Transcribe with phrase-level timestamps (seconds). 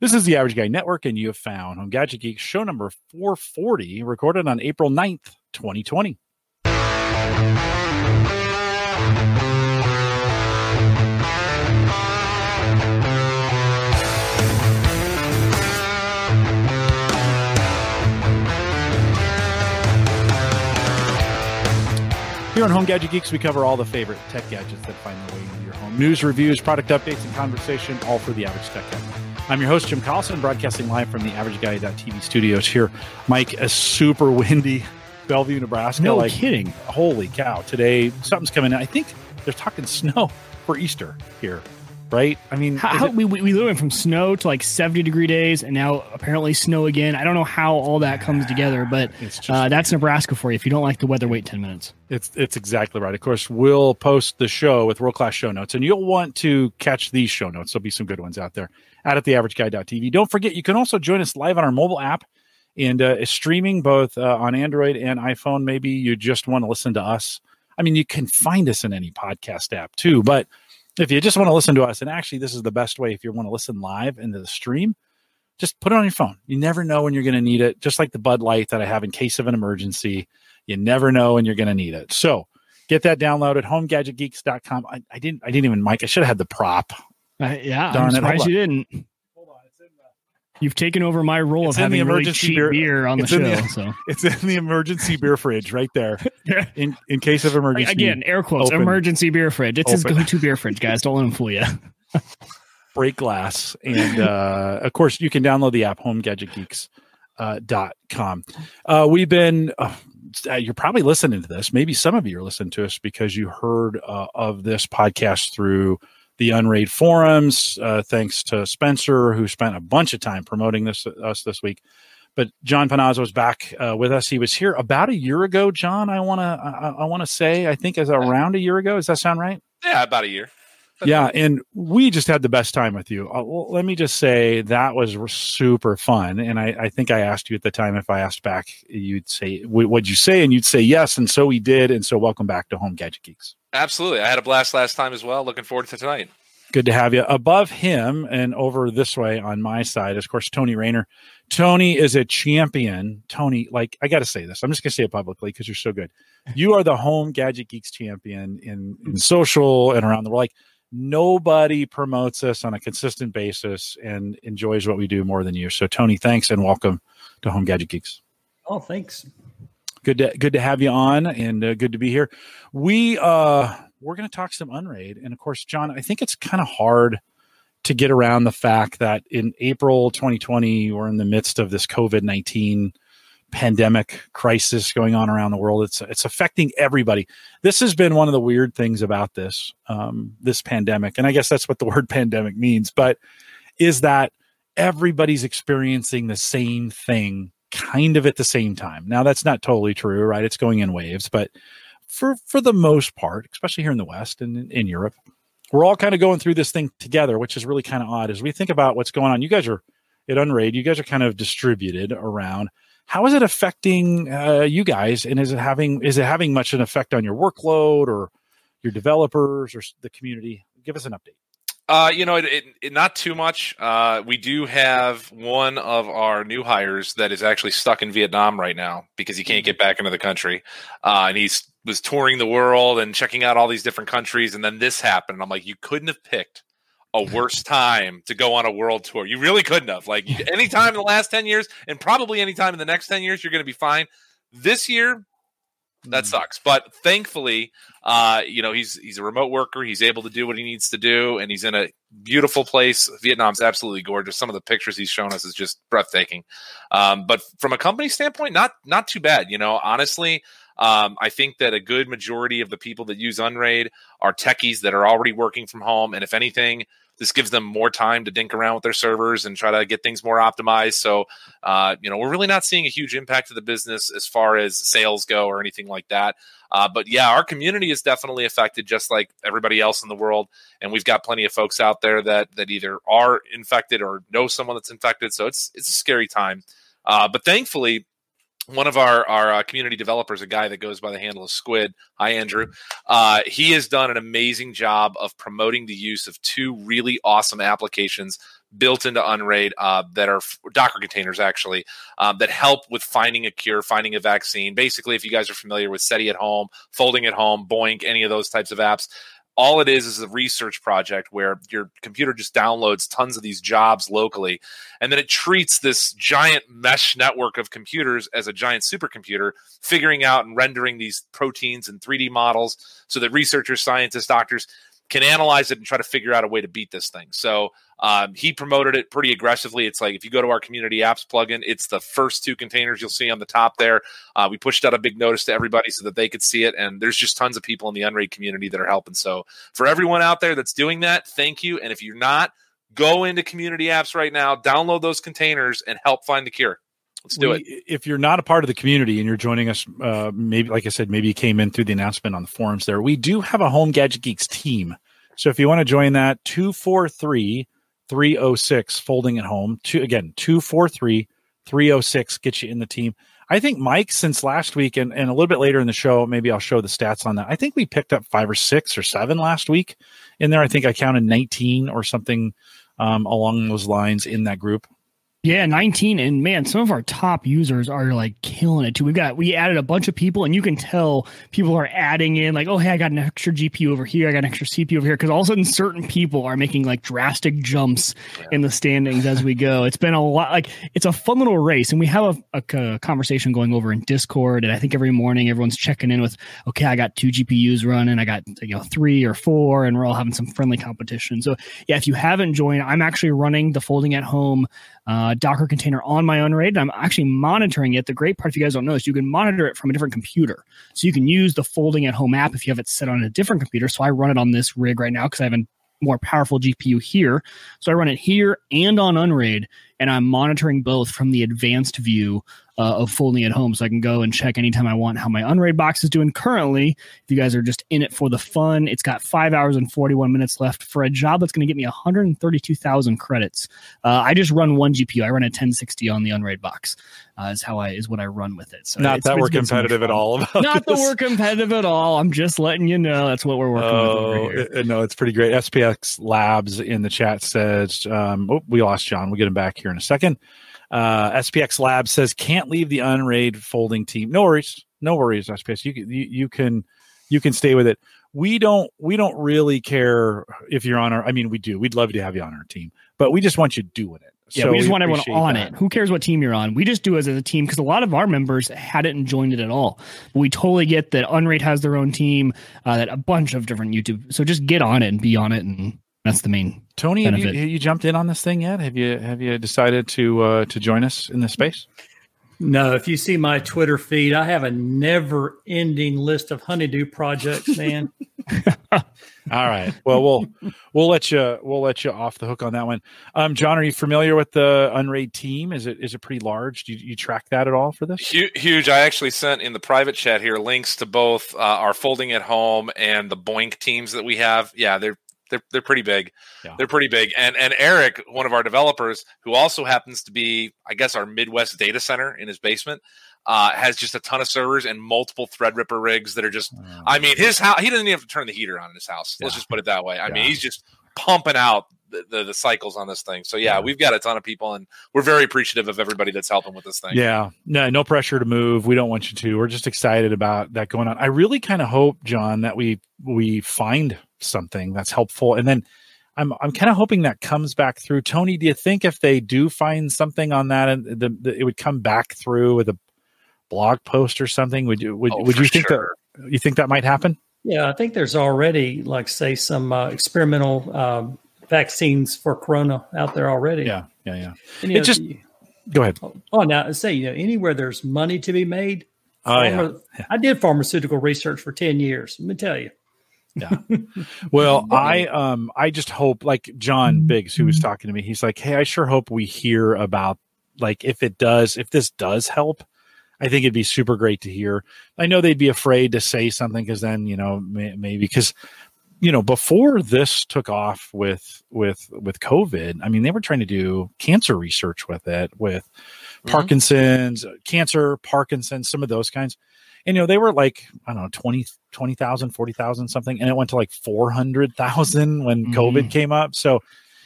[0.00, 2.88] This is the Average Guy Network, and you have found Home Gadget Geek show number
[3.10, 6.16] 440, recorded on April 9th, 2020.
[22.54, 25.36] Here on Home Gadget Geeks, we cover all the favorite tech gadgets that find their
[25.36, 25.98] way into your home.
[25.98, 29.17] News, reviews, product updates, and conversation, all for the average tech guy.
[29.50, 32.90] I'm your host, Jim Collison, broadcasting live from the AverageGuy.tv studios here.
[33.28, 34.84] Mike, a super windy
[35.26, 36.02] Bellevue, Nebraska.
[36.02, 36.66] No like, kidding.
[36.86, 37.62] Holy cow.
[37.62, 38.78] Today, something's coming in.
[38.78, 39.06] I think
[39.44, 40.30] they're talking snow
[40.66, 41.62] for Easter here,
[42.10, 42.38] right?
[42.50, 45.62] I mean, How, it- we, we literally went from snow to like 70 degree days
[45.62, 47.14] and now apparently snow again.
[47.14, 50.50] I don't know how all that comes together, but It's just- uh, that's Nebraska for
[50.52, 50.56] you.
[50.56, 51.94] If you don't like the weather, wait 10 minutes.
[52.10, 53.14] It's it's exactly right.
[53.14, 56.70] Of course, we'll post the show with world class show notes, and you'll want to
[56.78, 57.72] catch these show notes.
[57.72, 58.68] There'll be some good ones out there
[59.04, 60.10] at theaverageguy.tv.
[60.12, 62.24] Don't forget, you can also join us live on our mobile app
[62.76, 65.64] and uh, streaming both uh, on Android and iPhone.
[65.64, 67.40] Maybe you just want to listen to us.
[67.78, 70.46] I mean, you can find us in any podcast app too, but
[70.98, 73.12] if you just want to listen to us, and actually, this is the best way
[73.12, 74.96] if you want to listen live into the stream.
[75.58, 76.38] Just put it on your phone.
[76.46, 77.80] You never know when you're going to need it.
[77.80, 80.28] Just like the Bud Light that I have in case of an emergency.
[80.66, 82.12] You never know when you're going to need it.
[82.12, 82.46] So
[82.88, 83.64] get that download downloaded.
[83.64, 84.86] HomeGadgetGeeks.com.
[84.86, 85.42] I, I didn't.
[85.44, 85.82] I didn't even.
[85.82, 86.02] Mike.
[86.02, 86.92] I should have had the prop.
[87.40, 88.86] Uh, yeah, Darn I'm surprised you didn't.
[89.34, 89.54] Hold on.
[89.66, 90.60] It's in the.
[90.60, 93.06] You've taken over my role It's of in the having really emergency cheap beer- beer,
[93.06, 93.54] on the it's in show.
[93.62, 96.18] the- so It's in the emergency beer fridge right there.
[96.76, 97.92] In in case of emergency.
[97.92, 98.82] again, air quotes, Open.
[98.82, 99.78] emergency beer fridge.
[99.78, 100.18] It's his Open.
[100.18, 101.02] go-to beer fridge, guys.
[101.02, 101.62] Don't let him fool you.
[102.94, 106.88] break glass and uh, of course you can download the app homegadgetgeeks
[107.38, 108.42] uh, dot com
[108.86, 109.94] uh, we've been uh,
[110.54, 113.48] you're probably listening to this maybe some of you are listening to us because you
[113.48, 115.96] heard uh, of this podcast through
[116.38, 121.06] the unraid forums uh, thanks to spencer who spent a bunch of time promoting this
[121.22, 121.82] us this week
[122.36, 125.70] but john panozzo is back uh, with us he was here about a year ago
[125.70, 128.78] john i want to i, I want to say i think as around a year
[128.78, 130.50] ago does that sound right Yeah, about a year.
[131.04, 133.28] yeah, and we just had the best time with you.
[133.32, 137.20] Uh, well, let me just say that was super fun, and I, I think I
[137.20, 140.42] asked you at the time if I asked back, you'd say, "What- "What'd you say?"
[140.42, 141.92] And you'd say yes, and so we did.
[141.92, 143.54] And so, welcome back to Home Gadget Geeks.
[143.72, 144.20] Absolutely.
[144.20, 145.44] I had a blast last time as well.
[145.44, 146.30] Looking forward to tonight.
[146.70, 147.24] Good to have you.
[147.24, 151.06] Above him and over this way on my side, is, of course, Tony Rayner.
[151.48, 153.22] Tony is a champion.
[153.28, 155.66] Tony, like I got to say this, I'm just going to say it publicly because
[155.66, 156.10] you're so good.
[156.54, 160.40] You are the Home Gadget Geeks champion in, in social and around the world.
[160.40, 160.52] Like
[160.92, 165.70] nobody promotes us on a consistent basis and enjoys what we do more than you.
[165.70, 167.00] So, Tony, thanks and welcome
[167.42, 168.20] to Home Gadget Geeks.
[168.66, 169.26] Oh, thanks.
[170.08, 172.30] Good to good to have you on and uh, good to be here.
[172.72, 176.34] We uh we're going to talk some Unraid and of course John, I think it's
[176.34, 177.18] kind of hard
[177.84, 181.86] to get around the fact that in April 2020 we're in the midst of this
[181.86, 182.92] COVID-19
[183.52, 185.84] pandemic crisis going on around the world.
[185.84, 187.28] It's it's affecting everybody.
[187.60, 191.32] This has been one of the weird things about this um this pandemic and I
[191.32, 193.18] guess that's what the word pandemic means, but
[193.78, 194.32] is that
[194.74, 199.04] everybody's experiencing the same thing kind of at the same time.
[199.06, 200.44] Now that's not totally true, right?
[200.44, 201.50] It's going in waves, but
[202.06, 205.14] for for the most part, especially here in the West and in, in Europe,
[205.72, 208.30] we're all kind of going through this thing together, which is really kind of odd
[208.30, 209.42] as we think about what's going on.
[209.42, 209.82] You guys are
[210.28, 212.68] at Unraid, you guys are kind of distributed around.
[213.06, 216.74] How is it affecting uh, you guys, and is it having is it having much
[216.74, 218.30] an effect on your workload or
[218.82, 220.66] your developers or the community?
[220.84, 221.36] Give us an update.
[221.88, 223.74] Uh, you know, it, it, it, not too much.
[223.78, 228.60] Uh, we do have one of our new hires that is actually stuck in Vietnam
[228.60, 230.62] right now because he can't get back into the country.
[231.02, 234.54] Uh, and he's was touring the world and checking out all these different countries.
[234.54, 235.36] And then this happened.
[235.36, 236.62] And I'm like, you couldn't have picked
[237.14, 239.26] a worse time to go on a world tour.
[239.26, 240.06] You really couldn't have.
[240.06, 243.08] Like any time in the last 10 years and probably any time in the next
[243.08, 244.06] 10 years, you're going to be fine.
[244.52, 245.24] This year,
[246.10, 246.58] that sucks.
[246.58, 249.82] But thankfully, uh, you know, he's he's a remote worker.
[249.82, 251.88] He's able to do what he needs to do, and he's in a
[252.22, 253.10] beautiful place.
[253.22, 254.36] Vietnam's absolutely gorgeous.
[254.36, 256.44] Some of the pictures he's shown us is just breathtaking.
[256.90, 259.46] Um, but from a company standpoint, not not too bad.
[259.50, 260.42] You know, honestly.
[260.80, 263.90] Um, I think that a good majority of the people that use Unraid
[264.20, 266.84] are techies that are already working from home, and if anything,
[267.18, 270.02] this gives them more time to dink around with their servers and try to get
[270.02, 270.94] things more optimized.
[270.94, 271.24] So,
[271.62, 274.56] uh, you know, we're really not seeing a huge impact to the business as far
[274.56, 276.36] as sales go or anything like that.
[276.70, 280.48] Uh, but yeah, our community is definitely affected, just like everybody else in the world.
[280.80, 284.46] And we've got plenty of folks out there that that either are infected or know
[284.46, 285.32] someone that's infected.
[285.32, 286.62] So it's it's a scary time.
[287.04, 288.06] Uh, but thankfully,
[288.68, 291.50] one of our our uh, community developers, a guy that goes by the handle of
[291.50, 291.94] Squid.
[292.16, 292.66] Hi, Andrew.
[293.06, 297.60] Uh, he has done an amazing job of promoting the use of two really awesome
[297.60, 298.38] applications
[298.76, 300.40] built into Unraid uh, that are
[300.74, 301.86] Docker containers, actually,
[302.18, 304.74] um, that help with finding a cure, finding a vaccine.
[304.74, 308.22] Basically, if you guys are familiar with SETI at home, Folding at home, BOINC, any
[308.22, 309.08] of those types of apps,
[309.58, 313.60] all it is is a research project where your computer just downloads tons of these
[313.60, 314.60] jobs locally
[315.00, 319.50] and then it treats this giant mesh network of computers as a giant supercomputer
[319.82, 324.68] figuring out and rendering these proteins and 3d models so that researchers scientists doctors
[325.08, 327.28] can analyze it and try to figure out a way to beat this thing.
[327.30, 327.70] So
[328.00, 329.86] um, he promoted it pretty aggressively.
[329.86, 333.00] It's like if you go to our community apps plugin, it's the first two containers
[333.00, 334.02] you'll see on the top there.
[334.36, 336.74] Uh, we pushed out a big notice to everybody so that they could see it,
[336.78, 339.14] and there's just tons of people in the Unraid community that are helping.
[339.14, 341.78] So for everyone out there that's doing that, thank you.
[341.80, 342.52] And if you're not,
[342.94, 346.80] go into community apps right now, download those containers, and help find the cure.
[347.24, 347.84] Let's do we, it.
[347.86, 350.86] If you're not a part of the community and you're joining us, uh, maybe like
[350.86, 353.02] I said, maybe you came in through the announcement on the forums there.
[353.02, 354.96] We do have a Home Gadget Geeks team.
[355.36, 357.68] So if you want to join that, 243
[358.08, 359.78] 306 folding at home.
[359.82, 361.28] Two again, 243
[361.66, 363.14] 306 get you in the team.
[363.50, 366.26] I think Mike, since last week and, and a little bit later in the show,
[366.26, 367.46] maybe I'll show the stats on that.
[367.48, 369.96] I think we picked up five or six or seven last week
[370.38, 370.60] in there.
[370.60, 372.52] I think I counted 19 or something
[372.98, 374.86] um, along those lines in that group.
[375.48, 376.18] Yeah, 19.
[376.18, 379.06] And man, some of our top users are like killing it too.
[379.06, 382.36] We've got, we added a bunch of people, and you can tell people are adding
[382.36, 384.28] in, like, oh, hey, I got an extra GPU over here.
[384.28, 385.16] I got an extra CPU over here.
[385.16, 388.44] Cause all of a sudden, certain people are making like drastic jumps yeah.
[388.52, 389.84] in the standings as we go.
[389.84, 391.92] It's been a lot, like, it's a fun little race.
[391.92, 394.64] And we have a, a, a conversation going over in Discord.
[394.64, 396.36] And I think every morning everyone's checking in with,
[396.66, 398.18] okay, I got two GPUs running.
[398.18, 401.40] I got, you know, three or four, and we're all having some friendly competition.
[401.40, 401.56] So,
[401.86, 404.66] yeah, if you haven't joined, I'm actually running the folding at home
[405.08, 406.76] uh, Docker container on my Unraid.
[406.76, 408.06] And I'm actually monitoring it.
[408.06, 409.92] The great part, if you guys don't know, is you can monitor it from a
[409.92, 410.64] different computer.
[410.94, 413.24] So you can use the folding at home app if you have it set on
[413.24, 413.88] a different computer.
[413.88, 415.66] So I run it on this rig right now because I have a
[416.00, 417.42] more powerful GPU here.
[417.80, 419.66] So I run it here and on Unraid,
[419.98, 422.44] and I'm monitoring both from the advanced view
[422.78, 423.74] uh, of folding at home.
[423.74, 426.32] So I can go and check anytime I want how my Unraid box is doing
[426.32, 426.96] currently.
[427.24, 429.90] If you guys are just in it for the fun, it's got five hours and
[429.90, 433.68] 41 minutes left for a job that's going to get me 132,000 credits.
[434.04, 435.24] Uh, I just run one GPU.
[435.24, 436.96] I run a 1060 on the Unraid box.
[437.38, 438.88] Uh, is how I is what I run with it.
[438.88, 440.38] So not that we're competitive at all.
[440.38, 440.84] not this.
[440.86, 442.18] that we're competitive at all.
[442.18, 444.84] I'm just letting you know that's what we're working oh, with here.
[444.84, 445.52] No, it's pretty great.
[445.52, 449.30] SPX Labs in the chat says, um, oh, we lost John.
[449.30, 450.36] We'll get him back here in a second.
[450.90, 454.32] Uh, SPX Labs says can't leave the Unraid folding team.
[454.32, 455.46] No worries, no worries.
[455.46, 456.84] SPX, you, you you can
[457.28, 458.00] you can stay with it.
[458.32, 461.24] We don't we don't really care if you're on our.
[461.24, 461.78] I mean, we do.
[461.78, 464.34] We'd love to have you on our team, but we just want you doing it.
[464.50, 465.68] Yeah, so we just we want everyone on that.
[465.68, 465.74] it.
[465.74, 466.74] Who cares what team you're on?
[466.74, 469.52] We just do it as a team because a lot of our members hadn't joined
[469.52, 469.98] it at all.
[470.34, 472.52] We totally get that Unraid has their own team,
[472.84, 474.32] uh, that a bunch of different YouTube.
[474.32, 476.82] So just get on it and be on it and that's the main.
[476.96, 478.80] Tony, have you, have you, jumped in on this thing yet?
[478.80, 481.86] Have you have you decided to uh, to join us in this space?
[482.60, 482.94] No.
[482.94, 488.12] If you see my Twitter feed, I have a never-ending list of honeydew projects, man.
[489.50, 489.94] All right.
[490.04, 490.46] Well, we'll
[490.92, 493.00] we'll let you we'll let you off the hook on that one.
[493.34, 495.72] Um, John, are you familiar with the Unraid team?
[495.72, 496.84] Is it is it pretty large?
[496.84, 498.28] Do you, you track that at all for this?
[498.28, 498.88] Huge.
[498.88, 502.42] I actually sent in the private chat here links to both uh, our folding at
[502.42, 504.72] home and the BOINC teams that we have.
[504.76, 505.18] Yeah, they're
[505.50, 506.32] they're they're pretty big.
[506.64, 506.74] Yeah.
[506.76, 507.32] They're pretty big.
[507.36, 511.26] And and Eric, one of our developers, who also happens to be, I guess, our
[511.26, 513.02] Midwest data center in his basement,
[513.46, 516.74] uh, has just a ton of servers and multiple Threadripper rigs that are just.
[516.76, 517.80] Oh, I mean, his house.
[517.80, 519.36] He doesn't even have to turn the heater on in his house.
[519.40, 519.46] Yeah.
[519.46, 520.18] Let's just put it that way.
[520.18, 520.34] I yeah.
[520.34, 520.84] mean, he's just
[521.16, 523.44] pumping out the, the, the, cycles on this thing.
[523.44, 526.30] So yeah, yeah, we've got a ton of people, and we're very appreciative of everybody
[526.30, 527.12] that's helping with this thing.
[527.14, 528.86] Yeah, no, no pressure to move.
[528.86, 529.58] We don't want you to.
[529.58, 531.18] We're just excited about that going on.
[531.18, 535.84] I really kind of hope, John, that we we find something that's helpful, and then
[536.36, 538.22] I'm I'm kind of hoping that comes back through.
[538.22, 541.64] Tony, do you think if they do find something on that, and the, the, it
[541.64, 542.98] would come back through with a
[543.68, 544.86] blog post or something?
[544.86, 546.14] Would you would, oh, would you think sure.
[546.36, 547.38] that you think that might happen?
[547.64, 551.38] Yeah, I think there's already like say some uh, experimental um,
[551.68, 553.84] vaccines for corona out there already.
[553.84, 554.52] Yeah, yeah, yeah.
[554.82, 555.22] And, it know, just
[555.90, 556.18] go ahead.
[556.52, 559.06] Oh, now say you know anywhere there's money to be made.
[559.44, 560.26] Oh pharma, yeah.
[560.30, 562.36] I did pharmaceutical research for ten years.
[562.38, 562.90] Let me tell you.
[563.54, 563.78] yeah.
[564.52, 567.88] Well, I um I just hope like John Biggs who was mm-hmm.
[567.88, 570.38] talking to me, he's like, "Hey, I sure hope we hear about
[570.80, 572.82] like if it does if this does help,
[573.40, 574.84] I think it'd be super great to hear.
[575.16, 578.52] I know they'd be afraid to say something because then, you know, may, maybe because
[579.20, 583.58] you know before this took off with with with covid i mean they were trying
[583.60, 585.88] to do cancer research with it with
[586.44, 586.50] Mhm.
[586.52, 589.56] Parkinson's, cancer, Parkinson's, some of those kinds.
[590.06, 593.56] And you know, they were like, I don't know, 20 20,000, 40,000 something and it
[593.56, 595.74] went to like 400,000 when Mhm.
[595.74, 596.54] COVID came up.
[596.54, 596.80] So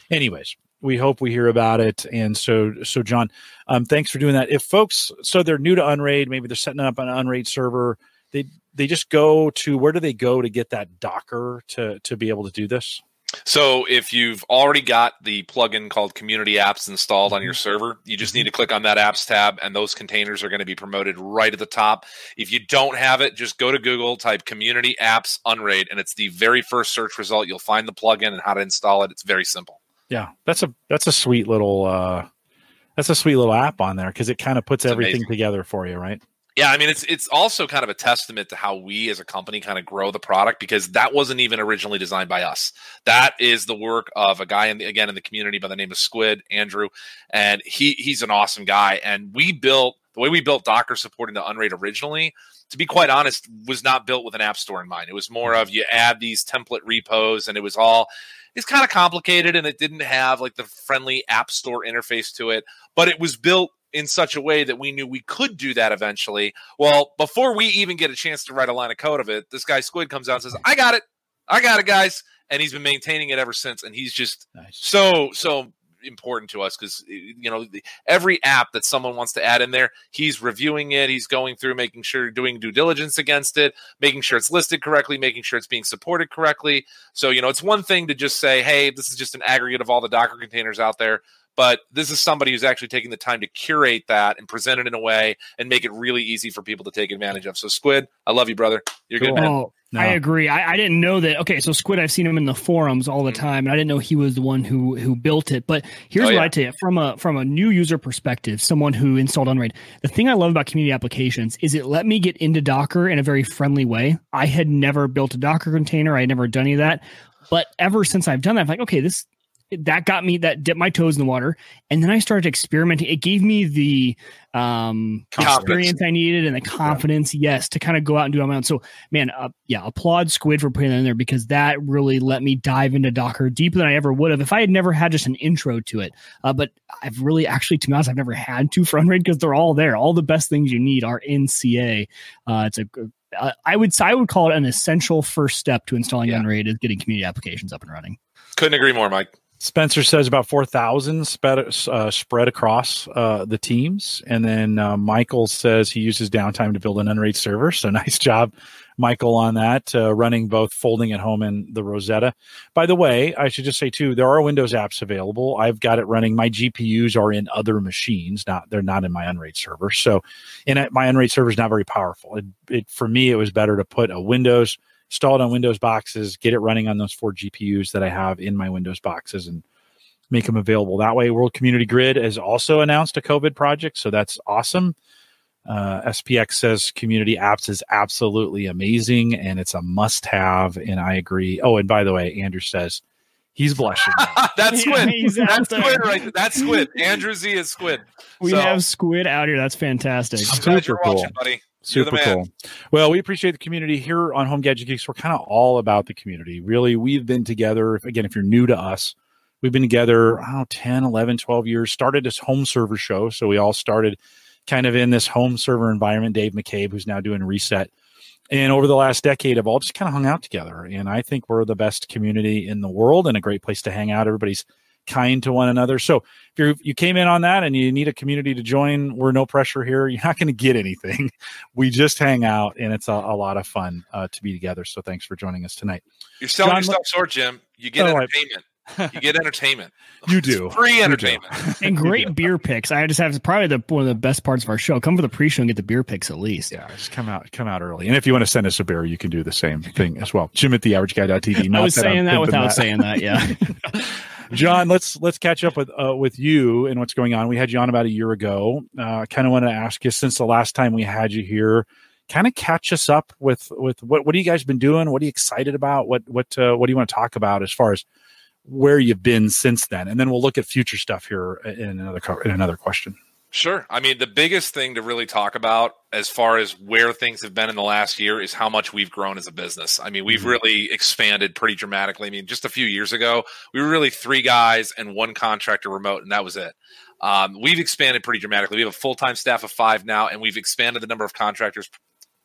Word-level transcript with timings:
anyways, 0.09 0.55
we 0.81 0.97
hope 0.97 1.21
we 1.21 1.31
hear 1.31 1.47
about 1.47 1.79
it. 1.79 2.05
And 2.11 2.35
so, 2.35 2.73
so 2.83 3.03
John, 3.03 3.29
um, 3.67 3.85
thanks 3.85 4.09
for 4.09 4.17
doing 4.19 4.33
that. 4.33 4.49
If 4.49 4.63
folks, 4.63 5.11
so 5.21 5.43
they're 5.43 5.59
new 5.59 5.75
to 5.75 5.87
Unraid, 5.87 6.27
maybe 6.29 6.47
they're 6.47 6.55
setting 6.55 6.79
up 6.81 6.97
an 6.97 7.07
Unraid 7.07 7.47
server, 7.47 7.97
they 8.31 8.45
they 8.73 8.87
just 8.87 9.09
go 9.09 9.49
to 9.51 9.77
where 9.77 9.91
do 9.91 9.99
they 9.99 10.13
go 10.13 10.41
to 10.41 10.49
get 10.49 10.69
that 10.71 10.99
Docker 10.99 11.63
to 11.69 11.99
to 11.99 12.17
be 12.17 12.29
able 12.29 12.43
to 12.45 12.51
do 12.51 12.67
this? 12.67 13.01
So 13.45 13.85
if 13.89 14.13
you've 14.13 14.43
already 14.43 14.81
got 14.81 15.13
the 15.23 15.41
plugin 15.43 15.89
called 15.89 16.13
Community 16.13 16.55
Apps 16.55 16.87
installed 16.87 17.33
on 17.33 17.41
your 17.41 17.55
server, 17.55 17.97
you 18.05 18.15
just 18.15 18.35
need 18.35 18.43
to 18.43 18.51
click 18.51 18.71
on 18.71 18.83
that 18.83 18.97
Apps 18.99 19.25
tab, 19.25 19.57
and 19.63 19.75
those 19.75 19.95
containers 19.95 20.43
are 20.43 20.49
going 20.49 20.59
to 20.59 20.65
be 20.65 20.75
promoted 20.75 21.19
right 21.19 21.51
at 21.51 21.57
the 21.57 21.65
top. 21.65 22.05
If 22.37 22.51
you 22.51 22.59
don't 22.59 22.95
have 22.95 23.21
it, 23.21 23.35
just 23.35 23.57
go 23.57 23.71
to 23.71 23.79
Google, 23.79 24.17
type 24.17 24.45
Community 24.45 24.95
Apps 25.01 25.39
Unraid, 25.45 25.87
and 25.89 25.99
it's 25.99 26.13
the 26.13 26.27
very 26.27 26.61
first 26.61 26.93
search 26.93 27.17
result. 27.17 27.47
You'll 27.47 27.57
find 27.57 27.87
the 27.87 27.93
plugin 27.93 28.33
and 28.33 28.41
how 28.41 28.53
to 28.53 28.61
install 28.61 29.01
it. 29.03 29.09
It's 29.09 29.23
very 29.23 29.45
simple. 29.45 29.81
Yeah, 30.09 30.29
that's 30.45 30.61
a 30.61 30.71
that's 30.89 31.07
a 31.07 31.11
sweet 31.11 31.47
little 31.47 31.85
uh 31.85 32.27
that's 32.95 33.09
a 33.09 33.15
sweet 33.15 33.37
little 33.37 33.53
app 33.53 33.81
on 33.81 33.95
there 33.95 34.09
because 34.09 34.29
it 34.29 34.37
kind 34.37 34.59
of 34.59 34.65
puts 34.65 34.85
It's 34.85 34.91
everything 34.91 35.15
amazing. 35.15 35.29
together 35.29 35.63
for 35.63 35.87
you, 35.87 35.97
right? 35.97 36.21
Yeah, 36.55 36.71
I 36.71 36.77
mean 36.77 36.89
it's 36.89 37.03
it's 37.03 37.27
also 37.29 37.65
kind 37.65 37.83
of 37.83 37.89
a 37.89 37.95
testament 37.95 38.49
to 38.49 38.55
how 38.55 38.75
we 38.75 39.09
as 39.09 39.19
a 39.19 39.25
company 39.25 39.59
kind 39.59 39.79
of 39.79 39.85
grow 39.85 40.11
the 40.11 40.19
product 40.19 40.59
because 40.59 40.89
that 40.89 41.13
wasn't 41.13 41.39
even 41.39 41.59
originally 41.59 41.97
designed 41.97 42.29
by 42.29 42.43
us. 42.43 42.71
That 43.05 43.33
is 43.39 43.65
the 43.65 43.75
work 43.75 44.11
of 44.15 44.39
a 44.39 44.45
guy 44.45 44.67
in 44.67 44.77
the, 44.77 44.85
again 44.85 45.09
in 45.09 45.15
the 45.15 45.21
community 45.21 45.57
by 45.57 45.67
the 45.67 45.75
name 45.75 45.91
of 45.91 45.97
Squid 45.97 46.43
Andrew, 46.51 46.89
and 47.31 47.61
he 47.65 47.93
he's 47.93 48.21
an 48.21 48.29
awesome 48.29 48.65
guy. 48.65 48.99
And 49.03 49.31
we 49.33 49.51
built 49.51 49.95
the 50.13 50.19
way 50.19 50.29
we 50.29 50.41
built 50.41 50.63
Docker 50.63 50.95
supporting 50.95 51.33
the 51.33 51.47
Unraid 51.47 51.73
originally. 51.73 52.33
To 52.69 52.77
be 52.77 52.85
quite 52.85 53.09
honest, 53.09 53.47
was 53.67 53.83
not 53.83 54.05
built 54.05 54.23
with 54.23 54.35
an 54.35 54.41
app 54.41 54.57
store 54.57 54.81
in 54.81 54.87
mind. 54.87 55.09
It 55.09 55.13
was 55.13 55.31
more 55.31 55.55
of 55.55 55.67
mm-hmm. 55.67 55.77
you 55.77 55.85
add 55.91 56.19
these 56.19 56.45
template 56.45 56.81
repos, 56.85 57.47
and 57.47 57.57
it 57.57 57.61
was 57.61 57.75
all 57.75 58.07
it's 58.55 58.65
kind 58.65 58.83
of 58.83 58.91
complicated, 58.91 59.55
and 59.55 59.65
it 59.65 59.79
didn't 59.79 60.03
have 60.03 60.39
like 60.39 60.55
the 60.55 60.65
friendly 60.65 61.23
app 61.27 61.49
store 61.49 61.83
interface 61.83 62.31
to 62.35 62.51
it. 62.51 62.63
But 62.95 63.07
it 63.07 63.19
was 63.19 63.37
built 63.37 63.71
in 63.93 64.07
such 64.07 64.35
a 64.35 64.41
way 64.41 64.63
that 64.63 64.79
we 64.79 64.91
knew 64.91 65.05
we 65.05 65.21
could 65.21 65.55
do 65.57 65.73
that 65.75 65.91
eventually. 65.91 66.53
Well, 66.79 67.11
before 67.17 67.55
we 67.55 67.65
even 67.67 67.95
get 67.95 68.11
a 68.11 68.15
chance 68.15 68.43
to 68.45 68.53
write 68.53 68.69
a 68.69 68.73
line 68.73 68.91
of 68.91 68.97
code 68.97 69.19
of 69.19 69.29
it, 69.29 69.49
this 69.51 69.63
guy 69.63 69.79
Squid 69.79 70.09
comes 70.09 70.27
out 70.27 70.35
and 70.35 70.43
says, 70.43 70.55
"I 70.65 70.75
got 70.75 70.95
it, 70.95 71.03
I 71.47 71.61
got 71.61 71.79
it, 71.79 71.85
guys," 71.85 72.23
and 72.49 72.61
he's 72.61 72.73
been 72.73 72.83
maintaining 72.83 73.29
it 73.29 73.39
ever 73.39 73.53
since. 73.53 73.83
And 73.83 73.95
he's 73.95 74.13
just 74.13 74.47
Nice. 74.55 74.77
so 74.77 75.29
so 75.33 75.71
important 76.05 76.49
to 76.51 76.61
us 76.61 76.75
because 76.75 77.01
you 77.07 77.49
know 77.49 77.65
every 78.07 78.43
app 78.43 78.73
that 78.73 78.83
someone 78.83 79.15
wants 79.15 79.31
to 79.33 79.43
add 79.43 79.61
in 79.61 79.71
there, 79.71 79.91
he's 80.11 80.41
reviewing 80.41 80.91
it, 80.91 81.09
he's 81.09 81.27
going 81.27 81.55
through, 81.55 81.75
making 81.75 82.03
sure 82.03 82.29
doing 82.29 82.59
due 82.59 82.71
diligence 82.71 83.17
against 83.17 83.57
it, 83.57 83.73
making 84.01 84.21
sure 84.21 84.37
it's 84.37 84.51
listed 84.51 84.81
correctly, 84.81 85.17
making 85.17 85.43
sure 85.43 85.57
it's 85.57 85.67
being 85.67 85.83
supported 85.83 86.29
correctly. 86.29 86.85
So 87.13 87.29
you 87.29 87.41
know, 87.41 87.49
it's 87.49 87.63
one 87.63 87.83
thing 87.83 88.07
to 88.07 88.15
just 88.15 88.39
say, 88.39 88.61
"Hey, 88.63 88.89
this 88.89 89.09
is 89.09 89.15
just 89.17 89.35
an 89.35 89.41
aggregate 89.43 89.81
of 89.81 89.89
all 89.89 90.01
the 90.01 90.09
Docker 90.09 90.37
containers 90.37 90.79
out 90.79 90.97
there." 90.97 91.21
But 91.55 91.79
this 91.91 92.09
is 92.09 92.19
somebody 92.19 92.51
who's 92.51 92.63
actually 92.63 92.87
taking 92.87 93.11
the 93.11 93.17
time 93.17 93.41
to 93.41 93.47
curate 93.47 94.03
that 94.07 94.37
and 94.39 94.47
present 94.47 94.79
it 94.79 94.87
in 94.87 94.93
a 94.93 94.99
way 94.99 95.37
and 95.57 95.69
make 95.69 95.85
it 95.85 95.91
really 95.91 96.23
easy 96.23 96.49
for 96.49 96.61
people 96.61 96.83
to 96.85 96.91
take 96.91 97.11
advantage 97.11 97.45
of. 97.45 97.57
So, 97.57 97.67
Squid, 97.67 98.07
I 98.25 98.31
love 98.31 98.49
you, 98.49 98.55
brother. 98.55 98.81
You're 99.09 99.19
Cool. 99.19 99.35
good, 99.35 99.41
man. 99.41 99.45
Oh, 99.51 99.73
No. 99.91 99.99
I 99.99 100.05
agree. 100.05 100.47
I, 100.49 100.71
I 100.71 100.75
didn't 100.75 100.99
know 100.99 101.19
that. 101.19 101.37
Okay, 101.41 101.59
so 101.59 101.71
Squid, 101.71 101.99
I've 101.99 102.11
seen 102.11 102.25
him 102.25 102.35
in 102.37 102.45
the 102.45 102.55
forums 102.55 103.07
all 103.07 103.23
the 103.23 103.31
Mhm. 103.31 103.35
time, 103.35 103.65
and 103.67 103.71
I 103.71 103.75
didn't 103.75 103.89
know 103.89 103.99
he 103.99 104.15
was 104.15 104.33
the 104.33 104.41
one 104.41 104.63
who 104.63 104.95
who 104.95 105.15
built 105.15 105.51
it. 105.51 105.67
But 105.67 105.85
here's 106.09 106.23
Oh, 106.23 106.27
what 106.29 106.33
yeah. 106.33 106.41
I 106.43 106.47
tell 106.47 106.63
you 106.63 106.71
from 106.79 106.97
a 106.97 107.15
from 107.17 107.37
a 107.37 107.45
new 107.45 107.69
user 107.69 107.99
perspective, 107.99 108.59
someone 108.59 108.93
who 108.93 109.17
installed 109.17 109.47
Unraid. 109.49 109.73
The 110.01 110.07
thing 110.07 110.27
I 110.29 110.33
love 110.33 110.49
about 110.49 110.65
community 110.65 110.91
applications 110.91 111.59
is 111.61 111.75
it 111.75 111.85
let 111.85 112.07
me 112.07 112.17
get 112.19 112.35
into 112.37 112.59
Docker 112.59 113.07
in 113.07 113.19
a 113.19 113.23
very 113.23 113.43
friendly 113.43 113.85
way. 113.85 114.17
I 114.33 114.47
had 114.47 114.67
never 114.67 115.07
built 115.07 115.35
a 115.35 115.37
Docker 115.37 115.71
container. 115.71 116.17
I 116.17 116.21
had 116.21 116.29
never 116.29 116.47
done 116.47 116.61
any 116.61 116.73
of 116.73 116.79
that. 116.79 117.03
But 117.51 117.67
ever 117.77 118.03
since 118.03 118.27
I've 118.27 118.41
done 118.41 118.55
that, 118.55 118.61
I'm 118.61 118.67
like, 118.67 118.79
okay, 118.79 118.99
this 118.99 119.25
that 119.77 120.05
got 120.05 120.25
me 120.25 120.37
that 120.37 120.63
dipped 120.63 120.77
my 120.77 120.89
toes 120.89 121.15
in 121.15 121.19
the 121.19 121.25
water 121.25 121.57
and 121.89 122.03
then 122.03 122.09
i 122.09 122.19
started 122.19 122.47
experimenting 122.47 123.07
it 123.07 123.17
gave 123.17 123.41
me 123.41 123.63
the 123.65 124.15
um 124.53 125.25
Confidence. 125.31 125.59
experience 125.59 126.01
i 126.01 126.11
needed 126.11 126.45
and 126.45 126.55
the 126.55 126.61
confidence 126.61 127.33
yes 127.33 127.69
to 127.69 127.79
kind 127.79 127.97
of 127.97 128.03
go 128.03 128.17
out 128.17 128.25
and 128.25 128.33
do 128.33 128.39
it 128.39 128.43
on 128.43 128.49
my 128.49 128.55
own 128.55 128.63
so 128.63 128.81
man 129.11 129.29
uh, 129.31 129.49
yeah 129.67 129.81
applaud 129.85 130.31
squid 130.31 130.61
for 130.61 130.69
putting 130.69 130.89
that 130.89 130.97
in 130.97 131.03
there 131.03 131.15
because 131.15 131.47
that 131.47 131.81
really 131.81 132.19
let 132.19 132.43
me 132.43 132.55
dive 132.55 132.95
into 132.95 133.11
docker 133.11 133.49
deeper 133.49 133.77
than 133.77 133.87
i 133.87 133.93
ever 133.93 134.13
would 134.13 134.31
have 134.31 134.41
if 134.41 134.53
i 134.53 134.59
had 134.59 134.69
never 134.69 134.91
had 134.91 135.11
just 135.11 135.27
an 135.27 135.35
intro 135.35 135.79
to 135.79 135.99
it 135.99 136.13
uh, 136.43 136.53
but 136.53 136.71
i've 137.01 137.19
really 137.21 137.47
actually 137.47 137.77
to 137.77 137.87
be 137.87 137.93
honest 137.93 138.09
i've 138.09 138.15
never 138.15 138.33
had 138.33 138.71
to 138.71 138.85
front 138.93 139.05
unraid 139.05 139.23
because 139.23 139.37
they're 139.37 139.55
all 139.55 139.73
there 139.73 139.95
all 139.95 140.13
the 140.13 140.23
best 140.23 140.49
things 140.49 140.71
you 140.71 140.79
need 140.79 141.03
are 141.03 141.17
in 141.19 141.47
ca 141.47 142.07
uh, 142.47 142.63
it's 142.67 142.77
a 142.77 142.85
uh, 143.37 143.51
I 143.65 143.75
would 143.75 143.99
I 144.01 144.15
would 144.15 144.27
call 144.29 144.51
it 144.51 144.55
an 144.55 144.65
essential 144.65 145.21
first 145.21 145.59
step 145.59 145.85
to 145.87 145.95
installing 145.95 146.29
Yeah. 146.29 146.39
Unraid 146.39 146.67
is 146.67 146.77
getting 146.77 146.99
community 146.99 147.25
applications 147.25 147.73
up 147.73 147.81
and 147.81 147.91
running. 147.91 148.17
Couldn't 148.55 148.75
agree 148.75 148.93
more, 148.93 149.09
Mike. 149.09 149.39
Spencer 149.63 150.03
says 150.03 150.27
about 150.27 150.45
4,000 150.45 151.25
spread, 151.25 151.57
uh, 151.87 152.11
spread 152.11 152.49
across 152.49 153.07
uh, 153.15 153.45
the 153.45 153.57
teams. 153.57 154.21
And 154.27 154.43
then 154.43 154.77
uh, 154.77 154.97
Michael 154.97 155.47
says 155.47 155.89
he 155.89 156.01
uses 156.01 156.29
downtime 156.29 156.73
to 156.73 156.81
build 156.81 156.99
an 156.99 157.07
Unraid 157.07 157.37
server. 157.37 157.71
So 157.71 157.89
nice 157.89 158.19
job, 158.19 158.51
Michael, 158.97 159.35
on 159.35 159.53
that, 159.53 159.95
uh, 159.95 160.13
running 160.13 160.49
both 160.49 160.73
folding 160.73 161.13
at 161.13 161.21
home 161.21 161.41
and 161.41 161.73
the 161.73 161.81
Rosetta. 161.81 162.33
By 162.73 162.85
the 162.85 162.95
way, 162.95 163.33
I 163.35 163.47
should 163.47 163.63
just 163.63 163.79
say, 163.79 163.89
too, 163.89 164.15
there 164.15 164.27
are 164.27 164.41
Windows 164.41 164.73
apps 164.73 165.01
available. 165.01 165.55
I've 165.57 165.79
got 165.79 165.97
it 165.97 166.07
running. 166.07 166.35
My 166.35 166.49
GPUs 166.49 167.15
are 167.15 167.31
in 167.31 167.47
other 167.55 167.79
machines, 167.79 168.45
not 168.45 168.69
they're 168.69 168.81
not 168.81 169.05
in 169.05 169.13
my 169.13 169.23
Unraid 169.23 169.55
server. 169.55 169.91
So 169.91 170.23
and 170.67 170.89
my 170.91 171.05
Unraid 171.05 171.31
server 171.31 171.49
is 171.49 171.57
not 171.57 171.69
very 171.69 171.85
powerful. 171.85 172.35
It, 172.35 172.45
it, 172.69 172.89
for 172.89 173.07
me, 173.07 173.31
it 173.31 173.35
was 173.35 173.49
better 173.49 173.77
to 173.77 173.85
put 173.85 174.11
a 174.11 174.19
Windows 174.19 174.77
install 175.13 175.35
it 175.35 175.41
on 175.41 175.51
Windows 175.51 175.77
boxes, 175.77 176.37
get 176.37 176.53
it 176.53 176.59
running 176.59 176.87
on 176.87 176.97
those 176.97 177.13
four 177.13 177.33
GPUs 177.33 177.91
that 177.91 178.01
I 178.01 178.09
have 178.09 178.39
in 178.39 178.57
my 178.57 178.67
Windows 178.67 178.99
boxes, 178.99 179.45
and 179.47 179.61
make 180.31 180.45
them 180.45 180.57
available 180.57 180.97
that 180.97 181.15
way. 181.15 181.29
World 181.29 181.53
Community 181.53 181.85
Grid 181.85 182.15
has 182.15 182.39
also 182.39 182.81
announced 182.81 183.15
a 183.15 183.21
COVID 183.21 183.55
project, 183.55 183.99
so 183.99 184.09
that's 184.09 184.39
awesome. 184.47 184.95
Uh, 185.69 186.01
SPX 186.09 186.53
says 186.53 186.91
community 186.91 187.37
apps 187.37 187.69
is 187.69 187.81
absolutely 187.91 188.65
amazing 188.65 189.33
and 189.33 189.59
it's 189.61 189.73
a 189.73 189.81
must 189.81 190.25
have. 190.25 190.75
And 190.75 190.99
I 190.99 191.13
agree. 191.13 191.61
Oh, 191.61 191.77
and 191.77 191.87
by 191.87 192.03
the 192.03 192.11
way, 192.11 192.33
Andrew 192.41 192.59
says 192.59 193.01
he's 193.53 193.73
blushing. 193.73 194.13
That's 194.57 194.85
Yeah, 194.85 194.95
Squid. 194.95 195.09
he's 195.09 195.39
out 195.39 195.47
That's 195.47 195.69
there. 195.69 195.81
Squid 195.81 195.99
right 196.03 196.21
there. 196.21 196.31
That's 196.35 196.59
Squid. 196.59 196.89
Andrew 196.99 197.33
Z 197.33 197.53
is 197.53 197.69
Squid. 197.69 198.01
We 198.41 198.49
So- 198.51 198.59
have 198.59 198.83
Squid 198.83 199.25
out 199.25 199.47
here. 199.47 199.55
That's 199.57 199.75
fantastic. 199.75 200.41
I'm 200.41 200.59
glad 200.61 200.83
Super 200.83 200.99
you're 201.05 201.13
watching, 201.13 201.23
cool. 201.29 201.31
buddy. 201.37 201.61
Super 201.83 202.17
cool. 202.17 202.47
Well, 202.91 203.11
we 203.11 203.19
appreciate 203.19 203.51
the 203.51 203.57
community 203.57 203.97
here 203.97 204.33
on 204.33 204.47
Home 204.47 204.61
Gadget 204.61 204.87
Geeks. 204.87 205.07
We're 205.07 205.13
kind 205.13 205.35
of 205.35 205.41
all 205.41 205.77
about 205.77 206.05
the 206.05 206.13
community. 206.13 206.61
Really, 206.61 206.95
we've 206.95 207.25
been 207.25 207.43
together. 207.43 207.95
Again, 207.95 208.25
if 208.25 208.35
you're 208.35 208.43
new 208.43 208.65
to 208.67 208.77
us, 208.77 209.15
we've 209.61 209.73
been 209.73 209.81
together, 209.81 210.41
I 210.41 210.63
10, 210.69 211.03
11, 211.03 211.37
12 211.37 211.67
years. 211.67 211.91
Started 211.91 212.23
this 212.23 212.37
home 212.37 212.65
server 212.65 212.95
show. 212.95 213.29
So 213.29 213.47
we 213.47 213.57
all 213.57 213.73
started 213.73 214.17
kind 214.65 214.85
of 214.85 214.95
in 214.95 215.09
this 215.09 215.27
home 215.27 215.57
server 215.57 215.91
environment. 215.91 216.35
Dave 216.35 216.53
McCabe, 216.53 216.91
who's 216.91 217.05
now 217.05 217.19
doing 217.19 217.43
Reset. 217.43 217.91
And 218.49 218.71
over 218.71 218.87
the 218.87 218.95
last 218.95 219.23
decade, 219.23 219.57
have 219.57 219.67
all 219.67 219.79
just 219.79 219.93
kind 219.93 220.07
of 220.07 220.13
hung 220.13 220.25
out 220.25 220.41
together. 220.41 220.83
And 220.83 221.09
I 221.09 221.21
think 221.21 221.49
we're 221.49 221.65
the 221.65 221.75
best 221.75 222.07
community 222.07 222.67
in 222.67 222.79
the 222.79 222.89
world 222.89 223.27
and 223.27 223.35
a 223.35 223.41
great 223.41 223.61
place 223.61 223.81
to 223.81 223.91
hang 223.91 224.09
out. 224.09 224.27
Everybody's 224.27 224.65
kind 225.07 225.41
to 225.43 225.51
one 225.53 225.69
another. 225.69 225.99
So 225.99 226.23
if 226.55 226.59
you 226.59 226.75
you 226.81 226.93
came 226.93 227.17
in 227.17 227.27
on 227.27 227.41
that 227.41 227.63
and 227.63 227.75
you 227.75 227.91
need 227.91 228.07
a 228.07 228.13
community 228.13 228.53
to 228.53 228.61
join, 228.63 229.15
we're 229.15 229.31
no 229.31 229.45
pressure 229.45 229.83
here. 229.83 230.07
You're 230.07 230.21
not 230.23 230.37
going 230.39 230.47
to 230.47 230.53
get 230.53 230.75
anything. 230.75 231.29
We 231.75 231.89
just 231.89 232.19
hang 232.19 232.43
out, 232.45 232.77
and 232.79 232.93
it's 232.93 233.07
a, 233.07 233.13
a 233.13 233.35
lot 233.35 233.57
of 233.57 233.65
fun 233.65 234.05
uh, 234.13 234.27
to 234.31 234.43
be 234.43 234.53
together. 234.53 234.85
So 234.85 235.01
thanks 235.01 235.25
for 235.25 235.35
joining 235.35 235.65
us 235.65 235.75
tonight. 235.75 236.03
You're 236.39 236.47
selling 236.47 236.71
John, 236.73 236.77
yourself 236.83 237.07
short, 237.07 237.31
Jim. 237.31 237.61
You 237.77 237.89
get 237.89 238.05
Oh, 238.05 238.09
entertainment. 238.15 238.63
you 239.15 239.21
get 239.21 239.35
entertainment. 239.35 239.91
You 240.29 240.37
It's 240.37 240.47
do. 240.47 240.69
free 240.69 240.91
You 240.91 240.97
do. 240.99 241.03
entertainment. 241.03 241.81
and 241.81 241.97
great 241.97 242.33
beer 242.35 242.57
picks. 242.57 242.91
I 242.91 243.05
just 243.07 243.19
have 243.19 243.41
probably 243.43 243.67
the 243.67 243.83
one 243.89 244.03
of 244.03 244.07
the 244.07 244.15
best 244.15 244.43
parts 244.43 244.63
of 244.63 244.69
our 244.69 244.77
show. 244.77 244.99
Come 245.01 245.15
for 245.17 245.21
the 245.21 245.27
pre-show 245.29 245.61
and 245.63 245.67
get 245.69 245.75
the 245.77 245.83
beer 245.83 246.03
picks 246.03 246.29
at 246.31 246.37
least. 246.37 246.71
Yeah, 246.71 246.87
just 246.89 247.11
come 247.11 247.27
out, 247.27 247.51
come 247.51 247.67
out 247.67 247.81
early. 247.81 248.07
And 248.07 248.15
if 248.15 248.25
you 248.27 248.31
want 248.33 248.43
to 248.43 248.49
send 248.49 248.65
us 248.67 248.79
a 248.79 248.83
beer, 248.85 249.03
you 249.03 249.17
can 249.17 249.29
do 249.31 249.41
the 249.43 249.51
same 249.51 249.81
thing 249.81 250.17
as 250.21 250.33
well. 250.33 250.49
Jim 250.53 250.73
at 250.73 250.81
theaverageguy.tv. 250.81 251.65
I 251.65 251.67
Not 251.67 251.83
was 251.83 251.97
I'm 251.97 252.03
saying 252.03 252.25
that 252.25 252.31
pimping 252.31 252.41
without 252.45 252.71
saying 252.73 252.97
that. 252.99 253.19
Yeah. 253.19 253.53
John, 254.51 254.87
let's 254.87 255.19
let's 255.21 255.37
catch 255.37 255.63
up 255.63 255.77
with 255.77 255.89
uh, 256.01 256.15
with 256.15 256.37
you 256.37 256.87
and 256.87 256.99
what's 256.99 257.13
going 257.13 257.33
on. 257.33 257.47
We 257.47 257.57
had 257.57 257.71
you 257.71 257.79
on 257.79 257.89
about 257.89 258.05
a 258.05 258.09
year 258.09 258.31
ago. 258.31 258.83
Uh, 258.97 259.25
kind 259.29 259.47
of 259.47 259.51
want 259.51 259.65
to 259.65 259.71
ask 259.71 260.03
you 260.03 260.11
since 260.11 260.37
the 260.37 260.45
last 260.45 260.75
time 260.75 260.93
we 260.93 261.03
had 261.03 261.31
you 261.31 261.43
here, 261.43 261.85
kind 262.29 262.47
of 262.47 262.55
catch 262.55 262.93
us 262.93 263.09
up 263.09 263.33
with 263.39 263.71
with 263.71 264.01
what 264.03 264.25
what 264.25 264.35
have 264.35 264.39
you 264.39 264.49
guys 264.49 264.63
been 264.63 264.79
doing? 264.79 265.11
What 265.11 265.21
are 265.21 265.25
you 265.25 265.29
excited 265.29 265.75
about? 265.75 266.07
What 266.07 266.23
what 266.27 266.57
uh, 266.57 266.75
what 266.75 266.87
do 266.87 266.91
you 266.91 266.97
want 266.97 267.09
to 267.09 267.15
talk 267.15 267.35
about 267.35 267.63
as 267.63 267.71
far 267.71 267.93
as 267.93 268.05
where 268.65 268.99
you've 268.99 269.23
been 269.23 269.49
since 269.49 269.87
then? 269.87 270.07
And 270.07 270.19
then 270.19 270.29
we'll 270.29 270.41
look 270.41 270.57
at 270.57 270.65
future 270.65 270.97
stuff 270.97 271.27
here 271.27 271.55
in 271.65 271.99
another 271.99 272.21
in 272.45 272.51
another 272.51 272.77
question. 272.77 273.15
Sure. 273.53 273.85
I 273.87 273.99
mean, 273.99 274.17
the 274.17 274.25
biggest 274.25 274.73
thing 274.73 274.95
to 274.95 275.03
really 275.03 275.27
talk 275.27 275.53
about 275.53 275.91
as 276.11 276.27
far 276.27 276.57
as 276.57 276.71
where 276.71 277.13
things 277.13 277.43
have 277.43 277.53
been 277.53 277.69
in 277.69 277.75
the 277.75 277.83
last 277.83 278.19
year 278.19 278.41
is 278.41 278.51
how 278.51 278.67
much 278.67 278.91
we've 278.91 279.11
grown 279.11 279.37
as 279.37 279.45
a 279.45 279.51
business. 279.51 279.99
I 279.99 280.09
mean, 280.09 280.25
we've 280.25 280.39
mm-hmm. 280.39 280.49
really 280.49 280.91
expanded 280.91 281.53
pretty 281.53 281.75
dramatically. 281.75 282.27
I 282.27 282.31
mean, 282.31 282.47
just 282.47 282.65
a 282.65 282.69
few 282.69 282.87
years 282.87 283.13
ago, 283.13 283.43
we 283.71 283.79
were 283.79 283.87
really 283.87 284.09
three 284.09 284.41
guys 284.41 284.91
and 284.97 285.13
one 285.13 285.35
contractor 285.35 285.89
remote, 285.89 286.23
and 286.23 286.31
that 286.31 286.43
was 286.43 286.57
it. 286.57 286.73
Um, 287.21 287.61
we've 287.61 287.79
expanded 287.79 288.23
pretty 288.23 288.39
dramatically. 288.39 288.77
We 288.77 288.81
have 288.81 288.89
a 288.89 288.97
full 288.97 289.13
time 289.13 289.35
staff 289.35 289.63
of 289.63 289.69
five 289.69 290.03
now, 290.03 290.29
and 290.29 290.41
we've 290.41 290.57
expanded 290.57 291.03
the 291.03 291.07
number 291.07 291.23
of 291.23 291.33
contractors 291.33 291.91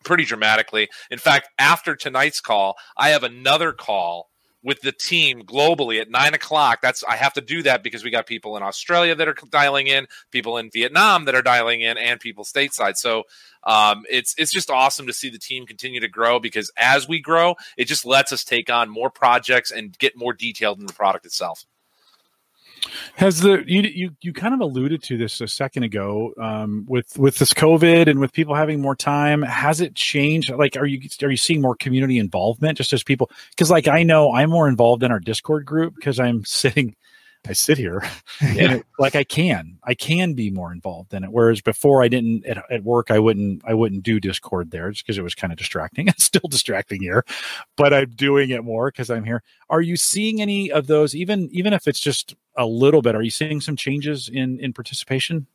pretty 0.05 0.27
dramatically. 0.27 0.91
In 1.11 1.19
fact, 1.19 1.49
after 1.59 1.97
tonight's 1.97 2.43
call, 2.43 2.77
I 2.99 3.09
have 3.11 3.23
another 3.23 3.73
call 3.73 4.28
with 4.63 4.81
the 4.81 4.93
team 4.93 5.43
globally 5.43 6.01
at 6.01 6.11
nine 6.11 6.35
o'clock. 6.35 6.81
That's 6.83 7.05
I 7.05 7.17
have 7.17 7.33
to 7.35 7.41
do 7.41 7.63
that 7.63 7.83
because 7.83 8.05
we 8.05 8.11
got 8.11 8.27
people 8.27 8.57
in 8.57 8.63
Australia 8.63 9.15
that 9.15 9.29
are 9.29 9.35
dialing 9.51 9.87
in, 9.87 10.07
people 10.31 10.59
in 10.59 10.71
Vietnam 10.71 11.25
that 11.27 11.35
are 11.35 11.43
dialing 11.43 11.81
in, 11.81 11.97
and 11.97 12.19
people 12.19 12.45
stateside. 12.45 12.97
So 12.97 13.25
um, 13.65 14.05
it's 14.11 14.35
it's 14.39 14.53
just 14.53 14.71
awesome 14.71 15.07
to 15.07 15.13
see 15.13 15.31
the 15.31 15.39
team 15.39 15.67
continue 15.67 16.01
to 16.01 16.09
grow 16.09 16.41
because 16.41 16.71
as 16.77 17.09
we 17.09 17.21
grow, 17.21 17.55
it 17.77 17.85
just 17.85 18.05
lets 18.05 18.33
us 18.33 18.45
take 18.45 18.71
on 18.71 18.91
more 18.91 19.11
projects 19.11 19.71
and 19.71 19.97
get 19.99 20.17
more 20.17 20.33
detailed 20.33 20.81
in 20.81 20.87
the 20.87 20.93
product 20.93 21.27
itself. 21.27 21.65
Has 23.15 23.41
the 23.41 23.63
you 23.67 23.83
you 23.83 24.11
you 24.21 24.33
kind 24.33 24.55
of 24.55 24.61
alluded 24.61 25.03
to 25.05 25.17
this 25.17 25.41
a 25.41 25.49
second 25.49 25.83
ago 25.83 26.33
um, 26.41 26.85
with 26.89 27.19
with 27.19 27.39
this 27.39 27.53
COVID 27.53 28.09
and 28.09 28.21
with 28.21 28.33
people 28.33 28.55
having 28.55 28.81
more 28.81 28.97
time? 28.97 29.43
Has 29.43 29.81
it 29.81 29.95
changed? 29.95 30.51
Like, 30.51 30.77
are 30.77 30.87
you 30.87 31.01
are 31.23 31.31
you 31.31 31.37
seeing 31.37 31.61
more 31.61 31.77
community 31.77 32.19
involvement 32.19 32.79
just 32.79 32.93
as 32.93 33.03
people? 33.03 33.31
Because 33.51 33.71
like 33.71 33.89
I 33.89 34.03
know 34.03 34.33
I'm 34.33 34.51
more 34.51 34.69
involved 34.69 35.03
in 35.03 35.11
our 35.13 35.21
Discord 35.21 35.65
group 35.65 35.95
because 35.95 36.19
I'm 36.19 36.45
sitting 36.47 36.95
I 37.47 37.53
sit 37.53 37.79
here 37.79 38.03
and 38.41 38.73
it, 38.73 38.87
like 38.99 39.15
I 39.15 39.25
can, 39.25 39.79
I 39.85 39.95
can 39.95 40.35
be 40.35 40.51
more 40.51 40.73
involved 40.73 41.15
in 41.15 41.25
it. 41.25 41.31
Whereas 41.31 41.61
before 41.61 42.03
I 42.03 42.09
didn't 42.09 42.45
at, 42.47 42.59
at 42.71 42.83
work, 42.83 43.11
I 43.11 43.19
wouldn't, 43.19 43.63
I 43.65 43.75
wouldn't 43.75 44.03
do 44.03 44.21
Discord 44.21 44.71
there 44.71 44.91
just 44.91 45.07
because 45.07 45.19
it 45.19 45.23
was 45.23 45.35
kind 45.35 45.53
of 45.53 45.59
distracting. 45.59 46.09
It's 46.19 46.25
still 46.25 46.49
distracting 46.49 47.01
here, 47.01 47.25
but 47.77 47.95
I'm 47.95 48.11
doing 48.11 48.51
it 48.51 48.65
more 48.65 48.91
because 48.91 49.09
I'm 49.09 49.25
here. 49.25 49.43
Are 49.71 49.81
you 49.81 49.97
seeing 49.97 50.43
any 50.43 50.71
of 50.71 50.87
those, 50.87 51.15
even, 51.15 51.49
even 51.53 51.73
if 51.73 51.87
it's 51.87 52.01
just 52.01 52.35
a 52.59 52.67
little 52.67 53.01
bit, 53.01 53.15
are 53.15 53.23
you 53.23 53.31
seeing 53.31 53.63
some 53.63 53.77
changes 53.77 54.29
in, 54.29 54.59
in 54.61 54.75
participation? 54.75 55.47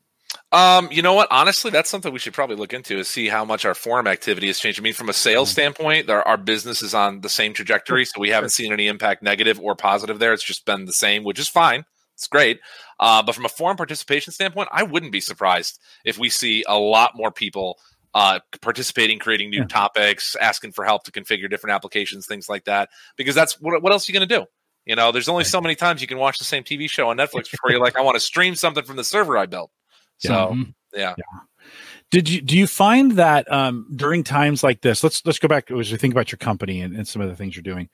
Um, 0.52 0.90
you 0.92 1.02
know 1.02 1.14
what? 1.14 1.28
Honestly, 1.30 1.70
that's 1.70 1.90
something 1.90 2.12
we 2.12 2.20
should 2.20 2.34
probably 2.34 2.56
look 2.56 2.74
into 2.74 2.98
is 2.98 3.08
see 3.08 3.28
how 3.28 3.46
much 3.46 3.66
our 3.66 3.76
forum 3.76 4.08
activity 4.08 4.48
has 4.48 4.58
changed. 4.58 4.80
I 4.80 4.84
mean, 4.84 4.94
from 4.94 5.10
a 5.10 5.14
sales 5.14 5.50
mm-hmm. 5.50 5.54
standpoint, 5.54 6.10
our, 6.10 6.24
our 6.24 6.38
business 6.38 6.82
is 6.82 6.96
on 6.96 7.22
the 7.22 7.30
same 7.30 7.54
trajectory, 7.54 8.06
so 8.06 8.20
we 8.20 8.30
haven't 8.30 8.50
seen 8.50 8.74
any 8.74 8.88
impact, 8.88 9.22
negative 9.22 9.60
or 9.60 9.76
positive 9.76 10.20
there. 10.20 10.34
It's 10.34 10.44
just 10.44 10.66
been 10.66 10.86
the 10.86 10.94
same, 10.94 11.24
which 11.24 11.40
is 11.40 11.50
fine. 11.50 11.86
It's 12.16 12.28
great. 12.28 12.60
Uh, 13.00 13.22
but 13.24 13.36
from 13.36 13.46
a 13.46 13.50
forum 13.50 13.78
participation 13.78 14.34
standpoint, 14.34 14.70
I 14.72 14.84
wouldn't 14.84 15.12
be 15.12 15.20
surprised 15.20 15.80
if 16.06 16.18
we 16.18 16.30
see 16.30 16.64
a 16.68 16.78
lot 16.78 17.16
more 17.16 17.32
people 17.32 17.78
uh, 18.14 18.40
participating, 18.62 19.18
creating 19.18 19.50
new 19.50 19.62
yeah. 19.62 19.68
topics, 19.68 20.36
asking 20.36 20.72
for 20.72 20.86
help 20.86 21.04
to 21.04 21.12
configure 21.12 21.50
different 21.50 21.74
applications, 21.74 22.28
things 22.28 22.48
like 22.48 22.66
that. 22.66 22.90
Because 23.18 23.36
that's 23.36 23.60
what, 23.60 23.82
what 23.82 23.92
else 23.92 24.08
are 24.08 24.12
you 24.12 24.20
going 24.20 24.28
to 24.28 24.40
do? 24.40 24.46
You 24.86 24.96
know, 24.96 25.12
there's 25.12 25.30
only 25.30 25.44
so 25.44 25.62
many 25.62 25.76
times 25.76 26.02
you 26.02 26.08
can 26.08 26.18
watch 26.18 26.38
the 26.38 26.44
same 26.44 26.64
TV 26.64 26.90
show 26.90 27.10
on 27.10 27.18
Netflix 27.18 27.50
before 27.50 27.72
you're 27.72 27.80
like, 27.80 27.98
I 27.98 28.02
want 28.02 28.16
to 28.16 28.20
stream 28.20 28.56
something 28.56 28.84
from 28.84 28.98
the 28.98 29.04
server 29.04 29.38
I 29.38 29.46
built. 29.46 29.72
So, 30.18 30.32
mm-hmm. 30.32 30.72
yeah. 30.94 31.16
yeah. 31.18 31.40
Did 32.12 32.30
you 32.30 32.42
do 32.42 32.56
you 32.56 32.68
find 32.68 33.14
that 33.14 33.52
um, 33.52 33.88
during 33.96 34.24
times 34.24 34.64
like 34.64 34.82
this? 34.82 35.04
Let's 35.04 35.26
let's 35.26 35.40
go 35.40 35.48
back 35.48 35.72
as 35.72 35.92
we 35.92 35.98
think 35.98 36.14
about 36.14 36.32
your 36.32 36.38
company 36.38 36.82
and, 36.82 36.96
and, 36.96 37.08
some 37.08 37.24
of 37.24 37.30
the 37.30 37.36
things 37.36 37.56
you're 37.56 37.64
doing. 37.64 37.90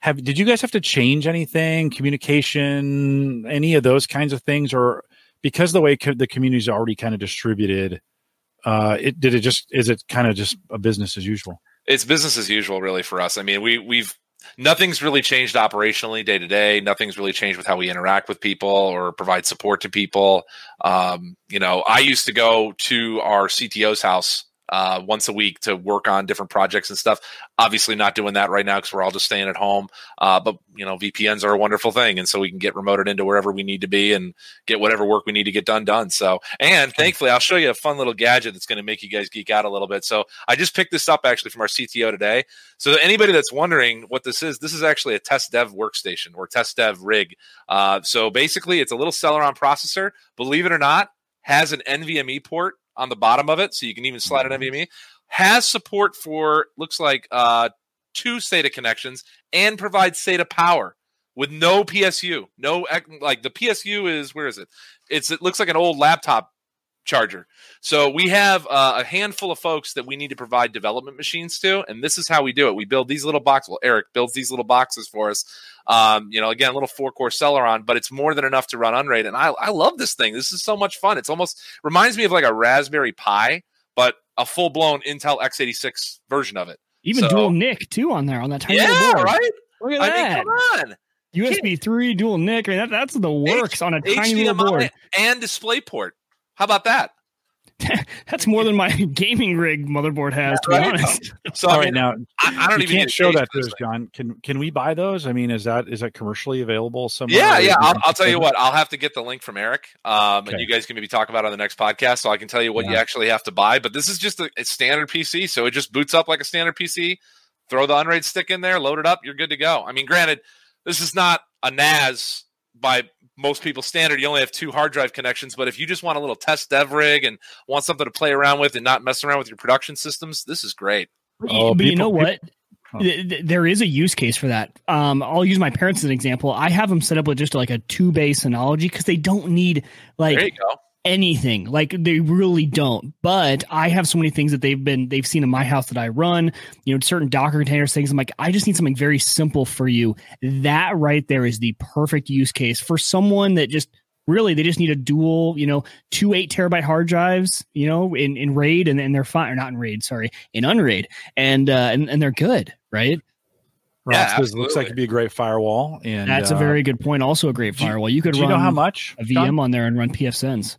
Have 0.00 0.22
did 0.22 0.36
you 0.36 0.44
guys 0.44 0.60
have 0.60 0.72
to 0.72 0.80
change 0.80 1.26
anything, 1.26 1.88
communication, 1.88 3.46
any 3.48 3.74
of 3.74 3.82
those 3.82 4.06
kinds 4.06 4.34
of 4.34 4.42
things, 4.42 4.74
or 4.74 5.04
because 5.40 5.72
the 5.72 5.80
way 5.80 5.96
co- 5.96 6.12
the 6.12 6.26
community 6.26 6.58
is 6.58 6.68
already 6.68 6.94
kind 6.94 7.14
of 7.14 7.20
distributed, 7.20 8.02
uh, 8.66 8.98
it 9.00 9.18
did 9.18 9.34
it 9.34 9.40
just 9.40 9.68
is 9.70 9.88
it 9.88 10.02
kind 10.06 10.28
of 10.28 10.34
just 10.34 10.58
a 10.68 10.78
business 10.78 11.16
as 11.16 11.26
usual? 11.26 11.62
It's 11.86 12.04
business 12.04 12.36
as 12.36 12.50
usual, 12.50 12.82
really, 12.82 13.02
for 13.02 13.22
us. 13.22 13.38
I 13.38 13.42
mean, 13.42 13.62
we 13.62 13.78
we've 13.78 14.14
nothing's 14.58 15.02
really 15.02 15.22
changed 15.22 15.56
operationally 15.56 16.24
day 16.24 16.38
to 16.38 16.46
day. 16.46 16.80
Nothing's 16.80 17.18
really 17.18 17.32
changed 17.32 17.56
with 17.56 17.66
how 17.66 17.76
we 17.76 17.90
interact 17.90 18.28
with 18.28 18.40
people 18.40 18.68
or 18.68 19.12
provide 19.12 19.46
support 19.46 19.80
to 19.82 19.90
people. 19.90 20.44
Um, 20.84 21.36
you 21.48 21.58
know, 21.58 21.82
I 21.86 22.00
used 22.00 22.26
to 22.26 22.32
go 22.32 22.72
to 22.78 23.20
our 23.20 23.48
CTO's 23.48 24.02
house 24.02 24.44
uh, 24.72 25.02
once 25.04 25.28
a 25.28 25.32
week 25.34 25.60
to 25.60 25.76
work 25.76 26.08
on 26.08 26.24
different 26.24 26.50
projects 26.50 26.88
and 26.88 26.98
stuff. 26.98 27.20
Obviously, 27.58 27.94
not 27.94 28.14
doing 28.14 28.34
that 28.34 28.48
right 28.48 28.64
now 28.64 28.78
because 28.78 28.90
we're 28.92 29.02
all 29.02 29.10
just 29.10 29.26
staying 29.26 29.46
at 29.46 29.56
home. 29.56 29.88
Uh, 30.16 30.40
but 30.40 30.56
you 30.74 30.86
know, 30.86 30.96
VPNs 30.96 31.44
are 31.44 31.52
a 31.52 31.58
wonderful 31.58 31.92
thing, 31.92 32.18
and 32.18 32.26
so 32.26 32.40
we 32.40 32.48
can 32.48 32.58
get 32.58 32.74
remoted 32.74 33.06
into 33.06 33.24
wherever 33.24 33.52
we 33.52 33.62
need 33.62 33.82
to 33.82 33.86
be 33.86 34.14
and 34.14 34.32
get 34.66 34.80
whatever 34.80 35.04
work 35.04 35.26
we 35.26 35.32
need 35.32 35.44
to 35.44 35.52
get 35.52 35.66
done 35.66 35.84
done. 35.84 36.08
So, 36.08 36.38
and 36.58 36.90
thankfully, 36.94 37.28
I'll 37.28 37.38
show 37.38 37.56
you 37.56 37.68
a 37.68 37.74
fun 37.74 37.98
little 37.98 38.14
gadget 38.14 38.54
that's 38.54 38.64
going 38.64 38.78
to 38.78 38.82
make 38.82 39.02
you 39.02 39.10
guys 39.10 39.28
geek 39.28 39.50
out 39.50 39.66
a 39.66 39.70
little 39.70 39.88
bit. 39.88 40.06
So, 40.06 40.24
I 40.48 40.56
just 40.56 40.74
picked 40.74 40.90
this 40.90 41.06
up 41.06 41.20
actually 41.24 41.50
from 41.50 41.60
our 41.60 41.68
CTO 41.68 42.10
today. 42.10 42.44
So, 42.78 42.96
anybody 43.02 43.32
that's 43.32 43.52
wondering 43.52 44.06
what 44.08 44.24
this 44.24 44.42
is, 44.42 44.58
this 44.58 44.72
is 44.72 44.82
actually 44.82 45.16
a 45.16 45.20
test 45.20 45.52
dev 45.52 45.74
workstation 45.74 46.28
or 46.34 46.46
test 46.46 46.78
dev 46.78 47.02
rig. 47.02 47.36
Uh, 47.68 48.00
so, 48.02 48.30
basically, 48.30 48.80
it's 48.80 48.92
a 48.92 48.96
little 48.96 49.12
Celeron 49.12 49.54
processor. 49.54 50.12
Believe 50.38 50.64
it 50.64 50.72
or 50.72 50.78
not, 50.78 51.10
has 51.42 51.74
an 51.74 51.82
NVMe 51.86 52.42
port 52.42 52.76
on 52.96 53.08
the 53.08 53.16
bottom 53.16 53.48
of 53.48 53.58
it, 53.58 53.74
so 53.74 53.86
you 53.86 53.94
can 53.94 54.04
even 54.04 54.20
slide 54.20 54.46
an 54.46 54.60
NVMe. 54.60 54.86
Has 55.28 55.66
support 55.66 56.14
for 56.14 56.66
looks 56.76 57.00
like 57.00 57.26
uh, 57.30 57.70
two 58.14 58.36
SATA 58.36 58.72
connections 58.72 59.24
and 59.52 59.78
provides 59.78 60.18
SATA 60.18 60.48
power 60.48 60.96
with 61.34 61.50
no 61.50 61.84
PSU. 61.84 62.46
No 62.58 62.86
like 63.20 63.42
the 63.42 63.50
PSU 63.50 64.10
is 64.10 64.34
where 64.34 64.46
is 64.46 64.58
it? 64.58 64.68
It's 65.10 65.30
it 65.30 65.42
looks 65.42 65.58
like 65.58 65.68
an 65.68 65.76
old 65.76 65.98
laptop 65.98 66.51
charger. 67.04 67.46
So 67.80 68.10
we 68.10 68.28
have 68.28 68.66
uh, 68.68 68.94
a 68.98 69.04
handful 69.04 69.50
of 69.50 69.58
folks 69.58 69.94
that 69.94 70.06
we 70.06 70.16
need 70.16 70.28
to 70.28 70.36
provide 70.36 70.72
development 70.72 71.16
machines 71.16 71.58
to, 71.60 71.84
and 71.88 72.02
this 72.02 72.18
is 72.18 72.28
how 72.28 72.42
we 72.42 72.52
do 72.52 72.68
it. 72.68 72.74
We 72.74 72.84
build 72.84 73.08
these 73.08 73.24
little 73.24 73.40
boxes. 73.40 73.70
Well, 73.70 73.80
Eric 73.82 74.06
builds 74.12 74.32
these 74.32 74.50
little 74.50 74.64
boxes 74.64 75.08
for 75.08 75.30
us. 75.30 75.44
Um, 75.86 76.28
you 76.30 76.40
know, 76.40 76.50
again, 76.50 76.70
a 76.70 76.74
little 76.74 76.88
four 76.88 77.12
core 77.12 77.30
Celeron, 77.30 77.84
but 77.84 77.96
it's 77.96 78.12
more 78.12 78.34
than 78.34 78.44
enough 78.44 78.68
to 78.68 78.78
run 78.78 78.94
Unraid. 78.94 79.26
And 79.26 79.36
I, 79.36 79.48
I 79.58 79.70
love 79.70 79.98
this 79.98 80.14
thing. 80.14 80.32
This 80.34 80.52
is 80.52 80.62
so 80.62 80.76
much 80.76 80.98
fun. 80.98 81.18
It's 81.18 81.30
almost 81.30 81.60
reminds 81.82 82.16
me 82.16 82.24
of 82.24 82.32
like 82.32 82.44
a 82.44 82.54
Raspberry 82.54 83.12
Pi, 83.12 83.62
but 83.96 84.14
a 84.36 84.46
full 84.46 84.70
blown 84.70 85.00
Intel 85.02 85.40
x86 85.40 86.20
version 86.28 86.56
of 86.56 86.68
it. 86.68 86.78
Even 87.04 87.24
so, 87.24 87.28
dual 87.30 87.50
NIC 87.50 87.90
too 87.90 88.12
on 88.12 88.26
there 88.26 88.40
on 88.40 88.50
that 88.50 88.60
tiny 88.60 88.78
yeah, 88.78 89.12
board. 89.12 89.24
right. 89.24 89.50
Look 89.80 89.92
at 89.92 90.00
I 90.00 90.08
that. 90.08 90.36
Mean, 90.36 90.44
come 90.44 90.90
on. 90.90 90.96
USB 91.34 91.80
three 91.80 92.14
dual 92.14 92.38
NIC. 92.38 92.68
I 92.68 92.72
mean, 92.72 92.78
that, 92.78 92.90
that's 92.90 93.14
the 93.14 93.32
works 93.32 93.76
H- 93.76 93.82
on 93.82 93.94
a 93.94 94.00
tiny 94.00 94.34
HDMI 94.34 94.46
little 94.46 94.66
board 94.66 94.90
and 95.18 95.40
display 95.40 95.80
port. 95.80 96.14
How 96.62 96.66
about 96.66 96.84
that? 96.84 97.10
That's 98.30 98.46
more 98.46 98.62
than 98.62 98.76
my 98.76 98.88
gaming 99.14 99.58
rig 99.58 99.88
motherboard 99.88 100.32
has, 100.32 100.60
to 100.60 100.70
right. 100.70 100.94
be 100.94 101.02
honest. 101.02 101.32
So 101.54 101.68
all 101.68 101.80
right 101.80 101.92
now, 101.92 102.14
I, 102.40 102.56
I 102.56 102.70
don't 102.70 102.78
you 102.78 102.84
even 102.84 102.98
can't 102.98 103.10
show 103.10 103.32
that 103.32 103.48
to 103.52 103.58
us, 103.58 103.72
John. 103.80 104.08
Can 104.12 104.36
can 104.44 104.60
we 104.60 104.70
buy 104.70 104.94
those? 104.94 105.26
I 105.26 105.32
mean, 105.32 105.50
is 105.50 105.64
that 105.64 105.88
is 105.88 105.98
that 106.00 106.14
commercially 106.14 106.62
available 106.62 107.08
somewhere? 107.08 107.36
Yeah, 107.36 107.58
yeah. 107.58 107.74
I'll, 107.80 107.96
I'll 108.04 108.12
tell 108.12 108.28
you 108.28 108.38
what. 108.38 108.56
I'll 108.56 108.70
have 108.70 108.90
to 108.90 108.96
get 108.96 109.12
the 109.12 109.22
link 109.22 109.42
from 109.42 109.56
Eric, 109.56 109.88
um, 110.04 110.44
okay. 110.44 110.52
and 110.52 110.60
you 110.60 110.68
guys 110.68 110.86
can 110.86 110.94
maybe 110.94 111.08
talk 111.08 111.30
about 111.30 111.44
on 111.44 111.50
the 111.50 111.56
next 111.56 111.76
podcast, 111.76 112.18
so 112.18 112.30
I 112.30 112.36
can 112.36 112.46
tell 112.46 112.62
you 112.62 112.72
what 112.72 112.84
yeah. 112.84 112.92
you 112.92 112.96
actually 112.96 113.28
have 113.28 113.42
to 113.42 113.50
buy. 113.50 113.80
But 113.80 113.92
this 113.92 114.08
is 114.08 114.18
just 114.18 114.38
a, 114.38 114.48
a 114.56 114.64
standard 114.64 115.08
PC, 115.08 115.50
so 115.50 115.66
it 115.66 115.72
just 115.72 115.92
boots 115.92 116.14
up 116.14 116.28
like 116.28 116.40
a 116.40 116.44
standard 116.44 116.76
PC. 116.76 117.18
Throw 117.70 117.86
the 117.86 117.96
Unraid 117.96 118.24
stick 118.24 118.50
in 118.50 118.60
there, 118.60 118.78
load 118.78 119.00
it 119.00 119.06
up, 119.06 119.22
you're 119.24 119.34
good 119.34 119.50
to 119.50 119.56
go. 119.56 119.82
I 119.84 119.90
mean, 119.90 120.06
granted, 120.06 120.42
this 120.84 121.00
is 121.00 121.12
not 121.12 121.40
a 121.64 121.72
NAS 121.72 122.44
by 122.78 123.02
most 123.36 123.62
people 123.62 123.82
standard 123.82 124.20
you 124.20 124.26
only 124.26 124.40
have 124.40 124.50
two 124.50 124.70
hard 124.70 124.92
drive 124.92 125.12
connections 125.12 125.54
but 125.54 125.66
if 125.66 125.80
you 125.80 125.86
just 125.86 126.02
want 126.02 126.18
a 126.18 126.20
little 126.20 126.36
test 126.36 126.70
dev 126.70 126.92
rig 126.92 127.24
and 127.24 127.38
want 127.66 127.82
something 127.84 128.04
to 128.04 128.10
play 128.10 128.30
around 128.30 128.60
with 128.60 128.74
and 128.74 128.84
not 128.84 129.02
mess 129.02 129.24
around 129.24 129.38
with 129.38 129.48
your 129.48 129.56
production 129.56 129.96
systems 129.96 130.44
this 130.44 130.64
is 130.64 130.74
great. 130.74 131.08
Oh, 131.48 131.74
but 131.74 131.78
people, 131.78 131.90
you 131.90 131.96
know 131.96 132.10
what? 132.10 132.40
There 133.42 133.66
is 133.66 133.80
a 133.80 133.86
use 133.86 134.14
case 134.14 134.36
for 134.36 134.48
that. 134.48 134.78
Um, 134.86 135.22
I'll 135.22 135.44
use 135.44 135.58
my 135.58 135.70
parents 135.70 136.00
as 136.00 136.04
an 136.04 136.10
example. 136.10 136.52
I 136.52 136.68
have 136.68 136.90
them 136.90 137.00
set 137.00 137.16
up 137.16 137.26
with 137.26 137.38
just 137.38 137.54
like 137.54 137.70
a 137.70 137.78
two 137.78 138.12
base 138.12 138.44
Synology 138.44 138.82
because 138.82 139.06
they 139.06 139.16
don't 139.16 139.48
need 139.48 139.84
like 140.18 140.54
anything. 141.04 141.64
Like 141.64 141.94
they 141.98 142.20
really 142.20 142.66
don't. 142.66 143.14
But 143.22 143.64
I 143.70 143.88
have 143.88 144.08
so 144.08 144.18
many 144.18 144.30
things 144.30 144.52
that 144.52 144.60
they've 144.60 144.82
been 144.82 145.08
they've 145.08 145.26
seen 145.26 145.42
in 145.42 145.50
my 145.50 145.64
house 145.64 145.86
that 145.86 145.98
I 145.98 146.08
run, 146.08 146.52
you 146.84 146.94
know, 146.94 147.00
certain 147.00 147.28
Docker 147.28 147.58
containers, 147.58 147.92
things. 147.92 148.10
I'm 148.10 148.16
like, 148.16 148.32
I 148.38 148.52
just 148.52 148.66
need 148.66 148.76
something 148.76 148.96
very 148.96 149.18
simple 149.18 149.64
for 149.64 149.88
you. 149.88 150.16
That 150.42 150.96
right 150.96 151.26
there 151.28 151.44
is 151.44 151.58
the 151.58 151.76
perfect 151.78 152.28
use 152.28 152.52
case 152.52 152.80
for 152.80 152.98
someone 152.98 153.54
that 153.54 153.70
just 153.70 153.88
really 154.26 154.54
they 154.54 154.62
just 154.62 154.78
need 154.78 154.90
a 154.90 154.96
dual, 154.96 155.54
you 155.58 155.66
know, 155.66 155.84
two 156.10 156.34
eight 156.34 156.50
terabyte 156.50 156.82
hard 156.82 157.08
drives, 157.08 157.64
you 157.74 157.86
know, 157.86 158.14
in, 158.14 158.36
in 158.36 158.54
RAID 158.54 158.88
and, 158.88 159.00
and 159.00 159.14
they're 159.14 159.24
fine 159.24 159.50
or 159.50 159.56
not 159.56 159.68
in 159.68 159.78
RAID, 159.78 160.02
sorry, 160.02 160.30
in 160.52 160.64
Unraid. 160.64 161.08
And 161.36 161.68
uh 161.68 161.90
and, 161.92 162.08
and 162.08 162.22
they're 162.22 162.30
good, 162.30 162.72
right? 162.90 163.20
yeah, 164.10 164.34
because 164.34 164.52
it 164.52 164.58
looks 164.58 164.74
like 164.74 164.86
it'd 164.86 164.96
be 164.96 165.04
a 165.04 165.08
great 165.08 165.30
firewall. 165.30 166.00
And 166.04 166.28
that's 166.28 166.50
uh, 166.50 166.56
a 166.56 166.58
very 166.58 166.82
good 166.82 166.98
point. 166.98 167.22
Also, 167.22 167.48
a 167.48 167.52
great 167.52 167.76
firewall. 167.76 168.08
You 168.08 168.20
could 168.20 168.34
do 168.34 168.40
run 168.40 168.50
you 168.50 168.56
know 168.56 168.60
how 168.60 168.70
much 168.70 169.14
a 169.18 169.24
VM 169.24 169.34
John? 169.34 169.58
on 169.60 169.70
there 169.70 169.86
and 169.86 169.96
run 169.96 170.12
pfSense. 170.12 170.76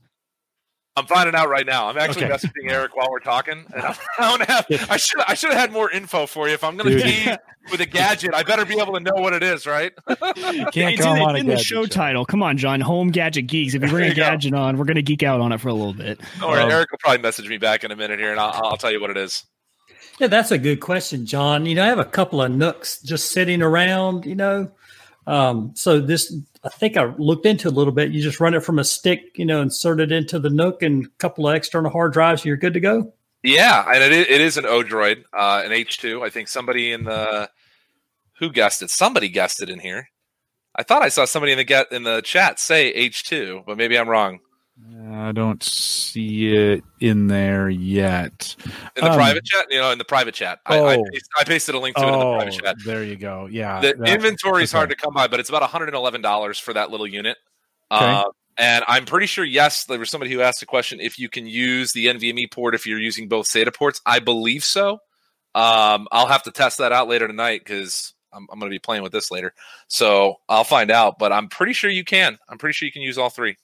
I'm 0.96 1.08
finding 1.08 1.34
out 1.34 1.50
right 1.50 1.66
now. 1.66 1.88
I'm 1.88 1.98
actually 1.98 2.26
Okay. 2.26 2.34
messaging 2.36 2.70
Eric 2.70 2.96
while 2.96 3.10
we're 3.10 3.20
talking, 3.20 3.66
and 3.74 3.84
I 3.84 3.96
don't 4.20 4.48
have. 4.48 4.68
I 4.90 4.98
should. 4.98 5.22
I 5.28 5.34
should 5.34 5.50
have 5.52 5.60
had 5.60 5.72
more 5.72 5.90
info 5.90 6.28
for 6.28 6.48
you. 6.48 6.54
If 6.54 6.64
I'm 6.64 6.78
going 6.78 6.92
to 6.92 6.98
Dude. 6.98 7.04
tease 7.04 7.38
with 7.72 7.82
a 7.82 7.86
gadget, 7.88 8.36
I 8.36 8.44
better 8.44 8.64
be 8.64 8.80
able 8.80 8.94
to 8.94 9.00
know 9.00 9.16
what 9.16 9.34
it 9.34 9.42
is, 9.42 9.66
right? 9.66 9.92
Can't 10.08 10.76
it's 10.76 11.02
come 11.02 11.18
in, 11.18 11.24
on 11.24 11.36
it's 11.36 11.38
a 11.38 11.40
in 11.40 11.46
the 11.48 11.52
gadget 11.54 11.66
show 11.66 11.86
title. 11.88 12.26
Come 12.26 12.44
on, 12.44 12.58
John. 12.58 12.80
Home 12.82 13.10
Gadget 13.10 13.48
Geeks. 13.48 13.74
If 13.74 13.82
you 13.82 13.88
bring 13.90 14.02
There 14.02 14.06
a 14.06 14.10
you 14.10 14.16
go. 14.16 14.22
gadget 14.22 14.54
on, 14.54 14.78
we're 14.78 14.86
gonna 14.86 15.02
geek 15.02 15.24
out 15.24 15.42
on 15.42 15.52
it 15.52 15.60
for 15.60 15.70
a 15.70 15.74
little 15.74 15.94
bit. 15.94 16.20
Don't 16.40 16.60
Um, 16.60 16.70
Eric 16.70 16.92
will 16.92 17.00
probably 17.00 17.22
message 17.24 17.50
me 17.50 17.58
back 17.58 17.84
in 17.84 17.90
a 17.90 17.96
minute 17.96 18.20
here, 18.20 18.30
and 18.32 18.40
I'll, 18.40 18.52
I'll 18.64 18.78
tell 18.78 18.92
you 18.92 19.02
what 19.02 19.10
it 19.10 19.18
is. 19.18 19.46
Yeah, 20.20 20.28
that's 20.28 20.52
a 20.52 20.60
good 20.60 20.80
question, 20.80 21.26
John. 21.26 21.66
You 21.66 21.74
know, 21.74 21.84
I 21.84 21.88
have 21.88 21.98
a 21.98 22.06
couple 22.06 22.40
of 22.40 22.52
NUCs 22.52 23.04
just 23.04 23.32
sitting 23.32 23.64
around, 23.64 24.26
you 24.28 24.36
know. 24.36 24.70
Um, 25.26 25.72
so 25.76 26.00
this 26.00 26.36
I 26.64 26.70
think 26.70 26.98
I 26.98 27.06
looked 27.18 27.46
into 27.46 27.68
a 27.68 27.72
little 27.72 27.94
bit. 27.94 28.12
You 28.12 28.22
just 28.22 28.40
run 28.40 28.54
it 28.54 28.64
from 28.64 28.80
a 28.80 28.84
stick, 28.84 29.32
you 29.36 29.46
know, 29.46 29.62
insert 29.62 30.00
it 30.00 30.12
into 30.12 30.40
the 30.40 30.50
NUC 30.50 30.82
and 30.82 31.06
a 31.06 31.10
couple 31.18 31.48
of 31.48 31.56
external 31.56 31.92
hard 31.92 32.14
drives, 32.14 32.46
you're 32.46 32.58
good 32.58 32.74
to 32.74 32.80
go. 32.80 33.14
Yeah, 33.44 33.86
and 33.94 34.02
it 34.02 34.14
is, 34.14 34.26
it 34.30 34.42
is 34.42 34.58
an 34.58 34.64
Odroid, 34.64 35.24
uh, 35.38 35.62
an 35.66 35.72
H2. 35.72 36.26
I 36.26 36.30
think 36.30 36.48
somebody 36.48 36.94
in 36.94 37.04
the 37.04 37.50
who 38.40 38.52
guessed 38.52 38.82
it. 38.82 38.90
Somebody 38.90 39.30
guessed 39.30 39.62
it 39.62 39.70
in 39.70 39.80
here. 39.80 40.10
I 40.76 40.84
thought 40.84 41.04
I 41.04 41.10
saw 41.10 41.26
somebody 41.26 41.52
in 41.52 41.58
the 41.58 41.64
get 41.64 41.92
in 41.92 42.04
the 42.04 42.22
chat 42.22 42.60
say 42.60 42.94
H2, 42.94 43.66
but 43.66 43.78
maybe 43.78 43.98
I'm 43.98 44.10
wrong. 44.10 44.40
I 45.24 45.32
don't 45.32 45.64
see 45.64 46.54
it 46.54 46.84
in 47.00 47.28
there 47.28 47.70
yet. 47.70 48.56
In 48.96 49.04
the 49.06 49.12
Um, 49.12 49.16
private 49.18 49.46
chat, 49.46 49.66
you 49.70 49.80
know, 49.80 49.92
in 49.92 49.98
the 49.98 50.04
private 50.06 50.34
chat, 50.36 50.60
I, 50.66 50.76
I, 50.78 50.96
Oh. 50.98 51.04
pasted, 51.12 51.30
I 51.40 51.44
pasted 51.46 51.76
a 51.76 51.80
link 51.80 51.96
to 51.96 52.04
it 52.04 52.08
in 52.08 52.20
the 52.20 52.26
Oh, 52.26 52.36
private 52.36 52.54
chat. 52.62 52.76
there 52.86 53.04
you 53.04 53.16
go. 53.16 53.48
Yeah, 53.50 53.80
The 53.80 53.94
that- 53.98 54.10
inventory 54.10 54.64
is 54.64 54.72
hard 54.72 54.90
to 54.90 54.96
come 54.96 55.14
by, 55.14 55.28
but 55.28 55.40
it's 55.40 55.50
about 55.50 55.62
$111 55.64 56.60
for 56.60 56.74
that 56.74 56.92
little 56.92 57.08
unit. 57.08 57.38
Okay. 57.92 58.06
Uh, 58.06 58.24
and 58.58 58.84
I'm 58.88 59.06
pretty 59.06 59.26
sure, 59.28 59.46
yes, 59.46 59.86
there 59.86 59.98
was 59.98 60.10
somebody 60.10 60.32
who 60.32 60.42
asked 60.42 60.62
a 60.62 60.66
question 60.66 61.00
if 61.00 61.18
you 61.18 61.30
can 61.30 61.48
use 61.48 61.94
the 61.94 62.08
NVMe 62.08 62.46
port 62.52 62.76
if 62.76 62.86
you're 62.86 63.00
using 63.00 63.28
both 63.28 63.48
SATA 63.48 63.74
ports. 63.74 64.02
I 64.06 64.20
believe 64.20 64.64
so. 64.64 65.00
Um, 65.56 66.08
I'll 66.12 66.28
have 66.28 66.44
to 66.44 66.52
test 66.52 66.80
that 66.80 66.92
out 66.92 67.08
later 67.08 67.28
tonight 67.28 67.62
because 67.64 68.14
I'm, 68.34 68.48
I'm 68.52 68.60
going 68.60 68.70
to 68.72 68.76
be 68.76 68.80
playing 68.80 69.04
with 69.04 69.12
this 69.12 69.32
later. 69.32 69.54
So 69.88 70.36
I'll 70.50 70.64
find 70.64 70.92
out, 70.92 71.18
but 71.20 71.32
I'm 71.32 71.48
pretty 71.48 71.74
sure 71.74 71.90
you 71.90 72.04
can. 72.04 72.38
I'm 72.50 72.58
pretty 72.58 72.74
sure 72.74 72.86
you 72.88 72.92
can 72.92 73.02
use 73.04 73.18
all 73.18 73.30
three. 73.30 73.56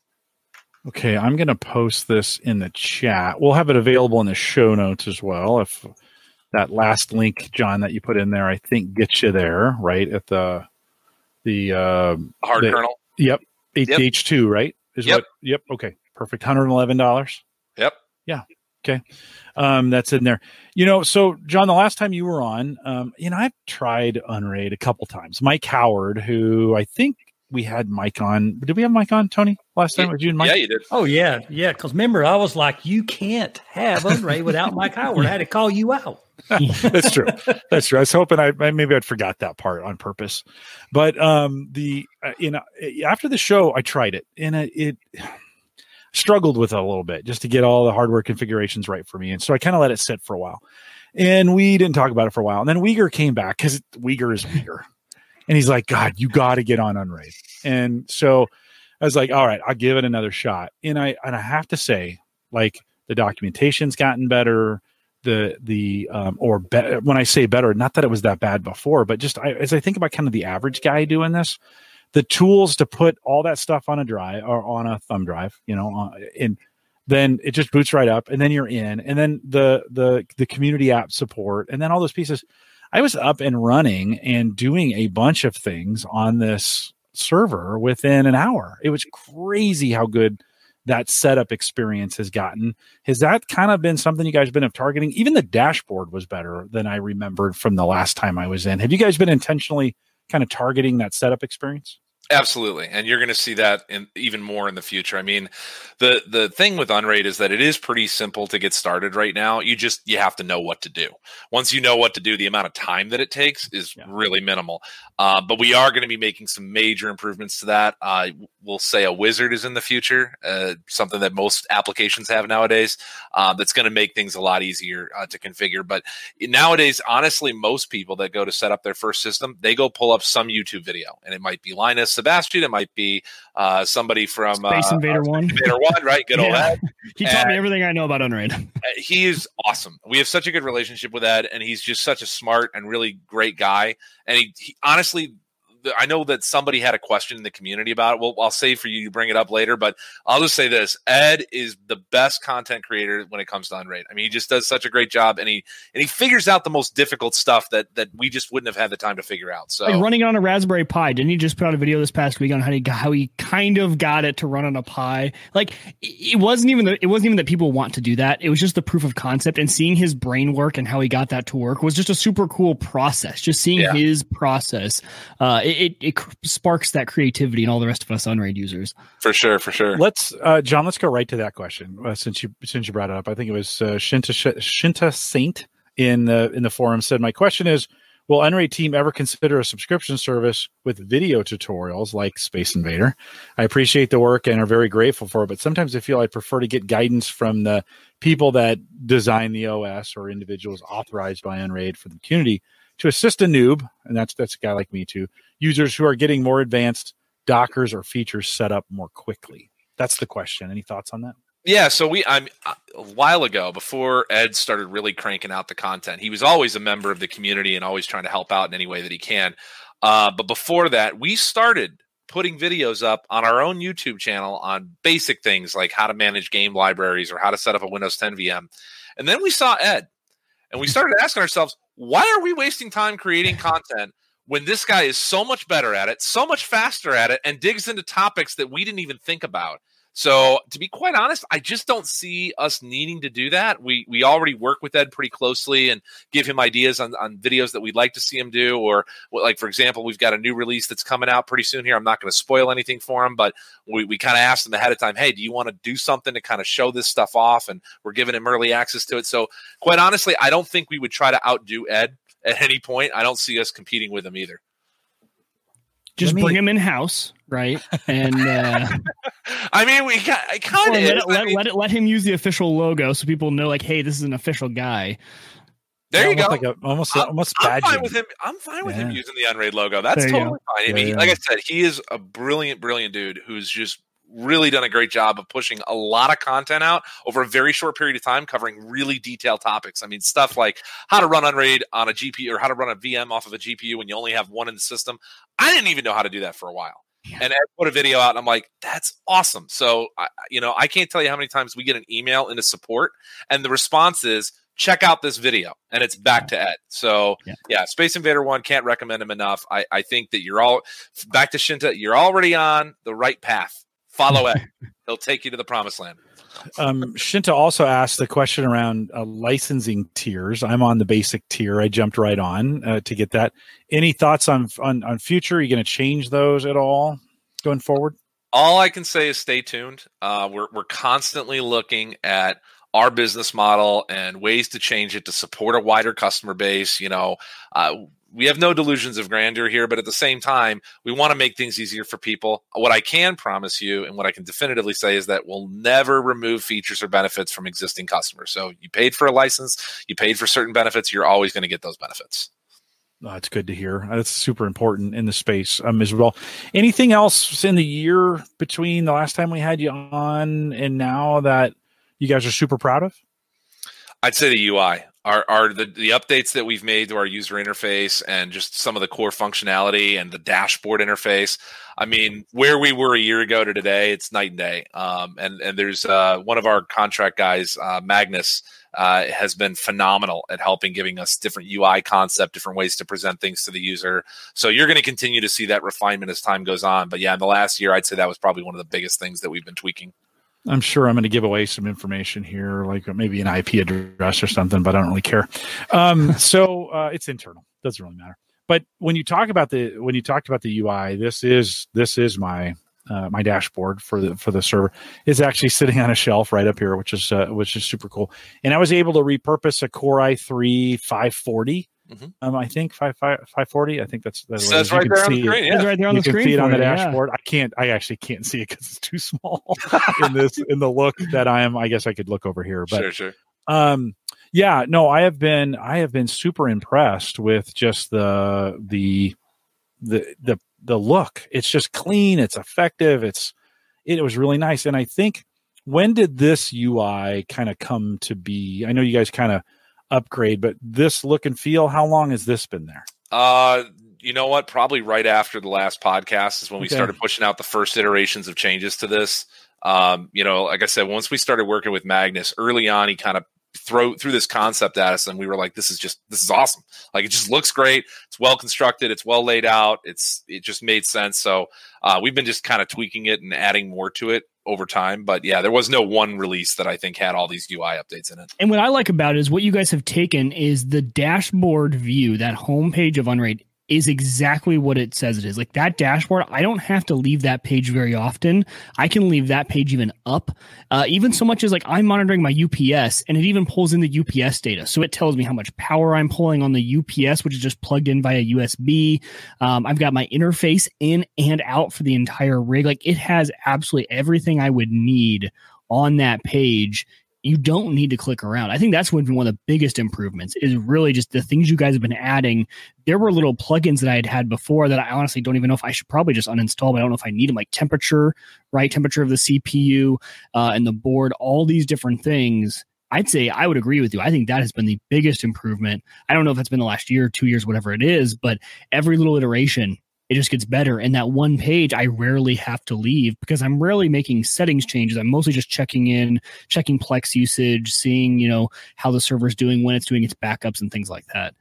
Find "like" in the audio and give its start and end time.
32.56-32.86, 55.68-55.88, 59.18-59.32, 62.54-62.80, 159.86-160.02, 165.54-165.74, 192.14-192.38, 204.74-204.92, 225.76-225.92, 247.96-248.12, 249.32-249.58, 273.68-273.82, 276.48-276.64, 281.16-281.30, 290.58-290.82, 298.46-298.72, 392.86-393.08, 450.66-450.84, 455.56-455.76, 457.14-457.24, 468.88-469.10, 475.58-475.74, 481.72-481.84, 492.86-493.06, 507.56-507.72, 531.10-531.26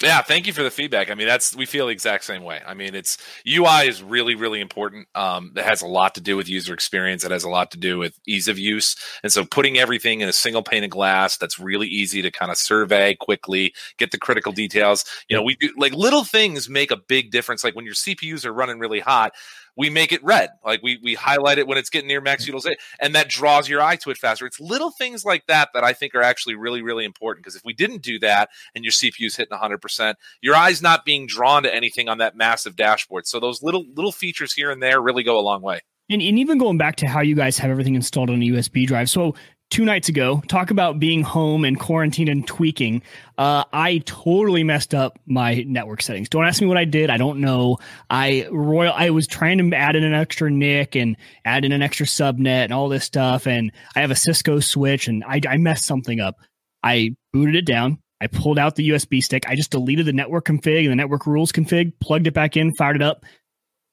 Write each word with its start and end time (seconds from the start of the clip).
Yeah, 0.00 0.22
thank 0.22 0.46
you 0.46 0.52
for 0.52 0.62
the 0.62 0.70
feedback. 0.70 1.10
I 1.10 1.14
mean, 1.14 1.26
that's 1.26 1.56
we 1.56 1.66
feel 1.66 1.86
the 1.86 1.92
exact 1.92 2.22
same 2.22 2.44
way. 2.44 2.60
I 2.64 2.72
mean, 2.72 2.94
it's 2.94 3.18
UI 3.48 3.88
is 3.88 4.00
really, 4.00 4.36
really 4.36 4.60
important. 4.60 5.08
Um, 5.16 5.52
it 5.56 5.64
has 5.64 5.82
a 5.82 5.88
lot 5.88 6.14
to 6.14 6.20
do 6.20 6.36
with 6.36 6.48
user 6.48 6.72
experience. 6.72 7.24
It 7.24 7.32
has 7.32 7.42
a 7.42 7.48
lot 7.48 7.72
to 7.72 7.78
do 7.78 7.98
with 7.98 8.16
ease 8.24 8.46
of 8.46 8.60
use, 8.60 8.94
and 9.24 9.32
so 9.32 9.44
putting 9.44 9.76
everything 9.76 10.20
in 10.20 10.28
a 10.28 10.32
single 10.32 10.62
pane 10.62 10.84
of 10.84 10.90
glass 10.90 11.36
that's 11.36 11.58
really 11.58 11.88
easy 11.88 12.22
to 12.22 12.30
kind 12.30 12.52
of 12.52 12.58
survey 12.58 13.16
quickly, 13.16 13.74
get 13.96 14.12
the 14.12 14.18
critical 14.18 14.52
details. 14.52 15.04
You 15.28 15.36
know, 15.36 15.42
we 15.42 15.56
do 15.56 15.70
like 15.76 15.92
little 15.94 16.22
things 16.22 16.68
make 16.68 16.92
a 16.92 16.96
big 16.96 17.32
difference. 17.32 17.64
Like 17.64 17.74
when 17.74 17.84
your 17.84 17.94
CPUs 17.94 18.44
are 18.46 18.52
running 18.52 18.78
really 18.78 19.00
hot, 19.00 19.32
we 19.78 19.88
make 19.88 20.12
it 20.12 20.22
red. 20.24 20.50
Like 20.64 20.82
we 20.82 20.98
we 21.02 21.14
highlight 21.14 21.58
it 21.58 21.66
when 21.66 21.78
it's 21.78 21.88
getting 21.88 22.08
near 22.08 22.20
max 22.20 22.46
utilization, 22.46 22.78
and 23.00 23.14
that 23.14 23.28
draws 23.28 23.68
your 23.68 23.80
eye 23.80 23.96
to 23.96 24.10
it 24.10 24.18
faster. 24.18 24.44
It's 24.44 24.60
little 24.60 24.90
things 24.90 25.24
like 25.24 25.46
that 25.46 25.70
that 25.72 25.84
I 25.84 25.92
think 25.92 26.14
are 26.14 26.22
actually 26.22 26.56
really 26.56 26.82
really 26.82 27.04
important 27.04 27.44
because 27.44 27.56
if 27.56 27.64
we 27.64 27.72
didn't 27.72 28.02
do 28.02 28.18
that 28.18 28.50
and 28.74 28.84
your 28.84 28.90
CPU's 28.90 29.36
hitting 29.36 29.52
100, 29.52 29.80
percent 29.80 30.18
your 30.42 30.56
eyes 30.56 30.82
not 30.82 31.04
being 31.04 31.26
drawn 31.26 31.62
to 31.62 31.74
anything 31.74 32.08
on 32.08 32.18
that 32.18 32.36
massive 32.36 32.74
dashboard. 32.74 33.26
So 33.26 33.38
those 33.38 33.62
little 33.62 33.86
little 33.94 34.12
features 34.12 34.52
here 34.52 34.70
and 34.70 34.82
there 34.82 35.00
really 35.00 35.22
go 35.22 35.38
a 35.38 35.40
long 35.40 35.62
way. 35.62 35.80
And, 36.10 36.22
and, 36.22 36.38
even 36.38 36.56
going 36.56 36.78
back 36.78 36.96
to 36.96 37.06
how 37.06 37.20
you 37.20 37.34
guys 37.34 37.58
have 37.58 37.70
everything 37.70 37.94
installed 37.94 38.30
on 38.30 38.36
a 38.42 38.46
USB 38.46 38.86
drive. 38.86 39.10
So 39.10 39.34
two 39.70 39.84
nights 39.84 40.08
ago, 40.08 40.42
talk 40.48 40.70
about 40.70 40.98
being 40.98 41.22
home 41.22 41.64
and 41.64 41.78
quarantine 41.78 42.28
and 42.28 42.46
tweaking. 42.46 43.02
Uh, 43.36 43.64
I 43.72 43.98
totally 44.06 44.64
messed 44.64 44.94
up 44.94 45.18
my 45.26 45.62
network 45.66 46.02
settings. 46.02 46.28
Don't 46.28 46.46
ask 46.46 46.60
me 46.60 46.66
what 46.66 46.78
I 46.78 46.84
did. 46.84 47.10
I 47.10 47.16
don't 47.16 47.40
know. 47.40 47.78
I 48.08 48.48
royal. 48.50 48.92
I 48.94 49.10
was 49.10 49.26
trying 49.26 49.58
to 49.58 49.76
add 49.76 49.96
in 49.96 50.04
an 50.04 50.14
extra 50.14 50.50
NIC 50.50 50.96
and 50.96 51.16
add 51.44 51.64
in 51.64 51.72
an 51.72 51.82
extra 51.82 52.06
subnet 52.06 52.64
and 52.64 52.72
all 52.72 52.88
this 52.88 53.04
stuff. 53.04 53.46
And 53.46 53.72
I 53.94 54.00
have 54.00 54.10
a 54.10 54.16
Cisco 54.16 54.60
switch, 54.60 55.08
and 55.08 55.22
I, 55.24 55.40
I 55.48 55.56
messed 55.58 55.84
something 55.84 56.20
up. 56.20 56.36
I 56.82 57.14
booted 57.32 57.56
it 57.56 57.66
down. 57.66 57.98
I 58.20 58.26
pulled 58.26 58.58
out 58.58 58.74
the 58.74 58.88
USB 58.90 59.22
stick. 59.22 59.48
I 59.48 59.54
just 59.54 59.70
deleted 59.70 60.06
the 60.06 60.12
network 60.12 60.46
config 60.46 60.82
and 60.82 60.90
the 60.90 60.96
network 60.96 61.26
rules 61.26 61.52
config, 61.52 61.92
plugged 62.00 62.26
it 62.26 62.34
back 62.34 62.56
in, 62.56 62.74
fired 62.74 62.96
it 62.96 63.02
up, 63.02 63.24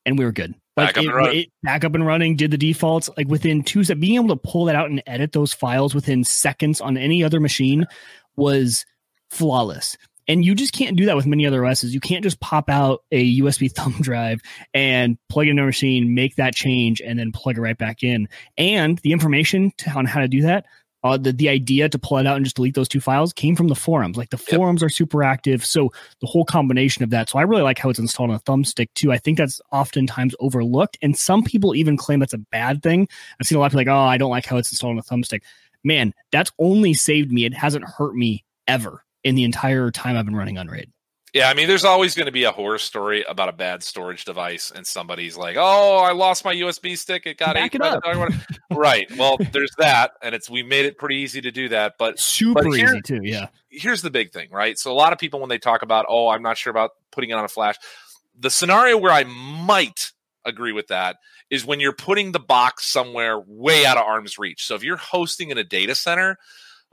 and 0.05 0.17
we 0.17 0.25
were 0.25 0.31
good. 0.31 0.55
Like 0.77 0.95
back 0.95 0.97
up, 0.97 1.03
it, 1.03 1.07
and 1.07 1.15
running. 1.15 1.39
It, 1.39 1.49
back 1.63 1.83
up 1.83 1.95
and 1.95 2.05
running, 2.05 2.35
did 2.35 2.51
the 2.51 2.57
defaults 2.57 3.09
like 3.17 3.27
within 3.27 3.63
two 3.63 3.83
seconds. 3.83 4.01
Being 4.01 4.15
able 4.15 4.29
to 4.29 4.35
pull 4.35 4.65
that 4.65 4.75
out 4.75 4.89
and 4.89 5.01
edit 5.07 5.31
those 5.31 5.53
files 5.53 5.95
within 5.95 6.23
seconds 6.23 6.81
on 6.81 6.97
any 6.97 7.23
other 7.23 7.39
machine 7.39 7.85
was 8.35 8.85
flawless. 9.29 9.97
And 10.27 10.43
you 10.43 10.55
just 10.55 10.73
can't 10.73 10.97
do 10.97 11.05
that 11.05 11.15
with 11.15 11.27
many 11.27 11.45
other 11.45 11.65
OSs. 11.65 11.93
You 11.93 11.99
can't 11.99 12.23
just 12.23 12.39
pop 12.39 12.69
out 12.69 13.03
a 13.11 13.39
USB 13.39 13.71
thumb 13.75 13.95
drive 14.01 14.41
and 14.73 15.17
plug 15.29 15.47
it 15.47 15.51
in 15.51 15.59
a 15.59 15.65
machine, 15.65 16.15
make 16.15 16.35
that 16.35 16.55
change, 16.55 17.01
and 17.01 17.17
then 17.19 17.31
plug 17.31 17.57
it 17.57 17.61
right 17.61 17.77
back 17.77 18.03
in. 18.03 18.27
And 18.57 18.97
the 18.99 19.11
information 19.11 19.71
to, 19.77 19.91
on 19.91 20.05
how 20.05 20.21
to 20.21 20.27
do 20.27 20.41
that 20.41 20.65
uh, 21.05 21.17
the, 21.17 21.31
the 21.31 21.47
idea 21.47 21.87
to 21.87 21.99
pull 21.99 22.17
it 22.17 22.25
out 22.25 22.35
and 22.35 22.43
just 22.43 22.55
delete 22.55 22.73
those 22.73 22.87
two 22.87 22.99
files 22.99 23.31
came 23.31 23.55
from 23.55 23.67
the 23.67 23.75
forums. 23.75 24.17
Like 24.17 24.31
the 24.31 24.39
forums 24.39 24.81
are 24.81 24.89
super 24.89 25.21
active. 25.23 25.63
So 25.63 25.93
the 26.19 26.25
whole 26.25 26.45
combination 26.45 27.03
of 27.03 27.11
that. 27.11 27.29
So 27.29 27.37
I 27.37 27.43
really 27.43 27.61
like 27.61 27.77
how 27.77 27.91
it's 27.91 27.99
installed 27.99 28.31
on 28.31 28.37
a 28.37 28.39
thumbstick 28.39 28.89
too. 28.95 29.11
I 29.11 29.19
think 29.19 29.37
that's 29.37 29.61
oftentimes 29.71 30.33
overlooked. 30.39 30.97
And 31.03 31.15
some 31.15 31.43
people 31.43 31.75
even 31.75 31.95
claim 31.95 32.19
that's 32.19 32.33
a 32.33 32.39
bad 32.39 32.81
thing. 32.81 33.07
I've 33.39 33.45
seen 33.45 33.55
a 33.55 33.59
lot 33.59 33.67
of 33.67 33.73
people 33.73 33.81
like, 33.81 33.95
oh, 33.95 34.09
I 34.09 34.17
don't 34.17 34.31
like 34.31 34.47
how 34.47 34.57
it's 34.57 34.71
installed 34.71 34.93
on 34.93 34.97
a 34.97 35.03
thumbstick. 35.03 35.41
Man, 35.83 36.11
that's 36.31 36.51
only 36.57 36.95
saved 36.95 37.31
me. 37.31 37.45
It 37.45 37.53
hasn't 37.53 37.85
hurt 37.85 38.15
me 38.15 38.43
ever 38.67 39.05
in 39.23 39.35
the 39.35 39.43
entire 39.43 39.91
time 39.91 40.17
I've 40.17 40.25
been 40.25 40.35
running 40.35 40.57
Unraid. 40.57 40.91
Yeah, 41.35 41.49
I 41.49 41.53
mean, 41.53 41.67
there's 41.67 41.83
always 41.83 42.15
going 42.15 42.27
to 42.27 42.31
be 42.31 42.45
a 42.45 42.51
horror 42.53 42.77
story 42.77 43.25
about 43.27 43.49
a 43.49 43.51
bad 43.51 43.83
storage 43.83 44.23
device, 44.23 44.71
and 44.73 44.87
somebody's 44.87 45.35
like, 45.35 45.57
"Oh, 45.59 45.97
I 45.97 46.13
lost 46.13 46.45
my 46.45 46.55
USB 46.55 46.97
stick. 46.97 47.25
It 47.25 47.37
got 47.37 47.55
Back 47.55 47.75
it 47.75 47.81
up. 47.81 48.01
right. 48.71 49.05
Well, 49.17 49.35
there's 49.51 49.75
that, 49.77 50.11
and 50.23 50.33
it's 50.33 50.49
we 50.49 50.63
made 50.63 50.85
it 50.85 50.97
pretty 50.97 51.17
easy 51.17 51.41
to 51.41 51.51
do 51.51 51.67
that, 51.67 51.95
but 51.99 52.21
super 52.21 52.63
but 52.63 52.71
here, 52.71 52.87
easy 52.87 53.01
too. 53.01 53.19
Yeah. 53.21 53.47
Here's 53.67 54.01
the 54.01 54.09
big 54.09 54.31
thing, 54.31 54.47
right? 54.49 54.79
So 54.79 54.93
a 54.93 54.95
lot 54.95 55.11
of 55.11 55.19
people 55.19 55.41
when 55.41 55.49
they 55.49 55.57
talk 55.57 55.81
about, 55.81 56.05
"Oh, 56.07 56.29
I'm 56.29 56.41
not 56.41 56.57
sure 56.57 56.71
about 56.71 56.91
putting 57.11 57.31
it 57.31 57.33
on 57.33 57.43
a 57.43 57.49
flash," 57.49 57.75
the 58.39 58.49
scenario 58.49 58.97
where 58.97 59.11
I 59.11 59.25
might 59.25 60.13
agree 60.45 60.71
with 60.71 60.87
that 60.87 61.17
is 61.49 61.65
when 61.65 61.81
you're 61.81 61.91
putting 61.91 62.31
the 62.31 62.39
box 62.39 62.85
somewhere 62.87 63.41
way 63.45 63.85
out 63.85 63.97
of 63.97 64.03
arm's 64.03 64.39
reach. 64.39 64.63
So 64.63 64.73
if 64.75 64.85
you're 64.85 64.95
hosting 64.95 65.49
in 65.49 65.57
a 65.57 65.65
data 65.65 65.95
center, 65.95 66.37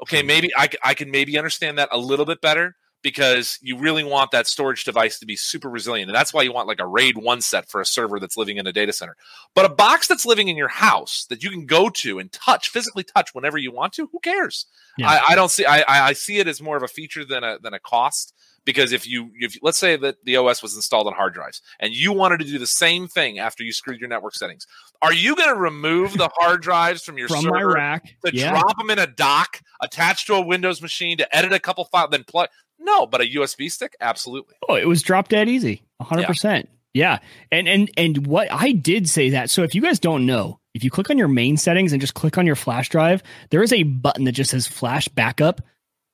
okay, 0.02 0.22
hmm. 0.22 0.26
maybe 0.26 0.50
I, 0.56 0.68
I 0.82 0.94
can 0.94 1.12
maybe 1.12 1.38
understand 1.38 1.78
that 1.78 1.90
a 1.92 1.98
little 1.98 2.26
bit 2.26 2.40
better 2.40 2.74
because 3.02 3.58
you 3.60 3.76
really 3.76 4.04
want 4.04 4.30
that 4.30 4.46
storage 4.46 4.84
device 4.84 5.18
to 5.18 5.26
be 5.26 5.36
super 5.36 5.68
resilient. 5.68 6.08
And 6.08 6.16
that's 6.16 6.32
why 6.32 6.42
you 6.42 6.52
want 6.52 6.68
like 6.68 6.80
a 6.80 6.86
RAID 6.86 7.18
1 7.18 7.40
set 7.40 7.68
for 7.68 7.80
a 7.80 7.86
server 7.86 8.20
that's 8.20 8.36
living 8.36 8.56
in 8.56 8.66
a 8.66 8.72
data 8.72 8.92
center. 8.92 9.16
But 9.54 9.64
a 9.64 9.68
box 9.68 10.06
that's 10.06 10.24
living 10.24 10.48
in 10.48 10.56
your 10.56 10.68
house 10.68 11.26
that 11.28 11.42
you 11.42 11.50
can 11.50 11.66
go 11.66 11.88
to 11.90 12.18
and 12.18 12.30
touch, 12.32 12.68
physically 12.68 13.04
touch 13.04 13.34
whenever 13.34 13.58
you 13.58 13.72
want 13.72 13.92
to, 13.94 14.08
who 14.12 14.20
cares? 14.20 14.66
Yeah. 14.96 15.10
I, 15.10 15.30
I, 15.30 15.34
don't 15.34 15.50
see 15.50 15.64
I, 15.64 16.08
I 16.08 16.12
see 16.12 16.38
it 16.38 16.48
as 16.48 16.62
more 16.62 16.76
of 16.76 16.82
a 16.82 16.88
feature 16.88 17.24
than 17.24 17.42
a 17.42 17.58
than 17.58 17.74
a 17.74 17.80
cost 17.80 18.34
because 18.64 18.92
if 18.92 19.08
you 19.08 19.30
if 19.34 19.56
let's 19.62 19.78
say 19.78 19.96
that 19.96 20.16
the 20.24 20.36
OS 20.36 20.62
was 20.62 20.76
installed 20.76 21.06
on 21.06 21.14
hard 21.14 21.34
drives 21.34 21.62
and 21.80 21.92
you 21.92 22.12
wanted 22.12 22.38
to 22.40 22.44
do 22.44 22.58
the 22.58 22.66
same 22.66 23.08
thing 23.08 23.38
after 23.38 23.64
you 23.64 23.72
screwed 23.72 24.00
your 24.00 24.08
network 24.08 24.34
settings, 24.34 24.66
are 25.00 25.12
you 25.12 25.34
going 25.34 25.48
to 25.48 25.60
remove 25.60 26.16
the 26.16 26.30
hard 26.36 26.62
drives 26.62 27.02
from 27.02 27.18
your 27.18 27.28
from 27.28 27.42
server 27.42 27.52
my 27.52 27.62
rack 27.62 28.16
to 28.24 28.34
yeah. 28.34 28.50
drop 28.50 28.76
them 28.78 28.90
in 28.90 28.98
a 28.98 29.06
dock 29.06 29.60
attached 29.82 30.26
to 30.28 30.34
a 30.34 30.40
Windows 30.40 30.80
machine 30.80 31.16
to 31.18 31.36
edit 31.36 31.52
a 31.52 31.58
couple 31.58 31.84
files, 31.86 32.10
then 32.10 32.24
plug? 32.24 32.48
No, 32.82 33.06
but 33.06 33.20
a 33.20 33.24
USB 33.24 33.70
stick, 33.70 33.96
absolutely. 34.00 34.56
Oh, 34.68 34.74
it 34.74 34.88
was 34.88 35.02
drop 35.02 35.28
dead 35.28 35.48
easy, 35.48 35.82
hundred 36.00 36.22
yeah. 36.22 36.26
percent. 36.26 36.68
Yeah, 36.94 37.18
and 37.50 37.68
and 37.68 37.90
and 37.96 38.26
what 38.26 38.52
I 38.52 38.72
did 38.72 39.08
say 39.08 39.30
that. 39.30 39.48
So 39.48 39.62
if 39.62 39.74
you 39.74 39.80
guys 39.80 39.98
don't 39.98 40.26
know, 40.26 40.58
if 40.74 40.84
you 40.84 40.90
click 40.90 41.08
on 41.10 41.16
your 41.16 41.28
main 41.28 41.56
settings 41.56 41.92
and 41.92 42.00
just 42.00 42.14
click 42.14 42.36
on 42.36 42.46
your 42.46 42.56
flash 42.56 42.88
drive, 42.88 43.22
there 43.50 43.62
is 43.62 43.72
a 43.72 43.84
button 43.84 44.24
that 44.24 44.32
just 44.32 44.50
says 44.50 44.66
flash 44.66 45.08
backup. 45.08 45.62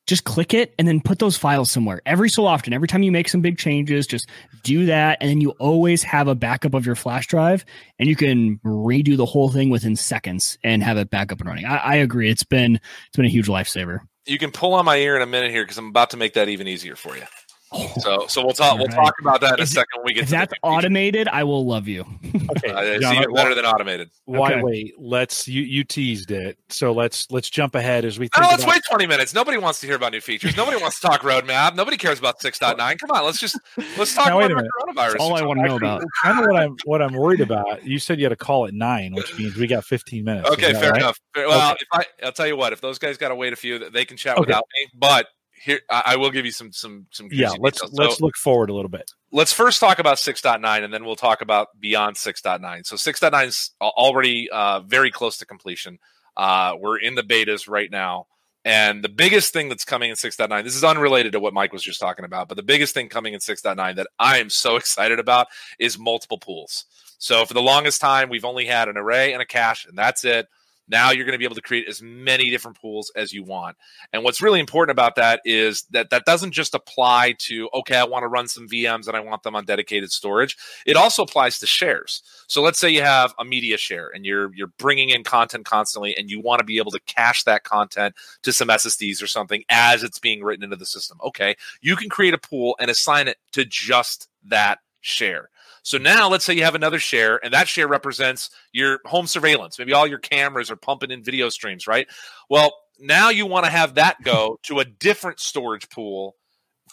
Just 0.09 0.25
click 0.25 0.55
it 0.55 0.75
and 0.79 0.89
then 0.89 1.01
put 1.01 1.21
those 1.21 1.37
files 1.37 1.71
somewhere. 1.71 2.01
Every 2.05 2.29
so 2.29 2.47
often, 2.47 2.73
every 2.73 2.89
time 2.89 3.05
you 3.05 3.13
make 3.13 3.29
some 3.29 3.41
big 3.41 3.59
changes, 3.59 4.07
just 4.07 4.29
do 4.65 4.87
that, 4.87 5.19
and 5.21 5.31
then 5.31 5.41
you 5.41 5.51
always 5.61 6.03
have 6.03 6.27
a 6.27 6.35
backup 6.35 6.75
of 6.75 6.85
your 6.85 6.97
flash 6.97 7.29
drive, 7.29 7.65
and 7.99 8.09
you 8.09 8.17
can 8.17 8.59
redo 8.65 9.17
the 9.17 9.27
whole 9.27 9.51
thing 9.51 9.71
within 9.71 9.95
seconds 9.95 10.59
and 10.65 10.83
have 10.83 10.97
it 10.97 11.11
back 11.11 11.31
up 11.31 11.39
and 11.41 11.49
running. 11.49 11.67
I, 11.67 11.77
I 11.77 11.95
agree. 11.97 12.29
It's 12.29 12.43
been 12.43 12.77
it's 12.77 13.17
been 13.17 13.27
a 13.27 13.31
huge 13.31 13.47
lifesaver 13.47 14.01
you 14.29 14.39
can 14.39 14.53
pull 14.53 14.75
on 14.75 14.85
my 14.85 14.97
ear 14.97 15.17
in 15.17 15.23
a 15.23 15.27
minute 15.27 15.51
here 15.51 15.65
because 15.65 15.79
I'm 15.79 15.89
about 15.89 16.11
to 16.11 16.17
make 16.17 16.35
that 16.35 16.49
even 16.49 16.69
easier 16.69 16.97
for 16.97 17.17
you. 17.17 17.23
So, 17.99 18.27
so 18.29 18.45
we'll 18.45 18.55
talk. 18.55 18.79
We'll 18.79 18.89
talk 18.89 19.15
about 19.21 19.41
that 19.41 19.55
in 19.55 19.63
if, 19.63 19.71
a 19.71 19.73
second 19.73 19.99
when 19.99 20.05
we 20.05 20.15
get. 20.15 20.25
If 20.25 20.31
that's 20.31 20.53
automated, 20.63 21.27
I 21.27 21.43
will 21.45 21.67
love 21.67 21.89
you. 21.89 22.03
okay, 22.57 22.71
uh, 22.71 22.81
it's 22.83 23.03
John, 23.03 23.17
even 23.17 23.35
better 23.35 23.55
than 23.55 23.65
automated. 23.65 24.11
Why 24.25 24.53
okay. 24.53 24.63
wait? 24.63 24.95
Let's 24.99 25.49
you 25.49 25.63
you 25.63 25.83
teased 25.85 26.31
it, 26.31 26.59
so 26.69 26.93
let's 26.93 27.31
let's 27.31 27.51
jump 27.51 27.75
ahead 27.75 28.05
as 28.05 28.19
we. 28.19 28.29
Think 28.29 28.45
oh, 28.45 28.49
let's 28.51 28.63
about- 28.63 28.77
wait 28.77 28.83
20 28.89 29.07
minutes. 29.07 29.35
Nobody 29.35 29.59
wants 29.59 29.81
to 29.81 29.87
hear 29.87 29.97
about 29.97 30.13
new 30.13 30.21
features. 30.21 30.57
Nobody 30.57 30.81
wants 30.81 31.01
to 31.01 31.09
talk 31.09 31.23
roadmap. 31.23 31.75
Nobody 31.75 31.97
cares 31.97 32.19
about 32.19 32.41
6.9. 32.41 32.77
Come 32.99 33.11
on, 33.11 33.25
let's 33.25 33.41
just 33.41 33.59
let's 33.97 34.15
talk 34.15 34.29
now, 34.29 34.41
about 34.41 34.51
coronavirus. 34.51 34.95
That's 34.95 35.15
all 35.17 35.37
I 35.37 35.43
want 35.43 35.59
to 35.59 35.67
know 35.67 35.77
about. 35.77 36.05
Kind 36.23 36.39
of 36.39 36.47
what 36.47 36.57
I'm 36.57 36.77
what 36.85 37.03
I'm 37.03 37.15
worried 37.15 37.41
about. 37.41 37.85
You 37.85 37.99
said 37.99 38.19
you 38.19 38.25
had 38.25 38.33
a 38.33 38.37
call 38.37 38.67
at 38.67 38.75
nine, 38.75 39.13
which 39.15 39.37
means 39.37 39.57
we 39.57 39.67
got 39.67 39.85
15 39.85 40.25
minutes. 40.25 40.49
Okay, 40.51 40.73
fair 40.75 40.93
right? 40.93 41.03
enough. 41.03 41.19
Well, 41.35 41.73
okay. 41.73 41.79
if 41.81 41.89
I, 41.93 42.05
I'll 42.25 42.33
tell 42.33 42.47
you 42.47 42.57
what. 42.57 42.73
If 42.73 42.81
those 42.81 42.99
guys 42.99 43.17
got 43.17 43.29
to 43.29 43.35
wait 43.35 43.53
a 43.53 43.57
few, 43.57 43.91
they 43.91 44.05
can 44.05 44.17
chat 44.17 44.37
okay. 44.39 44.47
without 44.47 44.65
me. 44.75 44.89
But 44.95 45.27
here 45.63 45.81
I 45.91 46.17
will 46.17 46.31
give 46.31 46.45
you 46.45 46.53
some 46.53 46.73
some 46.73 47.07
some 47.11 47.29
yeah. 47.31 47.51
Let's 47.59 47.81
details. 47.81 47.99
let's 47.99 48.19
so, 48.19 48.25
look 48.25 48.37
forward 48.37 48.71
a 48.71 48.75
little 48.75 48.89
bit. 48.89 49.11
Let's 49.31 49.53
first 49.53 49.81
talk 49.81 49.99
about 49.99 50.17
6.9 50.17 50.85
and 50.85 50.93
then 50.93 51.05
we'll 51.05 51.17
talk 51.17 51.43
about 51.43 51.69
beyond 51.79 52.17
6.9. 52.17 52.87
So 52.87 52.97
6.9 52.97 53.47
is 53.47 53.71
already 53.81 54.49
uh, 54.51 54.81
very 54.81 55.11
close 55.11 55.37
to 55.39 55.47
completion. 55.47 55.99
Uh, 56.37 56.75
we're 56.81 56.99
in 56.99 57.15
the 57.15 57.23
betas 57.23 57.69
right 57.69 57.91
now. 57.91 58.27
And 58.65 59.03
the 59.03 59.09
biggest 59.09 59.53
thing 59.53 59.69
that's 59.69 59.85
coming 59.85 60.11
in 60.11 60.17
6.9, 60.17 60.65
this 60.65 60.75
is 60.75 60.85
unrelated 60.85 61.33
to 61.33 61.41
what 61.41 61.55
Mike 61.55 61.73
was 61.73 61.83
just 61.83 62.01
talking 62.01 62.25
about, 62.25 62.49
but 62.49 62.57
the 62.57 62.63
biggest 62.63 62.93
thing 62.93 63.09
coming 63.09 63.33
in 63.33 63.41
6.9 63.41 63.97
that 63.97 64.09
I 64.19 64.39
am 64.39 64.51
so 64.51 64.77
excited 64.77 65.19
about 65.19 65.47
is 65.79 65.99
multiple 65.99 66.39
pools. 66.39 66.85
So 67.19 67.45
for 67.45 67.55
the 67.55 67.63
longest 67.63 68.01
time, 68.01 68.29
we've 68.29 68.45
only 68.45 68.67
had 68.67 68.89
an 68.89 68.97
array 68.97 69.33
and 69.33 69.43
a 69.43 69.47
cache, 69.47 69.87
and 69.87 69.97
that's 69.97 70.25
it. 70.25 70.49
Now 70.89 71.11
you're 71.11 71.25
going 71.25 71.33
to 71.33 71.39
be 71.39 71.45
able 71.45 71.55
to 71.57 71.63
create 71.63 71.89
as 71.89 72.03
many 72.03 72.51
different 72.51 72.81
pools 72.81 73.13
as 73.15 73.33
you 73.33 73.43
want. 73.43 73.77
And 74.13 74.25
what's 74.25 74.41
really 74.41 74.61
important 74.61 74.93
about 74.93 75.17
that 75.17 75.41
is 75.45 75.83
that 75.91 76.11
that 76.11 76.25
doesn't 76.25 76.53
just 76.53 76.75
apply 76.75 77.35
to, 77.41 77.69
okay, 77.75 77.97
I 77.97 78.05
want 78.05 78.23
to 78.23 78.29
run 78.29 78.49
some 78.49 78.69
VMs 78.69 79.07
and 79.07 79.17
I 79.17 79.21
want 79.21 79.43
them 79.43 79.55
on 79.55 79.65
dedicated 79.65 80.11
storage. 80.11 80.57
It 80.87 80.97
also 80.97 81.23
applies 81.23 81.59
to 81.59 81.67
shares. 81.67 82.23
So 82.47 82.63
let's 82.63 82.79
say 82.79 82.89
you 82.91 83.03
have 83.03 83.35
a 83.39 83.45
media 83.45 83.77
share 83.77 84.11
and 84.15 84.25
you're 84.25 84.55
you're 84.55 84.73
bringing 84.79 85.11
in 85.11 85.25
content 85.25 85.65
constantly 85.65 86.17
and 86.17 86.31
you 86.31 86.41
want 86.41 86.61
to 86.61 86.65
be 86.65 86.79
able 86.79 86.91
to 86.93 87.01
cache 87.07 87.45
that 87.45 87.65
content 87.65 88.15
to 88.43 88.53
some 88.53 88.69
SSDs 88.69 89.23
or 89.23 89.27
something 89.27 89.65
as 89.69 90.03
it's 90.03 90.19
being 90.19 90.43
written 90.43 90.65
into 90.65 90.77
the 90.77 90.87
system. 90.87 91.19
Okay, 91.25 91.57
you 91.81 91.97
can 91.97 92.09
create 92.09 92.35
a 92.35 92.39
pool 92.39 92.77
and 92.81 92.91
assign 92.91 93.29
it 93.29 93.37
to 93.53 93.65
just 93.65 94.29
that 94.45 94.79
share. 95.01 95.51
So 95.83 95.99
now 95.99 96.29
let's 96.29 96.45
say 96.45 96.55
you 96.55 96.65
have 96.65 96.75
another 96.75 96.99
share 96.99 97.43
and 97.45 97.53
that 97.55 97.69
share 97.69 97.89
represents 97.89 98.51
your 98.73 99.01
home 99.05 99.27
surveillance. 99.27 99.79
Maybe 99.79 99.93
all 99.93 100.07
your 100.07 100.19
cameras 100.19 100.71
are 100.71 100.77
pumping 100.77 101.11
in 101.11 101.23
video 101.23 101.49
streams, 101.49 101.87
right? 101.87 102.07
Well, 102.49 102.75
now 103.01 103.31
you 103.31 103.47
want 103.47 103.65
to 103.65 103.71
have 103.71 103.95
that 103.95 104.23
go 104.23 104.59
to 104.65 104.81
a 104.81 104.85
different 104.85 105.41
storage 105.41 105.89
pool 105.89 106.37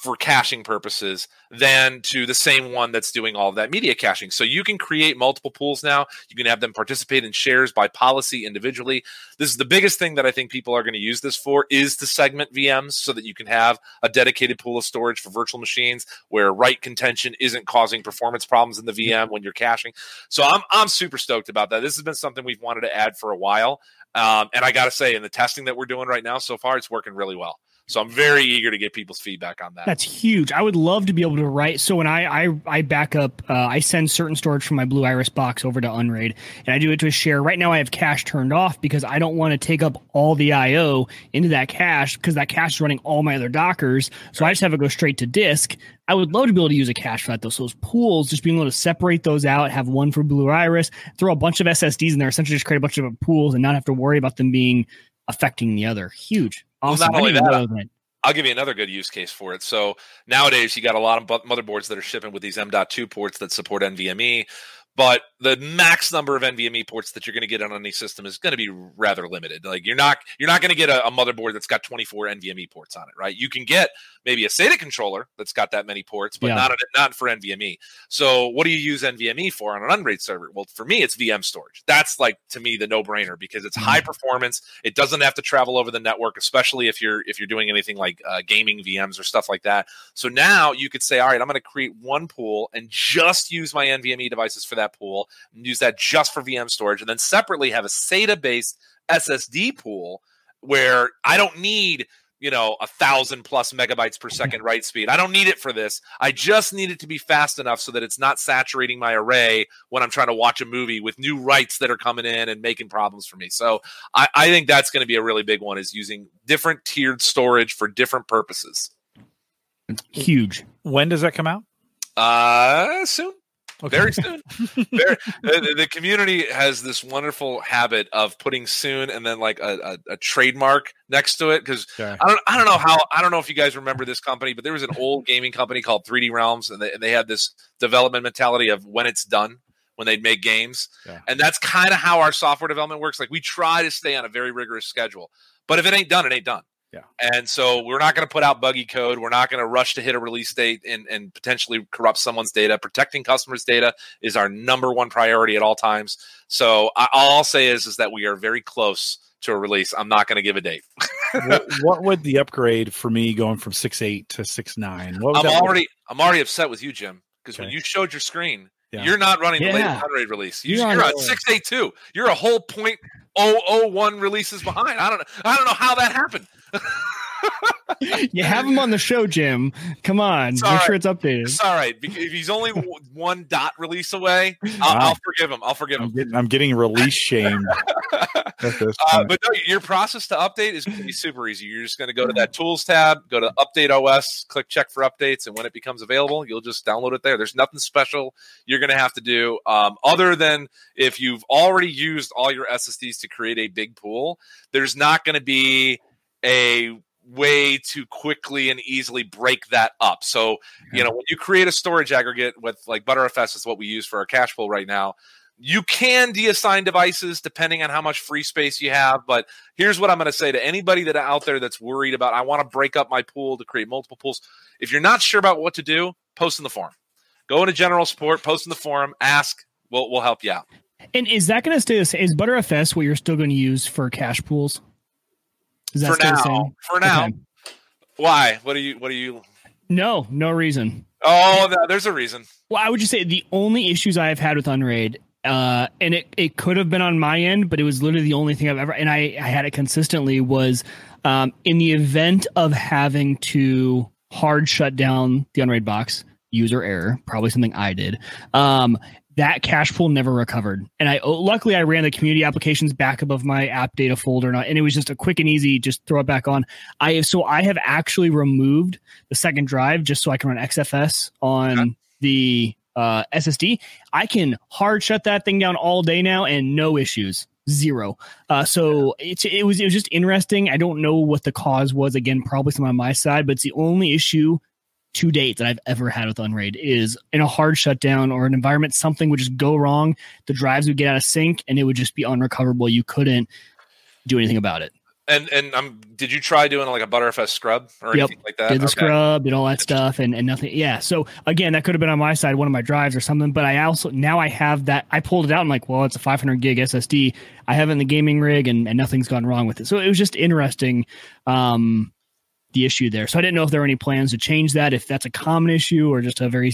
for 0.06 0.16
caching 0.16 0.64
purposes 0.64 1.28
than 1.50 2.00
to 2.04 2.28
the 2.28 2.34
same 2.36 2.72
one 2.72 2.92
that's 2.92 3.12
doing 3.12 3.36
all 3.36 3.50
of 3.50 3.56
that 3.56 3.72
media 3.72 3.96
caching. 3.96 4.30
So 4.30 4.44
you 4.44 4.64
can 4.64 4.78
create 4.78 5.18
multiple 5.18 5.50
pools 5.50 5.84
now. 5.84 6.06
You 6.30 6.36
can 6.36 6.46
have 6.46 6.60
them 6.60 6.74
participate 6.74 7.26
in 7.26 7.32
shares 7.32 7.74
by 7.74 7.88
policy 7.88 8.46
individually. 8.46 9.04
This 9.40 9.50
is 9.50 9.58
the 9.58 9.66
biggest 9.66 9.98
thing 9.98 10.14
that 10.16 10.26
I 10.26 10.30
think 10.30 10.52
people 10.52 10.76
are 10.76 10.84
going 10.84 10.94
to 10.94 11.00
use 11.00 11.22
this 11.22 11.36
for 11.36 11.66
is 11.72 11.98
to 11.98 12.06
segment 12.06 12.54
VMs 12.54 12.94
so 12.94 13.14
that 13.14 13.26
you 13.26 13.34
can 13.34 13.48
have 13.48 13.80
a 14.04 14.08
dedicated 14.08 14.60
pool 14.60 14.78
of 14.78 14.86
storage 14.86 15.20
for 15.20 15.32
virtual 15.32 15.60
machines 15.60 16.06
where 16.30 16.54
write 16.54 16.82
contention 16.82 17.34
isn't 17.40 17.66
causing 17.66 18.04
performance 18.04 18.46
problems 18.46 18.78
in 18.78 18.86
the 18.86 18.94
VM 18.94 19.32
when 19.32 19.42
you're 19.42 19.54
caching. 19.54 19.92
So 20.30 20.44
I'm 20.44 20.62
I'm 20.70 20.88
super 20.88 21.18
stoked 21.18 21.50
about 21.50 21.72
that. 21.72 21.82
This 21.82 21.96
has 21.96 22.04
been 22.04 22.14
something 22.14 22.46
we've 22.46 22.62
wanted 22.62 22.82
to 22.82 22.96
add 22.96 23.18
for 23.18 23.32
a 23.32 23.38
while. 23.38 23.82
Um, 24.14 24.50
and 24.54 24.64
I 24.64 24.72
got 24.72 24.86
to 24.86 24.92
say, 24.92 25.16
in 25.16 25.24
the 25.24 25.30
testing 25.30 25.66
that 25.66 25.76
we're 25.76 25.88
doing 25.88 26.08
right 26.08 26.24
now 26.24 26.38
so 26.38 26.58
far, 26.58 26.78
it's 26.78 26.92
working 26.92 27.16
really 27.16 27.36
well. 27.36 27.60
So 27.88 28.02
I'm 28.02 28.10
very 28.10 28.44
eager 28.44 28.72
to 28.72 28.78
get 28.80 28.94
people's 28.94 29.20
feedback 29.20 29.64
on 29.64 29.76
that. 29.76 29.86
That's 29.86 30.04
huge. 30.04 30.52
I 30.52 30.62
would 30.62 30.76
love 30.76 31.06
to 31.06 31.14
be 31.14 31.22
able 31.22 31.36
to 31.36 31.46
write. 31.46 31.80
So 31.80 31.96
when 31.96 32.08
I 32.08 32.46
I, 32.46 32.60
I 32.66 32.82
back 32.82 33.16
up, 33.16 33.44
uh, 33.48 33.54
I 33.54 33.80
send 33.80 34.10
certain 34.10 34.36
storage 34.36 34.66
from 34.66 34.78
my 34.78 34.86
Blue 34.86 35.06
Iris 35.06 35.30
box 35.30 35.64
over 35.64 35.80
to 35.80 35.94
Unraid, 35.94 36.34
and 36.66 36.74
I 36.74 36.80
do 36.80 36.92
it 36.92 37.00
to 37.02 37.08
a 37.08 37.12
share. 37.12 37.44
Right 37.44 37.60
now, 37.60 37.72
I 37.72 37.78
have 37.78 37.92
cache 37.92 38.26
turned 38.26 38.52
off 38.52 38.82
because 38.82 39.04
I 39.04 39.20
don't 39.20 39.36
want 39.36 39.52
to 39.52 39.58
take 39.60 39.84
up 39.84 40.02
all 40.14 40.34
the 40.34 40.54
I/O 40.54 41.08
into 41.34 41.50
that 41.50 41.68
cache 41.68 42.18
because 42.18 42.34
that 42.36 42.50
cache 42.50 42.76
is 42.76 42.82
running 42.82 43.00
all 43.04 43.22
my 43.22 43.36
other 43.36 43.50
Dockers. 43.50 44.10
So 44.32 44.46
I 44.46 44.52
just 44.52 44.62
have 44.62 44.74
it 44.74 44.80
go 44.80 44.88
straight 44.88 45.20
to 45.20 45.28
disk. 45.28 45.78
I 46.08 46.16
would 46.16 46.34
love 46.34 46.48
to 46.48 46.54
be 46.54 46.60
able 46.60 46.70
to 46.70 46.76
use 46.76 46.90
a 46.90 46.94
cache 46.94 47.24
for 47.24 47.32
that 47.32 47.44
though. 47.44 47.50
So 47.50 47.64
those 47.64 47.76
pools, 47.82 48.30
just 48.30 48.42
being 48.42 48.56
able 48.56 48.66
to 48.66 48.72
separate 48.72 49.22
those 49.22 49.46
out, 49.46 49.70
have 49.70 49.88
one 49.88 50.12
for 50.12 50.24
Blue 50.24 50.50
Iris, 50.50 50.90
throw 51.20 51.34
a 51.34 51.36
bunch 51.36 51.60
of 51.60 51.68
SSDs 51.68 52.14
in 52.14 52.20
there, 52.20 52.30
essentially 52.30 52.56
just 52.56 52.66
create 52.66 52.78
a 52.78 52.82
bunch 52.82 52.98
of 52.98 53.20
pools 53.20 53.54
and 53.54 53.62
not 53.62 53.76
have 53.76 53.86
to 53.86 53.94
worry 53.94 54.18
about 54.18 54.38
them 54.38 54.52
being 54.52 54.88
affecting 55.28 55.76
the 55.76 55.86
other. 55.86 56.10
Huge. 56.10 56.66
Awesome. 56.86 57.12
Well, 57.12 57.12
not 57.12 57.20
only 57.20 57.34
that, 57.34 57.90
I'll 58.24 58.34
give 58.34 58.46
you 58.46 58.52
another 58.52 58.74
good 58.74 58.90
use 58.90 59.10
case 59.10 59.32
for 59.32 59.54
it. 59.54 59.62
So 59.62 59.96
nowadays, 60.26 60.76
you 60.76 60.82
got 60.82 60.96
a 60.96 61.00
lot 61.00 61.22
of 61.22 61.44
motherboards 61.44 61.88
that 61.88 61.98
are 61.98 62.02
shipping 62.02 62.32
with 62.32 62.42
these 62.42 62.58
M.2 62.58 63.10
ports 63.10 63.38
that 63.38 63.52
support 63.52 63.84
NVMe. 63.84 64.46
But 64.96 65.22
the 65.42 65.58
max 65.58 66.14
number 66.14 66.38
of 66.38 66.42
NVMe 66.42 66.88
ports 66.88 67.12
that 67.12 67.28
you're 67.28 67.34
going 67.34 67.42
to 67.42 67.48
get 67.48 67.62
on 67.62 67.74
any 67.74 67.92
system 67.92 68.26
is 68.26 68.38
going 68.38 68.52
to 68.52 68.58
be 68.58 68.70
rather 68.70 69.28
limited. 69.28 69.66
Like 69.66 69.86
you're 69.86 69.96
not 69.96 70.20
you're 70.40 70.48
not 70.48 70.62
going 70.62 70.70
to 70.70 70.76
get 70.76 70.90
a, 70.90 71.06
a, 71.06 71.12
motherboard 71.12 71.54
that's 71.54 71.68
got 71.68 71.84
24 71.84 72.28
NVMe 72.28 72.72
ports 72.72 72.96
on 72.96 73.04
it, 73.04 73.14
right? 73.18 73.36
You 73.36 73.50
can 73.50 73.66
get 73.66 73.90
maybe 74.26 74.46
a 74.46 74.50
SATA 74.50 74.80
controller 74.80 75.28
that's 75.38 75.52
got 75.52 75.72
that 75.72 75.86
many 75.86 76.04
ports, 76.04 76.38
but 76.38 76.48
yeah. 76.48 76.56
not 76.56 76.72
not 76.96 77.14
for 77.14 77.28
NVMe. 77.28 77.78
So 78.08 78.48
what 78.48 78.64
do 78.64 78.70
you 78.70 78.78
use 78.78 79.04
NVMe 79.04 79.52
for 79.52 79.76
on 79.76 79.84
an 79.84 79.92
Unraid 79.92 80.22
server? 80.22 80.50
Well, 80.54 80.66
for 80.74 80.86
me, 80.86 81.04
it's 81.04 81.18
VM 81.18 81.44
storage. 81.44 81.84
That's 81.86 82.18
like 82.20 82.38
to 82.52 82.62
me 82.62 82.78
the 82.78 82.88
no 82.88 83.04
brainer 83.04 83.38
because 83.38 83.66
it's 83.66 83.76
high 83.76 84.02
performance. 84.02 84.62
It 84.84 84.96
doesn't 84.96 85.22
have 85.22 85.34
to 85.36 85.42
travel 85.42 85.78
over 85.78 85.92
the 85.92 86.00
network, 86.00 86.38
especially 86.38 86.88
if 86.88 87.02
you're 87.02 87.22
if 87.28 87.38
you're 87.40 87.48
doing 87.48 87.70
anything 87.70 87.98
like 87.98 88.22
uh, 88.26 88.42
gaming 88.48 88.80
VMs 88.80 89.20
or 89.20 89.24
stuff 89.24 89.50
like 89.50 89.64
that. 89.64 89.88
So 90.14 90.30
now 90.30 90.72
you 90.72 90.90
could 90.90 91.04
say, 91.04 91.20
all 91.20 91.28
right, 91.28 91.42
I'm 91.42 91.48
going 91.48 91.56
to 91.56 91.62
create 91.62 91.94
one 92.00 92.28
pool 92.30 92.70
and 92.74 92.88
just 92.90 93.52
use 93.52 93.74
my 93.74 93.88
NVMe 93.88 94.30
devices 94.30 94.64
for 94.64 94.76
that 94.76 94.85
that 94.86 94.98
pool 94.98 95.30
and 95.54 95.66
use 95.66 95.80
that 95.80 95.98
just 95.98 96.34
for 96.34 96.42
VM 96.42 96.70
storage, 96.70 97.02
and 97.02 97.10
then 97.10 97.18
separately 97.18 97.72
have 97.72 97.86
a 97.86 97.90
SATA 97.90 98.40
based 98.40 98.80
SSD 99.10 99.78
pool 99.78 100.22
where 100.62 101.12
I 101.24 101.38
don't 101.38 101.60
need 101.60 102.08
you 102.40 102.52
know 102.52 102.76
a 102.82 102.88
thousand 102.88 103.44
plus 103.44 103.72
megabytes 103.72 104.20
per 104.20 104.30
second 104.30 104.62
write 104.64 104.86
speed. 104.86 105.10
I 105.10 105.18
don't 105.18 105.32
need 105.32 105.48
it 105.48 105.60
for 105.60 105.72
this. 105.72 106.02
I 106.20 106.32
just 106.32 106.74
need 106.74 106.92
it 106.92 107.00
to 107.00 107.08
be 107.08 107.18
fast 107.18 107.60
enough 107.60 107.80
so 107.80 107.92
that 107.94 108.04
it's 108.04 108.20
not 108.20 108.40
saturating 108.40 109.00
my 109.00 109.14
array 109.14 109.66
when 109.90 110.04
i'm 110.04 110.10
trying 110.10 110.28
to 110.28 110.34
watch 110.34 110.62
a 110.62 110.66
movie 110.66 111.00
with 111.00 111.18
new 111.18 111.38
writes 111.38 111.78
that 111.80 111.90
are 111.90 111.98
coming 111.98 112.26
in 112.26 112.50
and 112.50 112.62
making 112.62 112.90
problems 112.90 113.26
for 113.26 113.38
me. 113.38 113.50
So 113.50 113.82
i, 114.14 114.28
I 114.36 114.48
think 114.50 114.68
that's 114.68 114.92
going 114.92 115.02
to 115.02 115.08
be 115.08 115.16
a 115.16 115.24
really 115.24 115.44
big 115.44 115.62
one 115.62 115.78
is 115.78 115.94
using 115.94 116.28
different 116.46 116.84
tiered 116.86 117.22
storage 117.22 117.74
for 117.74 117.88
different 117.88 118.28
purposes. 118.28 118.92
Huge. 120.12 120.66
When 120.84 121.10
does 121.10 121.22
that 121.22 121.34
come 121.34 121.48
out? 121.48 121.64
Uh 122.18 123.06
soon 123.06 123.34
Okay. 123.84 123.98
Very 123.98 124.14
soon. 124.14 124.42
Very, 124.92 125.18
the, 125.44 125.74
the, 125.78 125.88
community 125.90 126.46
has 126.52 126.82
this 126.82 127.04
wonderful 127.04 127.60
habit 127.60 128.08
of 128.14 128.38
putting 128.40 128.68
soon 128.68 129.10
and 129.10 129.26
then 129.26 129.40
like 129.40 129.60
a, 129.60 129.98
a, 130.10 130.14
a 130.14 130.18
trademark 130.18 130.94
next 131.10 131.38
to 131.38 131.50
it 131.50 131.60
because 131.60 131.86
I 132.00 132.16
don't 132.26 132.40
I 132.48 132.58
don't 132.58 132.66
know 132.66 132.78
how 132.78 132.98
I 133.12 133.22
don't 133.22 133.32
know 133.32 133.40
if 133.40 133.50
you 133.50 133.56
guys 133.56 133.76
remember 133.76 134.06
this 134.06 134.20
company, 134.20 134.54
but 134.54 134.64
there 134.64 134.74
was 134.74 134.84
an 134.84 134.92
old 134.98 135.26
gaming 135.26 135.52
company 135.52 135.82
called 135.82 136.06
3D 136.06 136.32
Realms, 136.32 136.70
and 136.70 136.82
they, 136.82 136.92
and 136.92 137.04
they 137.04 137.12
had 137.12 137.28
this 137.28 137.54
development 137.80 138.24
mentality 138.24 138.70
of 138.70 138.86
when 138.86 139.08
it's 139.08 139.26
done 139.26 139.58
when 139.96 140.06
they'd 140.06 140.24
make 140.24 140.42
games, 140.42 140.90
yeah. 141.06 141.22
and 141.28 141.40
that's 141.40 141.58
kind 141.58 141.90
of 141.90 141.96
how 141.96 142.20
our 142.20 142.34
software 142.34 142.68
development 142.68 143.00
works. 143.00 143.20
Like 143.20 143.30
we 143.30 143.40
try 143.40 143.84
to 143.84 143.92
stay 143.92 144.16
on 144.16 144.26
a 144.26 144.30
very 144.30 144.52
rigorous 144.52 144.86
schedule, 144.86 145.32
but 145.68 145.80
if 145.80 145.86
it 145.86 145.94
ain't 145.94 146.10
done, 146.10 146.26
it 146.26 146.34
ain't 146.34 146.46
done. 146.46 146.64
Yeah. 146.96 147.02
And 147.34 147.50
so 147.50 147.84
we're 147.84 148.00
not 148.00 148.16
going 148.16 148.26
to 148.26 148.32
put 148.32 148.44
out 148.44 148.62
buggy 148.62 148.86
code. 148.86 149.20
We're 149.20 149.30
not 149.30 149.50
going 149.50 149.60
to 149.60 149.68
rush 149.68 149.96
to 149.96 150.02
hit 150.02 150.16
a 150.16 150.20
release 150.20 150.54
date 150.54 150.82
and, 150.88 151.06
and 151.10 151.34
potentially 151.34 151.86
corrupt 151.92 152.18
someone's 152.18 152.54
data. 152.54 152.78
Protecting 152.78 153.26
customers' 153.26 153.66
data 153.66 153.94
is 154.22 154.38
our 154.38 154.48
number 154.48 154.94
one 154.94 155.10
priority 155.10 155.58
at 155.58 155.62
all 155.62 155.76
times. 155.76 156.18
So 156.48 156.92
I, 156.96 157.10
all 157.12 157.38
I'll 157.38 157.44
say 157.44 157.68
is, 157.68 157.86
is 157.86 157.98
that 157.98 158.14
we 158.14 158.26
are 158.26 158.38
very 158.38 158.62
close 158.62 159.18
to 159.42 159.52
a 159.52 159.58
release. 159.58 159.94
I'm 159.98 160.08
not 160.08 160.28
going 160.28 160.38
to 160.38 160.42
give 160.42 160.56
a 160.56 160.62
date. 160.62 160.84
what, 161.34 161.66
what, 161.82 162.04
would 162.04 162.24
the 162.24 162.40
upgrade 162.40 162.94
for 162.94 163.10
me 163.10 163.34
going 163.34 163.58
from 163.58 163.74
six 163.74 164.02
eight 164.02 164.30
to 164.30 164.46
six 164.46 164.78
nine? 164.78 165.16
I'm 165.16 165.46
already 165.46 165.88
I'm 166.10 166.22
already 166.22 166.40
upset 166.40 166.70
with 166.70 166.82
you, 166.82 166.94
Jim, 166.94 167.24
because 167.44 167.56
okay. 167.56 167.66
when 167.66 167.74
you 167.74 167.82
showed 167.82 168.14
your 168.14 168.22
screen, 168.22 168.70
yeah. 168.92 169.04
you're 169.04 169.18
not 169.18 169.42
running 169.42 169.62
the 169.62 169.68
yeah. 169.68 169.74
latest 169.74 170.06
Unraid 170.06 170.30
release. 170.30 170.64
You, 170.64 170.82
are 170.82 171.04
on 171.04 171.18
six 171.20 171.44
eight 171.50 171.66
two. 171.66 171.92
You're 172.14 172.30
a 172.30 172.36
whole 172.36 172.62
point 172.62 173.00
oh 173.38 173.60
oh 173.68 173.88
one 173.88 174.20
releases 174.20 174.64
behind. 174.64 175.00
I 175.00 175.10
don't 175.10 175.20
know. 175.20 175.26
I 175.44 175.56
don't 175.56 175.66
know 175.66 175.74
how 175.74 175.96
that 175.96 176.12
happened. 176.12 176.48
You 178.32 178.44
have 178.44 178.66
him 178.66 178.80
on 178.80 178.90
the 178.90 178.98
show, 178.98 179.28
Jim. 179.28 179.72
Come 180.04 180.20
on, 180.20 180.50
it's 180.50 180.64
make 180.64 180.72
right. 180.72 180.82
sure 180.84 180.96
it's 180.96 181.06
updated. 181.06 181.44
It's 181.44 181.60
all 181.60 181.76
right. 181.76 181.96
If 182.02 182.32
he's 182.32 182.50
only 182.50 182.72
one 183.14 183.46
dot 183.48 183.74
release 183.78 184.14
away, 184.14 184.58
I'll, 184.82 184.96
wow. 184.96 185.08
I'll 185.08 185.18
forgive 185.24 185.52
him. 185.52 185.60
I'll 185.64 185.76
forgive 185.76 186.02
I'm 186.02 186.08
him. 186.08 186.16
Getting, 186.16 186.36
I'm 186.36 186.48
getting 186.48 186.76
release 186.76 187.14
shame. 187.14 187.66
uh, 188.14 189.24
but 189.26 189.40
no, 189.44 189.60
your 189.66 189.80
process 189.80 190.28
to 190.28 190.36
update 190.36 190.74
is 190.74 190.86
going 190.86 190.98
to 190.98 191.04
be 191.04 191.12
super 191.12 191.48
easy. 191.48 191.66
You're 191.66 191.84
just 191.84 191.98
going 191.98 192.08
to 192.08 192.14
go 192.14 192.26
to 192.26 192.34
that 192.34 192.54
Tools 192.54 192.84
tab, 192.84 193.30
go 193.30 193.40
to 193.40 193.54
Update 193.58 193.90
OS, 193.90 194.46
click 194.48 194.70
Check 194.70 194.90
for 194.90 195.04
updates, 195.04 195.48
and 195.48 195.56
when 195.56 195.66
it 195.66 195.74
becomes 195.74 196.02
available, 196.02 196.48
you'll 196.48 196.62
just 196.62 196.86
download 196.86 197.14
it 197.14 197.24
there. 197.24 197.38
There's 197.38 197.56
nothing 197.56 197.80
special 197.80 198.34
you're 198.66 198.80
going 198.80 198.90
to 198.90 198.98
have 198.98 199.14
to 199.14 199.22
do, 199.22 199.60
um, 199.66 199.96
other 200.04 200.36
than 200.36 200.68
if 200.96 201.20
you've 201.20 201.44
already 201.46 201.92
used 201.92 202.32
all 202.36 202.52
your 202.52 202.66
SSDs 202.68 203.20
to 203.22 203.28
create 203.28 203.58
a 203.58 203.68
big 203.68 203.96
pool. 203.96 204.40
There's 204.72 204.96
not 204.96 205.24
going 205.24 205.36
to 205.36 205.42
be 205.42 206.00
a 206.46 206.98
way 207.28 207.80
to 207.80 208.06
quickly 208.06 208.70
and 208.70 208.80
easily 208.82 209.24
break 209.24 209.68
that 209.68 209.94
up. 210.00 210.24
So, 210.24 210.58
you 210.94 211.04
know, 211.04 211.10
when 211.10 211.24
you 211.28 211.38
create 211.38 211.68
a 211.68 211.72
storage 211.72 212.12
aggregate 212.12 212.62
with 212.62 212.78
like 212.88 213.04
Btrfs 213.06 213.56
is 213.56 213.66
what 213.66 213.78
we 213.78 213.88
use 213.88 214.06
for 214.06 214.20
our 214.20 214.26
cache 214.26 214.56
pool 214.56 214.70
right 214.70 214.88
now. 214.88 215.16
You 215.58 215.84
can 215.84 216.34
deassign 216.34 216.84
devices 216.84 217.40
depending 217.40 217.82
on 217.82 217.90
how 217.90 218.02
much 218.02 218.20
free 218.20 218.44
space 218.44 218.82
you 218.82 218.92
have. 218.92 219.22
But 219.26 219.48
here's 219.76 220.00
what 220.00 220.10
I'm 220.10 220.18
going 220.18 220.26
to 220.26 220.34
say 220.34 220.52
to 220.52 220.64
anybody 220.64 221.04
that 221.06 221.16
out 221.16 221.46
there 221.46 221.60
that's 221.60 221.80
worried 221.80 222.14
about, 222.14 222.34
I 222.34 222.42
want 222.42 222.62
to 222.62 222.68
break 222.68 222.96
up 222.96 223.10
my 223.10 223.22
pool 223.22 223.58
to 223.58 223.66
create 223.66 223.88
multiple 223.88 224.18
pools. 224.18 224.42
If 224.80 224.92
you're 224.92 225.02
not 225.02 225.22
sure 225.22 225.40
about 225.40 225.62
what 225.62 225.74
to 225.76 225.82
do, 225.82 226.12
post 226.36 226.60
in 226.60 226.64
the 226.64 226.70
forum. 226.70 226.92
Go 227.48 227.62
into 227.62 227.74
general 227.74 228.06
support, 228.06 228.44
post 228.44 228.66
in 228.66 228.70
the 228.70 228.76
forum, 228.76 229.14
ask. 229.22 229.64
We'll, 229.90 230.12
we'll 230.12 230.22
help 230.22 230.44
you 230.44 230.52
out. 230.52 230.68
And 231.14 231.28
is 231.28 231.48
that 231.48 231.64
going 231.64 231.78
to 231.78 231.82
stay 231.82 231.98
the 232.00 232.06
same? 232.06 232.22
Is 232.22 232.36
Btrfs 232.36 232.96
what 232.96 233.04
you're 233.04 233.16
still 233.16 233.38
going 233.38 233.50
to 233.50 233.56
use 233.56 233.88
for 233.88 234.10
cache 234.10 234.44
pools? 234.44 234.82
Is 235.96 236.02
that 236.02 236.16
for 236.16 236.24
now? 236.24 236.74
For 236.82 237.00
now. 237.00 237.26
Okay. 237.26 237.34
Why? 238.18 238.60
What 238.64 238.74
do 238.74 238.80
you? 238.80 239.00
What 239.00 239.10
do 239.10 239.16
you? 239.16 239.42
No, 239.90 240.28
no 240.30 240.52
reason. 240.52 241.06
Oh, 241.24 241.68
no, 241.70 241.88
there's 241.88 242.06
a 242.06 242.14
reason. 242.14 242.46
Well, 242.70 242.82
I 242.84 242.90
would 242.90 243.00
just 243.00 243.12
say 243.12 243.24
the 243.24 243.44
only 243.52 243.90
issues 243.90 244.18
I 244.18 244.28
have 244.28 244.40
had 244.40 244.58
with 244.58 244.68
Unraid, 244.68 245.20
uh, 245.44 245.88
and 246.00 246.14
it, 246.14 246.28
it 246.38 246.58
could 246.58 246.78
have 246.78 246.90
been 246.90 247.02
on 247.02 247.20
my 247.20 247.40
end, 247.40 247.70
but 247.70 247.80
it 247.80 247.84
was 247.84 248.02
literally 248.04 248.26
the 248.26 248.34
only 248.34 248.56
thing 248.56 248.70
I've 248.70 248.78
ever, 248.78 248.94
and 248.94 249.10
I, 249.10 249.38
I 249.40 249.48
had 249.48 249.66
it 249.66 249.72
consistently 249.72 250.40
was 250.42 250.84
um, 251.24 251.54
in 251.64 251.78
the 251.78 251.94
event 251.94 252.46
of 252.56 252.72
having 252.74 253.38
to 253.38 254.10
hard 254.32 254.68
shut 254.70 254.96
down 254.96 255.46
the 255.54 255.62
Unraid 255.62 255.86
box, 255.86 256.26
user 256.52 256.84
error, 256.84 257.20
probably 257.26 257.50
something 257.50 257.74
I 257.74 257.94
did. 257.94 258.20
Um, 258.54 258.98
that 259.36 259.62
cache 259.62 259.94
pool 259.94 260.10
never 260.10 260.34
recovered. 260.34 260.86
And 261.00 261.10
I 261.10 261.20
luckily 261.24 261.76
I 261.76 261.84
ran 261.84 262.04
the 262.04 262.12
community 262.12 262.44
applications 262.44 262.94
back 262.94 263.22
above 263.22 263.44
my 263.44 263.68
app 263.68 263.96
data 263.96 264.16
folder, 264.16 264.50
and, 264.50 264.58
and 264.58 264.78
it 264.78 264.82
was 264.82 264.94
just 264.94 265.10
a 265.10 265.16
quick 265.16 265.40
and 265.40 265.50
easy, 265.50 265.80
just 265.80 266.06
throw 266.06 266.20
it 266.22 266.26
back 266.26 266.48
on. 266.48 266.66
I 267.00 267.22
so 267.22 267.44
I 267.44 267.64
have 267.64 267.78
actually 267.82 268.30
removed 268.30 269.00
the 269.30 269.36
second 269.36 269.68
drive 269.68 270.04
just 270.04 270.24
so 270.24 270.32
I 270.32 270.38
can 270.38 270.50
run 270.50 270.58
XFS 270.58 271.32
on 271.42 271.96
the 272.22 272.76
uh, 272.96 273.24
SSD. 273.34 273.80
I 274.14 274.26
can 274.26 274.58
hard 274.70 275.04
shut 275.04 275.26
that 275.26 275.46
thing 275.46 275.60
down 275.60 275.76
all 275.76 276.02
day 276.02 276.22
now 276.22 276.46
and 276.46 276.76
no 276.76 276.98
issues. 276.98 277.48
Zero. 277.68 278.18
Uh, 278.48 278.64
so 278.64 279.16
it, 279.18 279.44
it 279.44 279.66
was 279.66 279.80
it 279.80 279.86
was 279.86 279.94
just 279.94 280.08
interesting. 280.12 280.70
I 280.70 280.78
don't 280.78 281.02
know 281.02 281.16
what 281.16 281.44
the 281.44 281.52
cause 281.52 281.94
was. 281.94 282.14
Again, 282.14 282.44
probably 282.44 282.72
some 282.72 282.86
on 282.86 282.96
my 282.96 283.12
side, 283.12 283.48
but 283.48 283.54
it's 283.54 283.64
the 283.64 283.72
only 283.74 284.14
issue 284.14 284.60
to 285.16 285.32
date 285.32 285.58
that 285.58 285.68
I've 285.68 285.80
ever 285.86 286.10
had 286.10 286.28
with 286.28 286.40
Unraid 286.40 286.76
is 286.76 287.18
in 287.34 287.42
a 287.42 287.48
hard 287.48 287.78
shutdown 287.78 288.32
or 288.32 288.46
an 288.46 288.54
environment, 288.54 288.94
something 288.94 289.30
would 289.30 289.40
just 289.40 289.58
go 289.58 289.76
wrong. 289.76 290.16
The 290.46 290.54
drives 290.54 290.88
would 290.88 290.98
get 290.98 291.08
out 291.08 291.16
of 291.18 291.24
sync 291.24 291.64
and 291.68 291.78
it 291.80 291.84
would 291.84 291.96
just 291.96 292.16
be 292.16 292.24
unrecoverable. 292.24 292.88
You 292.90 293.04
couldn't 293.04 293.50
do 294.28 294.38
anything 294.38 294.58
about 294.58 294.82
it. 294.82 294.92
And 295.28 295.52
and 295.52 295.74
um, 295.74 296.00
did 296.16 296.32
you 296.32 296.40
try 296.40 296.68
doing 296.68 296.88
like 296.88 297.02
a 297.02 297.08
Btrfs 297.08 297.50
scrub 297.50 297.90
or 298.04 298.16
Yep. 298.16 298.30
anything 298.30 298.44
like 298.46 298.58
that? 298.58 298.70
did 298.70 298.82
the 298.82 298.86
Okay. 298.86 298.92
scrub, 298.92 299.44
did 299.44 299.54
all 299.54 299.66
that 299.66 299.82
stuff, 299.82 300.20
and, 300.20 300.36
and 300.36 300.46
nothing. 300.46 300.70
Yeah. 300.78 301.00
So 301.00 301.26
again, 301.48 301.74
that 301.74 301.84
could 301.84 301.96
have 301.96 302.00
been 302.00 302.10
on 302.12 302.20
my 302.20 302.36
side, 302.36 302.54
one 302.54 302.68
of 302.68 302.72
my 302.72 302.84
drives 302.84 303.16
or 303.16 303.20
something. 303.22 303.52
But 303.52 303.66
I 303.66 303.80
also 303.84 304.12
now 304.12 304.38
I 304.38 304.50
have 304.50 304.86
that. 304.86 305.08
I 305.10 305.22
pulled 305.22 305.46
it 305.46 305.52
out. 305.52 305.62
and 305.62 305.70
like, 305.70 305.90
well, 305.90 306.04
it's 306.06 306.16
a 306.16 306.20
500 306.20 306.62
gig 306.62 306.78
SSD. 306.78 307.34
I 307.68 307.74
have 307.74 307.90
it 307.90 307.94
in 307.94 307.98
the 307.98 308.06
gaming 308.06 308.40
rig, 308.40 308.68
and, 308.68 308.88
and 308.88 308.96
nothing's 308.98 309.28
gone 309.28 309.48
wrong 309.48 309.66
with 309.66 309.80
it. 309.80 309.88
So 309.88 309.98
it 309.98 310.08
was 310.08 310.18
just 310.20 310.36
interesting. 310.36 311.08
Um, 311.48 312.12
the 312.76 312.86
issue 312.86 313.10
there. 313.10 313.26
So 313.26 313.40
I 313.40 313.42
didn't 313.42 313.56
know 313.56 313.64
if 313.64 313.72
there 313.72 313.82
were 313.82 313.86
any 313.86 313.96
plans 313.96 314.30
to 314.32 314.38
change 314.38 314.74
that, 314.74 314.94
if 314.94 315.08
that's 315.08 315.26
a 315.26 315.32
common 315.32 315.72
issue 315.72 316.10
or 316.14 316.22
just 316.22 316.40
a 316.42 316.48
very, 316.50 316.74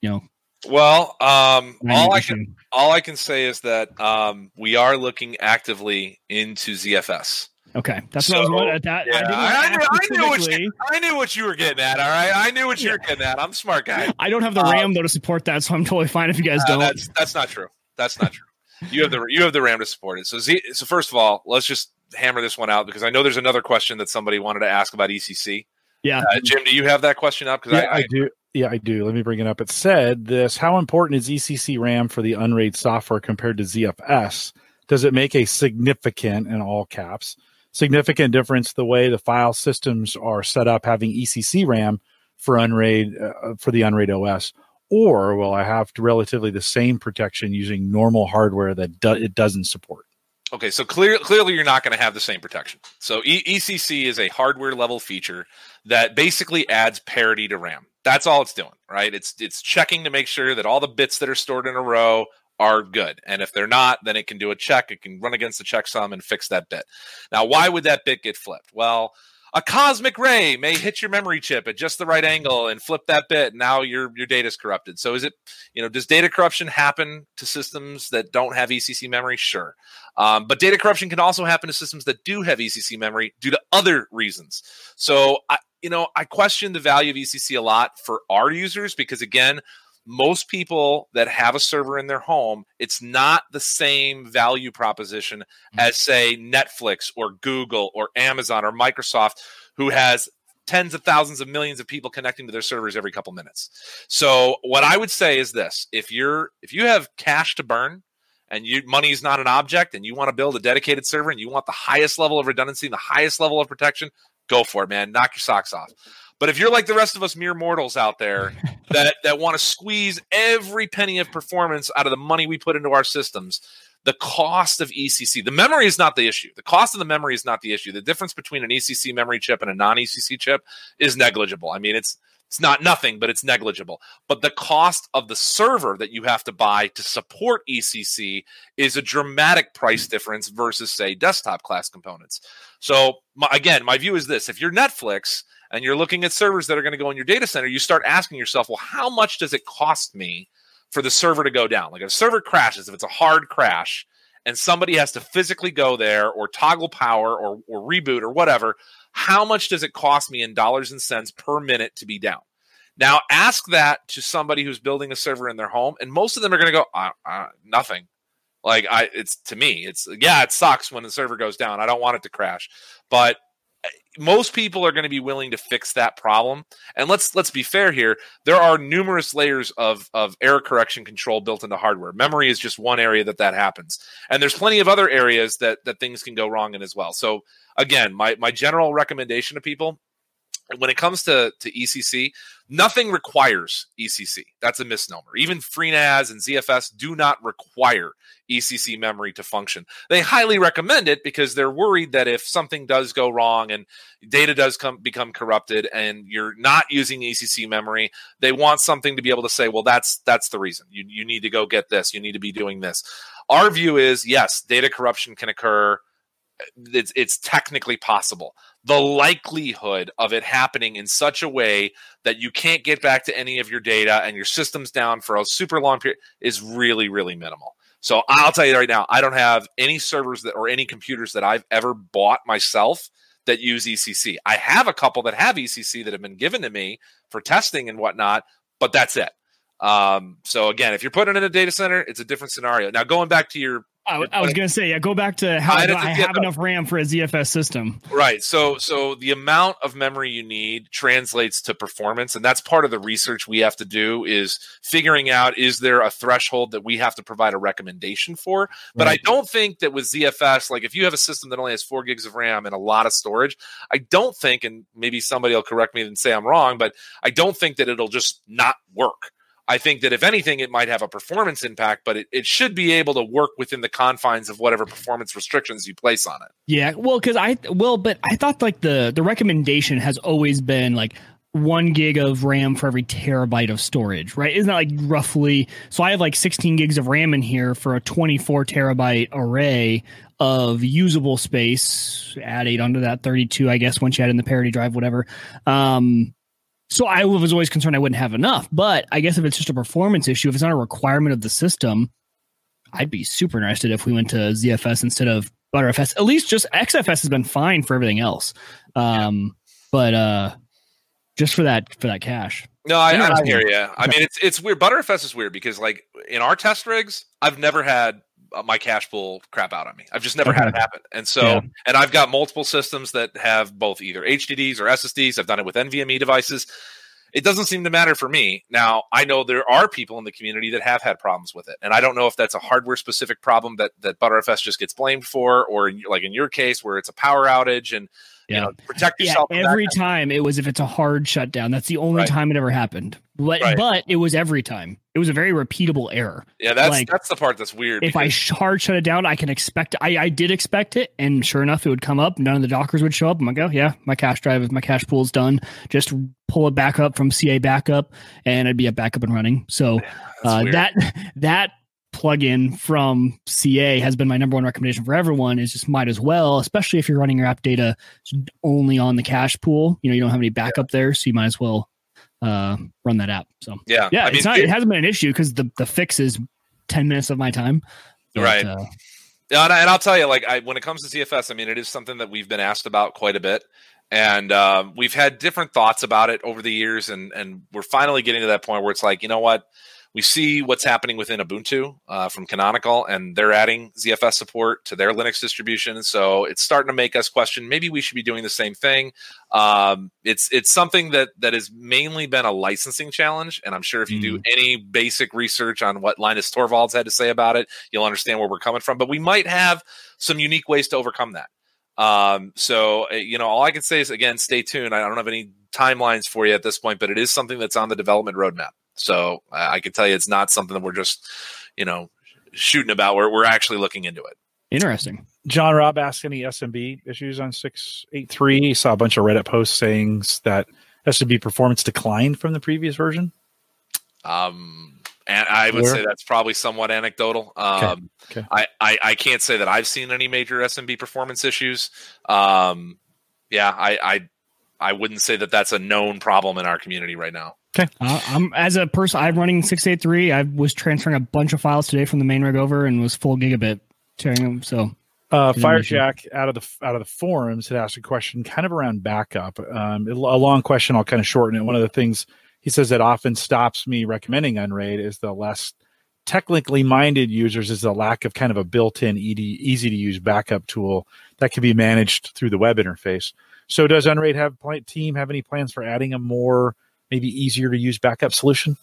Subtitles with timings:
[0.00, 0.22] you know,
[0.68, 2.34] Well, um, all I issue.
[2.34, 7.48] can all I can say is that um, we are looking actively into ZFS.
[7.76, 8.80] Okay, that's what I was So, wondering.
[8.84, 11.98] That Yeah, I, I, I knew, what you, I knew what you were getting at.
[12.00, 13.38] All right, I knew what you were getting at.
[13.40, 14.12] I'm a smart guy.
[14.18, 16.38] I don't have the Uh, RAM though to support that, so I'm totally fine if
[16.38, 16.80] you guys Uh, don't.
[16.80, 17.66] that's that's not true.
[17.96, 18.46] That's not true.
[18.90, 20.26] You have the you have the RAM to support it.
[20.26, 23.22] So Z, so first of all, let's just hammer this one out because I know
[23.22, 25.66] there's another question that somebody wanted to ask about ECC.
[26.02, 27.62] yeah, Uh, Jim, do you have that question up?
[27.62, 28.30] Because Yeah, I, I, do.
[28.54, 29.04] Yeah, I do.
[29.04, 29.60] Let me bring it up.
[29.60, 34.52] It said this How important is ECC RAM for the Unraid software compared to ZFS?
[34.88, 37.36] Does it make a significant, in all caps,
[37.72, 42.00] significant difference the way the file systems are set up having ECC RAM
[42.38, 44.52] for Unraid, uh, for the Unraid OS?
[44.90, 49.34] Or will I have to relatively the same protection using normal hardware that do- it
[49.34, 50.06] doesn't support?
[50.52, 52.80] Okay, so clear, clearly you're not going to have the same protection.
[52.98, 55.46] So e- ECC is a hardware level feature
[55.84, 57.86] that basically adds parity to RAM.
[58.04, 59.12] That's all it's doing, right?
[59.12, 61.82] It's it's checking to make sure that all the bits that are stored in a
[61.82, 62.26] row
[62.58, 64.90] are good, and if they're not, then it can do a check.
[64.90, 66.84] It can run against the checksum and fix that bit.
[67.30, 68.70] Now, why would that bit get flipped?
[68.72, 69.12] Well,
[69.54, 73.02] a cosmic ray may hit your memory chip at just the right angle and flip
[73.06, 73.52] that bit.
[73.52, 74.98] And now your your data is corrupted.
[74.98, 75.34] So is it,
[75.74, 79.36] you know, does data corruption happen to systems that don't have ECC memory?
[79.36, 79.74] Sure.
[80.16, 83.50] Um, but data corruption can also happen to systems that do have ECC memory due
[83.50, 84.62] to other reasons.
[84.96, 88.94] So I, you know, I question the value of ECC a lot for our users
[88.94, 89.60] because again,
[90.08, 95.40] most people that have a server in their home, it's not the same value proposition
[95.40, 95.78] mm.
[95.78, 99.34] as say Netflix or Google or Amazon or Microsoft,
[99.76, 100.28] who has
[100.66, 103.70] tens of thousands of millions of people connecting to their servers every couple minutes.
[104.08, 108.02] So what I would say is this: if you're if you have cash to burn
[108.50, 111.30] and you money is not an object and you want to build a dedicated server
[111.30, 114.10] and you want the highest level of redundancy and the highest level of protection,
[114.48, 115.12] go for it, man.
[115.12, 115.92] Knock your socks off.
[116.38, 118.52] But if you're like the rest of us mere mortals out there
[118.90, 122.76] that that want to squeeze every penny of performance out of the money we put
[122.76, 123.60] into our systems,
[124.04, 126.48] the cost of ECC, the memory is not the issue.
[126.56, 127.92] The cost of the memory is not the issue.
[127.92, 130.62] The difference between an ECC memory chip and a non-ECC chip
[130.98, 131.70] is negligible.
[131.70, 132.16] I mean, it's
[132.48, 134.00] it's not nothing, but it's negligible.
[134.26, 138.44] But the cost of the server that you have to buy to support ECC
[138.78, 142.40] is a dramatic price difference versus, say, desktop class components.
[142.80, 146.66] So, my, again, my view is this if you're Netflix and you're looking at servers
[146.66, 149.10] that are going to go in your data center, you start asking yourself, well, how
[149.10, 150.48] much does it cost me
[150.90, 151.92] for the server to go down?
[151.92, 154.06] Like if a server crashes, if it's a hard crash,
[154.46, 158.76] and somebody has to physically go there or toggle power or, or reboot or whatever,
[159.12, 162.40] how much does it cost me in dollars and cents per minute to be down?
[162.96, 166.42] Now, ask that to somebody who's building a server in their home, and most of
[166.42, 168.08] them are going to go, uh, uh, nothing.
[168.64, 171.80] Like I, it's to me, it's yeah, it sucks when the server goes down.
[171.80, 172.68] I don't want it to crash,
[173.08, 173.36] but
[174.18, 176.64] most people are going to be willing to fix that problem.
[176.96, 178.16] And let's let's be fair here.
[178.44, 182.12] There are numerous layers of of error correction control built into hardware.
[182.12, 183.98] Memory is just one area that that happens,
[184.30, 187.12] and there's plenty of other areas that that things can go wrong in as well.
[187.12, 187.40] So
[187.76, 190.00] again, my my general recommendation to people
[190.76, 192.32] when it comes to to ECC,
[192.68, 194.44] nothing requires ECC.
[194.60, 195.36] That's a misnomer.
[195.36, 198.12] Even FreeNAS and ZFS do not require
[198.50, 199.86] ECC memory to function.
[200.10, 203.86] They highly recommend it because they're worried that if something does go wrong and
[204.28, 208.10] data does come become corrupted and you're not using ECC memory,
[208.40, 210.86] they want something to be able to say, well, that's that's the reason.
[210.90, 212.12] You you need to go get this.
[212.12, 213.02] You need to be doing this.
[213.48, 215.98] Our view is yes, data corruption can occur.
[216.76, 218.54] It's it's technically possible
[218.84, 221.92] the likelihood of it happening in such a way
[222.24, 225.36] that you can't get back to any of your data and your system's down for
[225.36, 227.76] a super long period is really, really minimal.
[228.00, 231.32] So I'll tell you right now, I don't have any servers that or any computers
[231.32, 233.10] that I've ever bought myself
[233.44, 234.36] that use ECC.
[234.46, 236.98] I have a couple that have ECC that have been given to me
[237.30, 238.44] for testing and whatnot,
[238.80, 239.30] but that's it.
[239.80, 242.90] Um, so again, if you're putting it in a data center, it's a different scenario.
[242.90, 245.74] Now going back to your I, I was gonna say, yeah, go back to how
[245.76, 248.00] I do I have enough RAM for a ZFS system.
[248.10, 248.42] Right.
[248.42, 252.90] So so the amount of memory you need translates to performance and that's part of
[252.90, 256.96] the research we have to do is figuring out is there a threshold that we
[256.96, 258.70] have to provide a recommendation for.
[258.94, 259.20] But Right.
[259.20, 261.82] I don't think that with ZFS like if you have a system that only has
[261.82, 263.56] 4 gigs of RAM and a lot of storage,
[263.90, 267.30] I don't think and maybe somebody will correct me and say I'm wrong, but I
[267.30, 269.32] don't think that it'll just not work.
[269.68, 272.74] I think that if anything, it might have a performance impact, but it, it should
[272.74, 276.50] be able to work within the confines of whatever performance restrictions you place on it.
[276.66, 280.94] Yeah, well, because I well, but I thought like the the recommendation has always been
[280.94, 281.14] like
[281.52, 284.54] one gig of RAM for every terabyte of storage, right?
[284.54, 285.68] Isn't that like roughly?
[285.90, 290.02] So I have like 16 gigs of RAM in here for a 24 terabyte array
[290.40, 292.36] of usable space.
[292.42, 295.26] Add eight onto that 32, I guess, once you add in the parity drive, whatever.
[295.66, 296.34] Um,
[296.90, 298.68] so I was always concerned I wouldn't have enough.
[298.72, 301.40] But I guess if it's just a performance issue, if it's not a requirement of
[301.40, 302.10] the system,
[302.92, 306.16] I'd be super interested if we went to ZFS instead of Btrfs.
[306.16, 308.54] At least just XFS has been fine for everything else.
[308.96, 309.54] Um,
[309.92, 310.56] but uh,
[311.36, 312.66] just for that for that cache.
[312.86, 313.86] No, I, I hear you.
[313.96, 314.80] I mean, it's it's weird.
[314.80, 318.22] Btrfs is weird because like in our test rigs, I've never had
[318.54, 320.06] Uh, my cache pool crap out on me.
[320.12, 321.00] I've just never had it happen.
[321.12, 321.60] And so, yeah.
[321.86, 325.38] and I've got multiple systems that have both either HDDs or SSDs.
[325.38, 326.66] I've done it with NVMe devices.
[327.34, 328.64] It doesn't seem to matter for me.
[328.70, 331.76] Now, I know there are people in the community that have had problems with it.
[331.82, 334.94] And I don't know if that's a hardware specific problem that, that Btrfs just gets
[334.94, 338.08] blamed for, or in, like in your case, where it's a power outage and
[338.48, 339.48] you know, protect yourself.
[339.50, 341.70] Yeah, every time it was if it's a hard shutdown.
[341.70, 342.28] That's the only right.
[342.28, 343.18] time it ever happened.
[343.36, 343.76] But, right.
[343.76, 344.98] but it was every time.
[345.14, 346.44] It was a very repeatable error.
[346.58, 348.04] Yeah, that's like, that's the part that's weird.
[348.04, 349.94] If I hard shut it down, I can expect.
[350.00, 352.38] I I did expect it, and sure enough, it would come up.
[352.38, 353.40] None of the Dockers would show up.
[353.40, 355.60] I'm like, oh yeah, my cache drive, my cache pool's done.
[355.88, 356.12] Just
[356.46, 358.12] pull it back up from CA backup,
[358.44, 359.66] and I'd be a backup and running.
[359.68, 360.00] So
[360.44, 360.94] uh, that
[361.36, 361.72] that
[362.18, 366.18] plugin from CA has been my number one recommendation for everyone is just might as
[366.18, 367.96] well, especially if you're running your app data
[368.64, 369.98] only on the cache pool.
[370.02, 371.88] You know, you don't have any backup there, so you might as well
[372.42, 373.46] uh, run that app.
[373.62, 375.86] So yeah, yeah, I mean, not, it, it, hasn't been an issue because the the
[375.86, 376.38] fix is
[376.88, 377.82] ten minutes of my time.
[378.34, 378.66] But, right.
[378.66, 378.84] Uh,
[379.50, 381.70] yeah, and, I, will tell you, like, I, when it comes to ZFS, I mean,
[381.70, 383.64] it is something that we've been asked about quite a bit,
[384.10, 388.22] and um, we've had different thoughts about it over the years, and and we're finally
[388.22, 389.66] getting to that point where it's like, you know what,
[390.14, 394.96] we see what's happening within Ubuntu uh, from Canonical, and they're adding ZFS support to
[394.96, 396.02] their Linux distribution.
[396.02, 399.12] So it's starting to make us question maybe we should be doing the same thing.
[399.52, 404.02] Um, it's it's something that that has mainly been a licensing challenge, and I'm sure
[404.02, 404.22] if you mm.
[404.22, 408.38] do any basic research on what Linus Torvalds had to say about it, you'll understand
[408.38, 408.96] where we're coming from.
[408.96, 409.82] But we might have
[410.18, 411.50] some unique ways to overcome that.
[412.02, 414.94] Um, so uh, you know, all I can say is again, stay tuned.
[414.94, 417.76] I don't have any timelines for you at this point, but it is something that's
[417.76, 418.70] on the development roadmap.
[418.98, 421.26] So I can tell you it's not something that we're just,
[421.76, 422.10] you know,
[422.52, 423.16] shooting about.
[423.16, 424.36] We're, we're actually looking into it.
[424.70, 425.26] Interesting.
[425.46, 428.60] John Rob asked any SMB issues on 683.
[428.60, 430.68] He saw a bunch of Reddit posts saying that
[431.06, 433.32] SMB performance declined from the previous version.
[434.24, 437.52] Um, and I would say that's probably somewhat anecdotal.
[437.56, 438.40] Um, okay.
[438.40, 438.48] Okay.
[438.50, 441.90] I, I, I, can't say that I've seen any major SMB performance issues.
[442.28, 442.98] Um,
[443.50, 444.28] yeah, I, I,
[444.80, 447.56] I wouldn't say that that's a known problem in our community right now.
[447.76, 447.88] Okay.
[448.00, 450.32] Uh, I'm as a person, I'm running 683.
[450.32, 453.14] I was transferring a bunch of files today from the main rig over and was
[453.14, 453.80] full gigabit
[454.18, 454.62] sharing them.
[454.62, 454.90] So,
[455.30, 458.72] uh, Firejack out of the out of the forums had asked a question kind of
[458.72, 459.60] around backup.
[459.60, 460.96] Um, a long question.
[460.96, 461.64] I'll kind of shorten it.
[461.64, 462.26] One of the things
[462.60, 465.74] he says that often stops me recommending Unraid is the less
[466.24, 470.66] technically minded users is the lack of kind of a built-in easy to use backup
[470.66, 471.06] tool
[471.38, 473.32] that can be managed through the web interface.
[473.66, 474.56] So, does Unraid have
[474.86, 476.74] team have any plans for adding a more
[477.10, 478.76] maybe easier to use backup solution?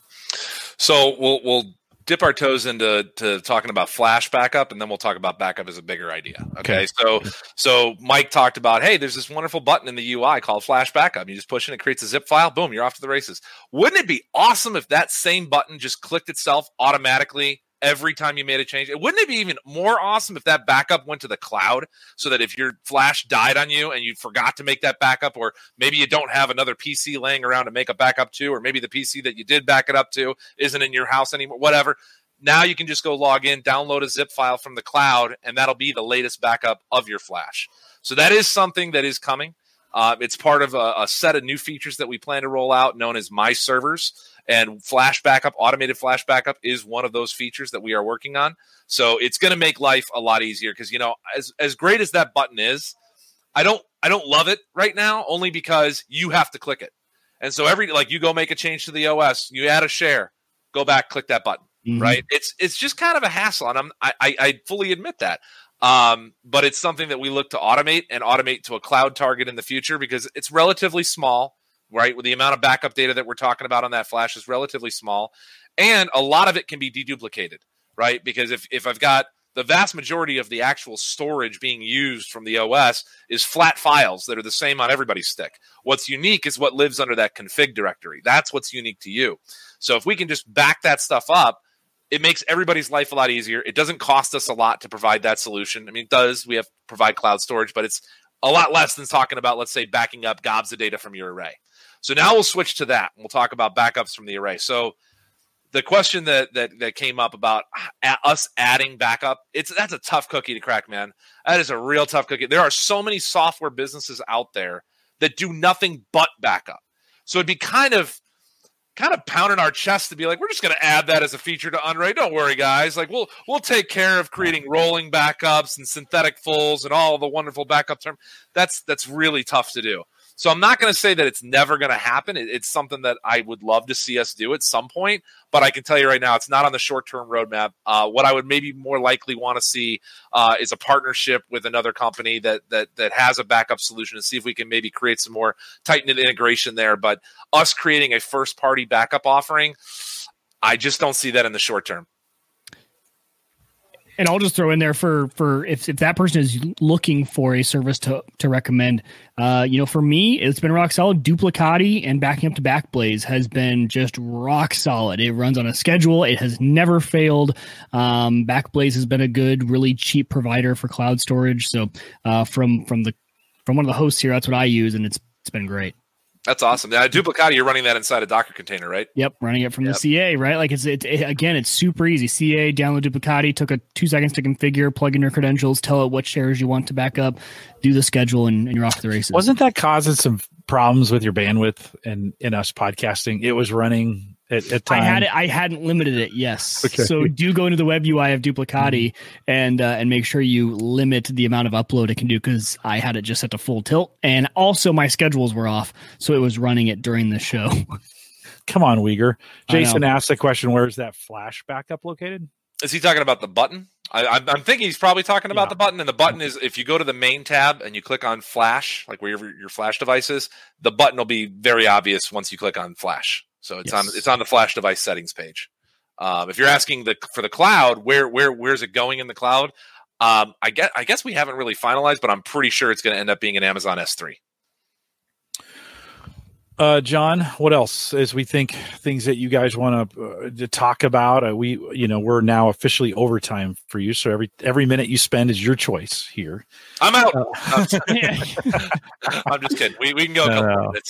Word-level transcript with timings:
So 0.78 1.16
we'll 1.20 1.42
we'll 1.44 1.76
dip 2.06 2.22
our 2.22 2.34
toes 2.34 2.66
into 2.66 3.10
to 3.16 3.40
talking 3.42 3.70
about 3.70 3.90
flash 3.90 4.30
backup 4.30 4.72
and 4.72 4.80
then 4.80 4.88
we'll 4.88 4.98
talk 4.98 5.18
about 5.18 5.40
backup 5.40 5.68
as 5.68 5.78
a 5.78 5.82
bigger 5.82 6.12
idea 6.12 6.36
okay, 6.58 6.84
okay. 6.84 6.88
so 6.88 7.22
so 7.56 7.96
mike 8.00 8.30
talked 8.30 8.58
about 8.58 8.84
hey 8.84 8.98
there's 8.98 9.16
this 9.16 9.30
wonderful 9.30 9.60
button 9.60 9.88
in 9.88 9.96
the 9.96 10.14
ui 10.14 10.40
called 10.42 10.64
flash 10.64 10.94
backup 10.94 11.28
you 11.28 11.36
just 11.36 11.50
push 11.50 11.68
it 11.68 11.74
it 11.74 11.80
creates 11.80 12.04
a 12.04 12.08
zip 12.08 12.28
file 12.28 12.52
boom 12.52 12.72
you're 12.72 12.84
off 12.84 12.94
to 12.94 13.02
the 13.02 13.08
races 13.08 13.42
wouldn't 13.72 14.00
it 14.00 14.08
be 14.08 14.22
awesome 14.34 14.76
if 14.76 14.88
that 14.90 15.12
same 15.12 15.48
button 15.48 15.80
just 15.80 16.02
clicked 16.02 16.30
itself 16.30 16.68
automatically 16.80 17.62
every 17.82 18.14
time 18.14 18.38
you 18.38 18.46
made 18.46 18.60
a 18.60 18.66
change. 18.66 18.90
It 18.90 19.00
wouldn't 19.00 19.22
it 19.22 19.28
be 19.28 19.36
even 19.36 19.58
more 19.66 20.00
awesome 20.00 20.38
if 20.38 20.44
that 20.46 20.66
backup 20.66 21.06
went 21.06 21.22
to 21.22 21.28
the 21.28 21.38
cloud 21.38 21.86
so 22.16 22.30
that 22.30 22.42
if 22.42 22.58
your 22.58 22.74
flash 22.84 23.28
died 23.28 23.58
on 23.58 23.70
you 23.70 23.92
and 23.92 24.04
you 24.04 24.16
forgot 24.16 24.58
to 24.58 24.64
make 24.64 24.82
that 24.82 25.00
backup, 25.00 25.38
or 25.38 25.54
maybe 25.78 25.98
you 25.98 26.08
don't 26.08 26.32
have 26.32 26.50
another 26.50 26.76
PC 26.76 27.20
laying 27.20 27.44
around 27.44 27.66
to 27.66 27.72
make 27.72 27.90
a 27.90 27.94
backup 27.94 28.32
to, 28.34 28.54
or 28.54 28.60
maybe 28.60 28.80
the 28.80 28.88
PC 28.88 29.24
that 29.24 29.38
you 29.38 29.44
did 29.44 29.66
back 29.66 29.90
it 29.90 29.96
up 29.96 30.12
to 30.12 30.36
isn't 30.58 30.82
in 30.82 30.94
your 30.94 31.06
house 31.06 31.34
anymore, 31.34 31.58
whatever. 31.58 31.98
Now 32.42 32.64
you 32.64 32.76
can 32.76 32.88
just 32.88 33.04
go 33.04 33.16
log 33.16 33.46
in, 33.46 33.62
download 33.62 34.04
a 34.04 34.10
zip 34.10 34.32
file 34.32 34.58
from 34.58 34.76
the 34.76 34.82
cloud, 34.82 35.36
and 35.44 35.58
that'll 35.58 35.76
be 35.76 35.92
the 35.92 36.04
latest 36.04 36.42
backup 36.42 36.82
of 36.92 37.08
your 37.08 37.20
flash. 37.20 37.70
So 38.02 38.16
that 38.16 38.32
is 38.32 38.50
something 38.50 38.92
that 38.92 39.06
is 39.06 39.20
coming. 39.20 39.56
Uh, 39.96 40.18
it's 40.20 40.36
part 40.36 40.62
of 40.62 40.74
a, 40.74 40.94
a 40.98 41.08
set 41.08 41.38
of 41.38 41.44
new 41.46 41.58
features 41.58 41.98
that 41.98 42.10
we 42.10 42.18
plan 42.18 42.42
to 42.42 42.50
roll 42.50 42.74
out 42.74 42.98
known 42.98 43.16
as 43.16 43.32
My 43.32 43.54
Servers. 43.54 44.12
And 44.48 44.84
flash 44.84 45.24
backup, 45.24 45.54
automated 45.58 45.98
flash 45.98 46.24
backup 46.26 46.58
is 46.62 46.86
one 46.86 47.04
of 47.04 47.14
those 47.14 47.32
features 47.32 47.72
that 47.72 47.82
we 47.82 47.94
are 47.94 48.04
working 48.04 48.36
on. 48.36 48.56
So 48.86 49.18
it's 49.18 49.40
going 49.40 49.52
to 49.52 49.58
make 49.58 49.80
life 49.80 50.06
a 50.14 50.20
lot 50.20 50.44
easier 50.44 50.72
because 50.72 50.92
you 50.92 51.00
know, 51.00 51.16
as 51.36 51.52
as 51.60 51.76
great 51.76 52.02
as 52.02 52.12
that 52.12 52.34
button 52.34 52.60
is, 52.60 52.96
I 53.56 53.64
don't 53.64 53.82
I 54.04 54.10
don't 54.10 54.28
love 54.28 54.48
it 54.48 54.60
right 54.76 54.96
now 54.96 55.26
only 55.28 55.50
because 55.50 56.04
you 56.08 56.30
have 56.30 56.52
to 56.52 56.60
click 56.60 56.82
it. 56.82 56.92
And 57.42 57.54
so 57.54 57.66
every 57.66 57.88
like 57.88 58.12
you 58.12 58.20
go 58.20 58.34
make 58.34 58.52
a 58.52 58.56
change 58.56 58.86
to 58.86 58.92
the 58.92 59.08
OS, 59.08 59.50
you 59.52 59.68
add 59.68 59.84
a 59.84 59.88
share, 59.88 60.32
go 60.74 60.86
back, 60.86 61.10
click 61.10 61.28
that 61.28 61.44
button. 61.44 61.66
Mm-hmm. 61.88 62.02
Right? 62.02 62.24
It's 62.30 62.54
it's 62.60 62.78
just 62.78 62.98
kind 62.98 63.18
of 63.18 63.24
a 63.24 63.30
hassle, 63.30 63.70
and 63.70 63.78
I'm 63.78 63.92
I, 64.02 64.14
I, 64.20 64.36
I 64.40 64.60
fully 64.68 64.92
admit 64.92 65.20
that. 65.20 65.40
Um, 65.82 66.34
but 66.44 66.64
it's 66.64 66.80
something 66.80 67.10
that 67.10 67.20
we 67.20 67.30
look 67.30 67.50
to 67.52 67.58
automate 67.58 68.04
and 68.10 68.24
automate 68.24 68.64
to 68.64 68.76
a 68.76 68.80
cloud 68.80 69.16
target 69.16 69.48
in 69.48 69.56
the 69.56 69.62
future 69.62 69.98
because 69.98 70.28
it's 70.34 70.50
relatively 70.50 71.04
small 71.04 71.56
right? 71.96 72.16
With 72.16 72.26
the 72.26 72.34
amount 72.34 72.54
of 72.54 72.62
backup 72.62 72.94
data 72.94 73.14
that 73.14 73.26
we're 73.26 73.36
talking 73.36 73.66
about 73.66 73.86
on 73.86 73.92
that 73.92 74.08
flash 74.08 74.36
is 74.36 74.50
relatively 74.50 74.90
small. 74.90 75.32
And 75.78 76.10
a 76.14 76.22
lot 76.22 76.50
of 76.50 76.58
it 76.58 76.68
can 76.68 76.78
be 76.78 76.92
deduplicated, 76.92 77.60
right? 77.98 78.22
Because 78.24 78.52
if, 78.52 78.68
if 78.70 78.86
I've 78.86 79.00
got 79.00 79.28
the 79.56 79.64
vast 79.64 79.96
majority 79.96 80.38
of 80.38 80.50
the 80.50 80.62
actual 80.62 80.98
storage 80.98 81.62
being 81.62 81.82
used 81.82 82.30
from 82.30 82.44
the 82.44 82.58
OS 82.58 83.06
is 83.30 83.46
flat 83.46 83.80
files 83.80 84.26
that 84.26 84.38
are 84.38 84.44
the 84.44 84.52
same 84.52 84.82
on 84.82 84.92
everybody's 84.92 85.30
stick. 85.30 85.54
What's 85.84 86.10
unique 86.10 86.46
is 86.46 86.60
what 86.60 86.74
lives 86.74 87.00
under 87.00 87.16
that 87.16 87.36
config 87.36 87.74
directory. 87.74 88.22
That's 88.26 88.52
what's 88.52 88.74
unique 88.74 89.00
to 89.02 89.10
you. 89.10 89.38
So 89.80 89.96
if 89.96 90.06
we 90.06 90.18
can 90.18 90.28
just 90.28 90.54
back 90.54 90.82
that 90.82 91.00
stuff 91.00 91.26
up, 91.30 91.60
it 92.12 92.22
makes 92.22 92.44
everybody's 92.50 92.92
life 92.92 93.14
a 93.14 93.16
lot 93.16 93.30
easier. 93.30 93.62
It 93.66 93.76
doesn't 93.76 94.00
cost 94.00 94.36
us 94.36 94.50
a 94.50 94.54
lot 94.54 94.82
to 94.82 94.90
provide 94.90 95.24
that 95.24 95.40
solution. 95.40 95.88
I 95.88 95.92
mean, 95.92 96.04
it 96.04 96.10
does. 96.10 96.46
We 96.46 96.56
have 96.56 96.66
to 96.66 96.72
provide 96.88 97.16
cloud 97.16 97.40
storage, 97.40 97.74
but 97.74 97.86
it's 97.86 98.02
a 98.44 98.52
lot 98.52 98.74
less 98.74 98.96
than 98.96 99.06
talking 99.06 99.38
about, 99.38 99.58
let's 99.58 99.72
say, 99.72 99.86
backing 99.86 100.26
up 100.26 100.42
gobs 100.44 100.72
of 100.74 100.80
data 100.80 100.98
from 100.98 101.16
your 101.16 101.34
array. 101.34 101.56
So 102.06 102.14
now 102.14 102.34
we'll 102.34 102.44
switch 102.44 102.76
to 102.76 102.86
that. 102.86 103.14
And 103.16 103.24
we'll 103.24 103.30
talk 103.30 103.52
about 103.52 103.76
backups 103.76 104.14
from 104.14 104.28
the 104.28 104.38
array. 104.38 104.60
So 104.60 104.92
the 105.72 105.82
question 105.82 106.26
that 106.26 106.54
that 106.54 106.78
that 106.78 106.94
came 106.94 107.20
up 107.20 107.34
about 107.34 107.64
us 108.24 108.48
adding 108.58 108.98
backup 108.98 109.40
it's 109.54 109.74
that's 109.74 109.92
a 109.92 109.98
tough 109.98 110.30
cookie 110.30 110.54
to 110.54 110.60
crack 110.60 110.88
man. 110.88 111.14
That 111.48 111.60
is 111.60 111.72
a 111.72 111.78
real 111.80 112.06
tough 112.06 112.28
cookie. 112.28 112.46
There 112.46 112.62
are 112.62 112.70
so 112.70 113.02
many 113.02 113.18
software 113.18 113.72
businesses 113.72 114.22
out 114.28 114.54
there 114.54 114.84
that 115.20 115.36
do 115.36 115.52
nothing 115.52 116.06
but 116.12 116.30
backup. 116.40 116.82
So 117.24 117.40
it'd 117.40 117.48
be 117.48 117.56
kind 117.56 117.96
of 117.96 118.22
kind 118.96 119.12
of 119.12 119.26
pounding 119.26 119.58
our 119.58 119.72
chest 119.72 120.10
to 120.10 120.16
be 120.16 120.28
like 120.28 120.40
we're 120.40 120.48
just 120.48 120.62
going 120.62 120.76
to 120.76 120.86
add 120.86 121.08
that 121.08 121.24
as 121.24 121.34
a 121.34 121.40
feature 121.40 121.72
to 121.72 121.90
Unraid 121.90 122.18
don't 122.18 122.36
worry 122.36 122.54
guys. 122.54 122.96
Like 122.96 123.10
we'll 123.10 123.30
we'll 123.48 123.60
take 123.60 123.90
care 123.90 124.20
of 124.20 124.30
creating 124.30 124.70
rolling 124.70 125.10
backups 125.10 125.76
and 125.80 125.88
synthetic 125.88 126.38
fulls 126.38 126.86
and 126.86 126.94
all 126.94 127.18
the 127.18 127.28
wonderful 127.28 127.66
backup 127.66 128.00
term. 128.00 128.18
That's 128.54 128.84
that's 128.84 129.10
really 129.10 129.44
tough 129.44 129.72
to 129.72 129.82
do 129.82 130.04
so 130.36 130.50
I'm 130.50 130.60
not 130.60 130.80
going 130.80 130.92
to 130.92 131.00
say 131.00 131.14
that 131.14 131.26
it's 131.26 131.42
never 131.42 131.78
going 131.78 131.92
to 131.92 131.98
happen. 131.98 132.36
It, 132.36 132.50
it's 132.50 132.68
something 132.68 133.02
that 133.04 133.18
I 133.24 133.42
would 133.42 133.64
love 133.64 133.88
to 133.88 133.96
see 133.96 134.20
us 134.20 134.34
do 134.34 134.54
at 134.54 134.64
some 134.64 134.90
point, 134.90 135.24
but 135.52 135.64
I 135.64 135.72
can 135.72 135.84
tell 135.84 135.98
you 135.98 136.08
right 136.08 136.20
now, 136.20 136.36
it's 136.36 136.50
not 136.50 136.66
on 136.66 136.74
the 136.74 136.80
short 136.80 137.08
term 137.08 137.30
roadmap. 137.30 137.72
Uh, 137.86 138.10
what 138.10 138.26
I 138.26 138.34
would 138.34 138.46
maybe 138.46 138.74
more 138.74 139.00
likely 139.00 139.36
want 139.36 139.58
to 139.58 139.62
see 139.62 140.02
uh, 140.34 140.56
is 140.60 140.72
a 140.72 140.78
partnership 140.78 141.44
with 141.50 141.66
another 141.66 141.94
company 141.94 142.40
that 142.40 142.62
that 142.70 142.90
that 142.98 143.14
has 143.14 143.40
a 143.40 143.44
backup 143.44 143.80
solution 143.80 144.18
and 144.18 144.26
see 144.26 144.38
if 144.38 144.44
we 144.44 144.54
can 144.54 144.68
maybe 144.68 144.90
create 144.90 145.22
some 145.22 145.34
more 145.34 145.56
tight 145.86 146.06
knit 146.06 146.20
integration 146.20 146.76
there. 146.76 146.98
But 146.98 147.22
us 147.54 147.74
creating 147.74 148.14
a 148.14 148.20
first 148.20 148.58
party 148.58 148.86
backup 148.86 149.26
offering, 149.26 149.76
I 150.62 150.76
just 150.76 151.00
don't 151.00 151.16
see 151.16 151.32
that 151.32 151.46
in 151.46 151.54
the 151.54 151.60
short 151.60 151.86
term 151.86 152.08
and 154.18 154.28
I'll 154.28 154.40
just 154.40 154.56
throw 154.56 154.72
in 154.72 154.80
there 154.80 154.94
for 154.94 155.28
for 155.30 155.66
if, 155.66 155.90
if 155.90 155.98
that 155.98 156.16
person 156.16 156.42
is 156.42 156.60
looking 156.80 157.26
for 157.26 157.56
a 157.56 157.64
service 157.64 158.00
to 158.00 158.24
to 158.40 158.50
recommend, 158.50 159.04
uh, 159.38 159.66
you 159.70 159.78
know, 159.78 159.86
for 159.86 160.02
me, 160.02 160.40
it's 160.40 160.60
been 160.60 160.72
rock 160.72 160.92
solid. 160.92 161.24
Duplicati 161.24 162.06
and 162.06 162.22
backing 162.22 162.50
up 162.50 162.56
to 162.56 162.62
Backblaze 162.62 163.24
has 163.24 163.48
been 163.48 163.88
just 163.88 164.18
rock 164.20 164.74
solid. 164.74 165.20
It 165.20 165.34
runs 165.34 165.58
on 165.58 165.68
a 165.68 165.74
schedule. 165.74 166.24
It 166.24 166.40
has 166.40 166.60
never 166.60 167.00
failed. 167.00 167.58
Um, 167.94 168.46
Backblaze 168.46 168.94
has 168.94 169.06
been 169.06 169.22
a 169.22 169.28
good, 169.28 169.70
really 169.70 169.94
cheap 169.94 170.30
provider 170.30 170.76
for 170.76 170.88
cloud 170.88 171.20
storage. 171.20 171.68
So 171.68 171.90
uh, 172.24 172.46
from 172.46 172.86
from 172.86 173.04
the 173.04 173.14
from 173.66 173.76
one 173.76 173.86
of 173.86 173.88
the 173.88 173.94
hosts 173.94 174.22
here, 174.22 174.32
that's 174.32 174.48
what 174.48 174.56
I 174.56 174.66
use, 174.66 174.96
and 174.96 175.06
it's 175.06 175.20
it's 175.42 175.50
been 175.50 175.66
great. 175.66 175.96
That's 176.46 176.62
awesome. 176.62 176.92
Now, 176.92 177.08
Duplicati, 177.08 177.56
you're 177.56 177.66
running 177.66 177.86
that 177.86 177.96
inside 177.96 178.22
a 178.22 178.28
Docker 178.28 178.54
container, 178.54 178.88
right? 178.88 179.08
Yep, 179.16 179.38
running 179.42 179.64
it 179.64 179.74
from 179.74 179.86
yep. 179.86 179.96
the 179.96 180.00
CA, 180.00 180.36
right? 180.36 180.58
Like 180.58 180.72
it's 180.72 180.86
it, 180.86 181.04
it, 181.04 181.28
again, 181.28 181.56
it's 181.56 181.70
super 181.70 182.06
easy. 182.06 182.28
CA, 182.28 182.72
download 182.72 183.02
Duplicati, 183.02 183.56
took 183.56 183.72
a 183.72 183.80
two 183.96 184.08
seconds 184.08 184.34
to 184.34 184.44
configure, 184.44 184.94
plug 184.94 185.16
in 185.16 185.22
your 185.22 185.32
credentials, 185.32 185.82
tell 185.82 186.04
it 186.04 186.12
what 186.12 186.26
shares 186.26 186.62
you 186.62 186.68
want 186.68 186.88
to 186.88 186.94
back 186.94 187.18
up, 187.18 187.40
do 187.82 187.94
the 187.94 188.04
schedule, 188.04 188.46
and, 188.46 188.68
and 188.68 188.76
you're 188.76 188.86
off 188.86 189.02
the 189.02 189.10
races. 189.10 189.32
Wasn't 189.32 189.60
that 189.60 189.74
causing 189.74 190.14
some 190.14 190.40
problems 190.68 191.12
with 191.12 191.24
your 191.24 191.34
bandwidth 191.34 191.96
and 192.06 192.34
in 192.40 192.54
us 192.54 192.72
podcasting? 192.72 193.42
It 193.42 193.54
was 193.54 193.72
running 193.72 194.35
at, 194.50 194.72
at 194.72 194.92
I 194.92 195.02
had 195.02 195.24
it. 195.24 195.36
I 195.36 195.48
hadn't 195.48 195.84
limited 195.84 196.16
it. 196.18 196.34
Yes. 196.34 196.86
Okay. 196.86 197.04
So 197.04 197.28
do 197.28 197.54
go 197.54 197.66
into 197.66 197.78
the 197.78 197.86
web 197.86 198.06
UI 198.06 198.34
of 198.34 198.42
Duplicati 198.42 199.12
mm-hmm. 199.12 199.44
and 199.48 199.82
uh, 199.82 199.86
and 199.86 200.10
make 200.10 200.26
sure 200.26 200.42
you 200.42 200.76
limit 200.76 201.26
the 201.26 201.46
amount 201.46 201.68
of 201.68 201.74
upload 201.74 202.10
it 202.10 202.18
can 202.18 202.28
do 202.28 202.38
because 202.38 202.78
I 202.84 203.00
had 203.00 203.16
it 203.16 203.24
just 203.24 203.42
set 203.42 203.52
to 203.52 203.58
full 203.58 203.82
tilt 203.82 204.16
and 204.24 204.48
also 204.56 204.94
my 204.94 205.08
schedules 205.08 205.54
were 205.54 205.68
off, 205.68 205.94
so 206.20 206.34
it 206.34 206.40
was 206.40 206.60
running 206.60 206.88
it 206.88 207.02
during 207.02 207.30
the 207.30 207.40
show. 207.40 207.72
Come 208.68 208.84
on, 208.84 209.00
Wieger. 209.00 209.36
Jason 209.70 210.04
asked 210.04 210.28
the 210.28 210.38
question: 210.38 210.72
Where's 210.72 210.96
that 210.98 211.16
flash 211.16 211.64
backup 211.68 212.04
located? 212.04 212.50
Is 212.84 212.92
he 212.92 213.00
talking 213.00 213.22
about 213.22 213.42
the 213.42 213.48
button? 213.48 213.88
I, 214.12 214.42
am 214.48 214.62
thinking 214.62 214.86
he's 214.86 214.98
probably 214.98 215.24
talking 215.24 215.52
about 215.52 215.66
yeah. 215.66 215.70
the 215.70 215.76
button, 215.76 216.00
and 216.00 216.08
the 216.08 216.14
button 216.14 216.42
is 216.42 216.58
if 216.62 216.78
you 216.78 216.84
go 216.84 216.98
to 216.98 217.04
the 217.04 217.14
main 217.14 217.44
tab 217.44 217.82
and 217.82 217.96
you 217.96 218.02
click 218.02 218.24
on 218.24 218.42
Flash, 218.42 219.06
like 219.08 219.22
where 219.22 219.32
your, 219.32 219.60
your 219.60 219.70
Flash 219.70 219.98
device 219.98 220.30
is, 220.30 220.50
the 220.82 220.92
button 220.92 221.18
will 221.18 221.26
be 221.26 221.46
very 221.46 221.88
obvious 221.88 222.32
once 222.32 222.52
you 222.52 222.58
click 222.58 222.78
on 222.78 222.96
Flash. 222.96 223.46
So 223.66 223.80
it's 223.80 223.92
yes. 223.92 224.08
on 224.08 224.16
it's 224.16 224.28
on 224.28 224.38
the 224.38 224.46
flash 224.46 224.76
device 224.76 225.02
settings 225.02 225.34
page. 225.34 225.72
Um, 226.20 226.52
if 226.52 226.58
you're 226.60 226.68
asking 226.68 227.06
the 227.06 227.16
for 227.34 227.42
the 227.42 227.50
cloud, 227.50 228.06
where 228.06 228.28
where 228.28 228.52
where's 228.52 228.84
it 228.84 228.94
going 228.94 229.18
in 229.18 229.26
the 229.26 229.34
cloud? 229.34 229.72
Um, 230.20 230.54
I 230.62 230.70
guess 230.70 230.92
I 230.96 231.04
guess 231.04 231.26
we 231.26 231.34
haven't 231.34 231.56
really 231.56 231.74
finalized, 231.74 232.22
but 232.22 232.30
I'm 232.30 232.44
pretty 232.44 232.70
sure 232.70 232.92
it's 232.92 233.02
going 233.02 233.16
to 233.16 233.20
end 233.20 233.32
up 233.32 233.40
being 233.40 233.58
an 233.58 233.64
Amazon 233.64 233.98
S3. 233.98 234.36
Uh, 236.78 237.02
John, 237.02 237.40
what 237.58 237.74
else 237.74 238.14
as 238.14 238.36
we 238.36 238.44
think 238.44 238.74
things 238.98 239.26
that 239.26 239.38
you 239.38 239.50
guys 239.50 239.76
want 239.76 240.12
uh, 240.16 240.50
to 240.52 240.68
talk 240.68 241.04
about? 241.04 241.50
Uh, 241.50 241.56
we, 241.56 241.80
you 241.92 242.08
know, 242.08 242.20
we're 242.20 242.42
now 242.42 242.70
officially 242.70 243.14
overtime 243.14 243.78
for 243.88 243.98
you, 243.98 244.14
so 244.14 244.30
every 244.30 244.52
every 244.60 244.86
minute 244.86 245.10
you 245.10 245.18
spend 245.18 245.50
is 245.50 245.66
your 245.66 245.76
choice 245.76 246.28
here. 246.28 246.66
I'm 247.02 247.16
out. 247.16 247.34
Uh, 247.34 247.46
I'm 249.48 249.62
just 249.62 249.78
kidding. 249.78 249.98
We, 250.00 250.14
we 250.14 250.26
can 250.26 250.36
go. 250.36 250.44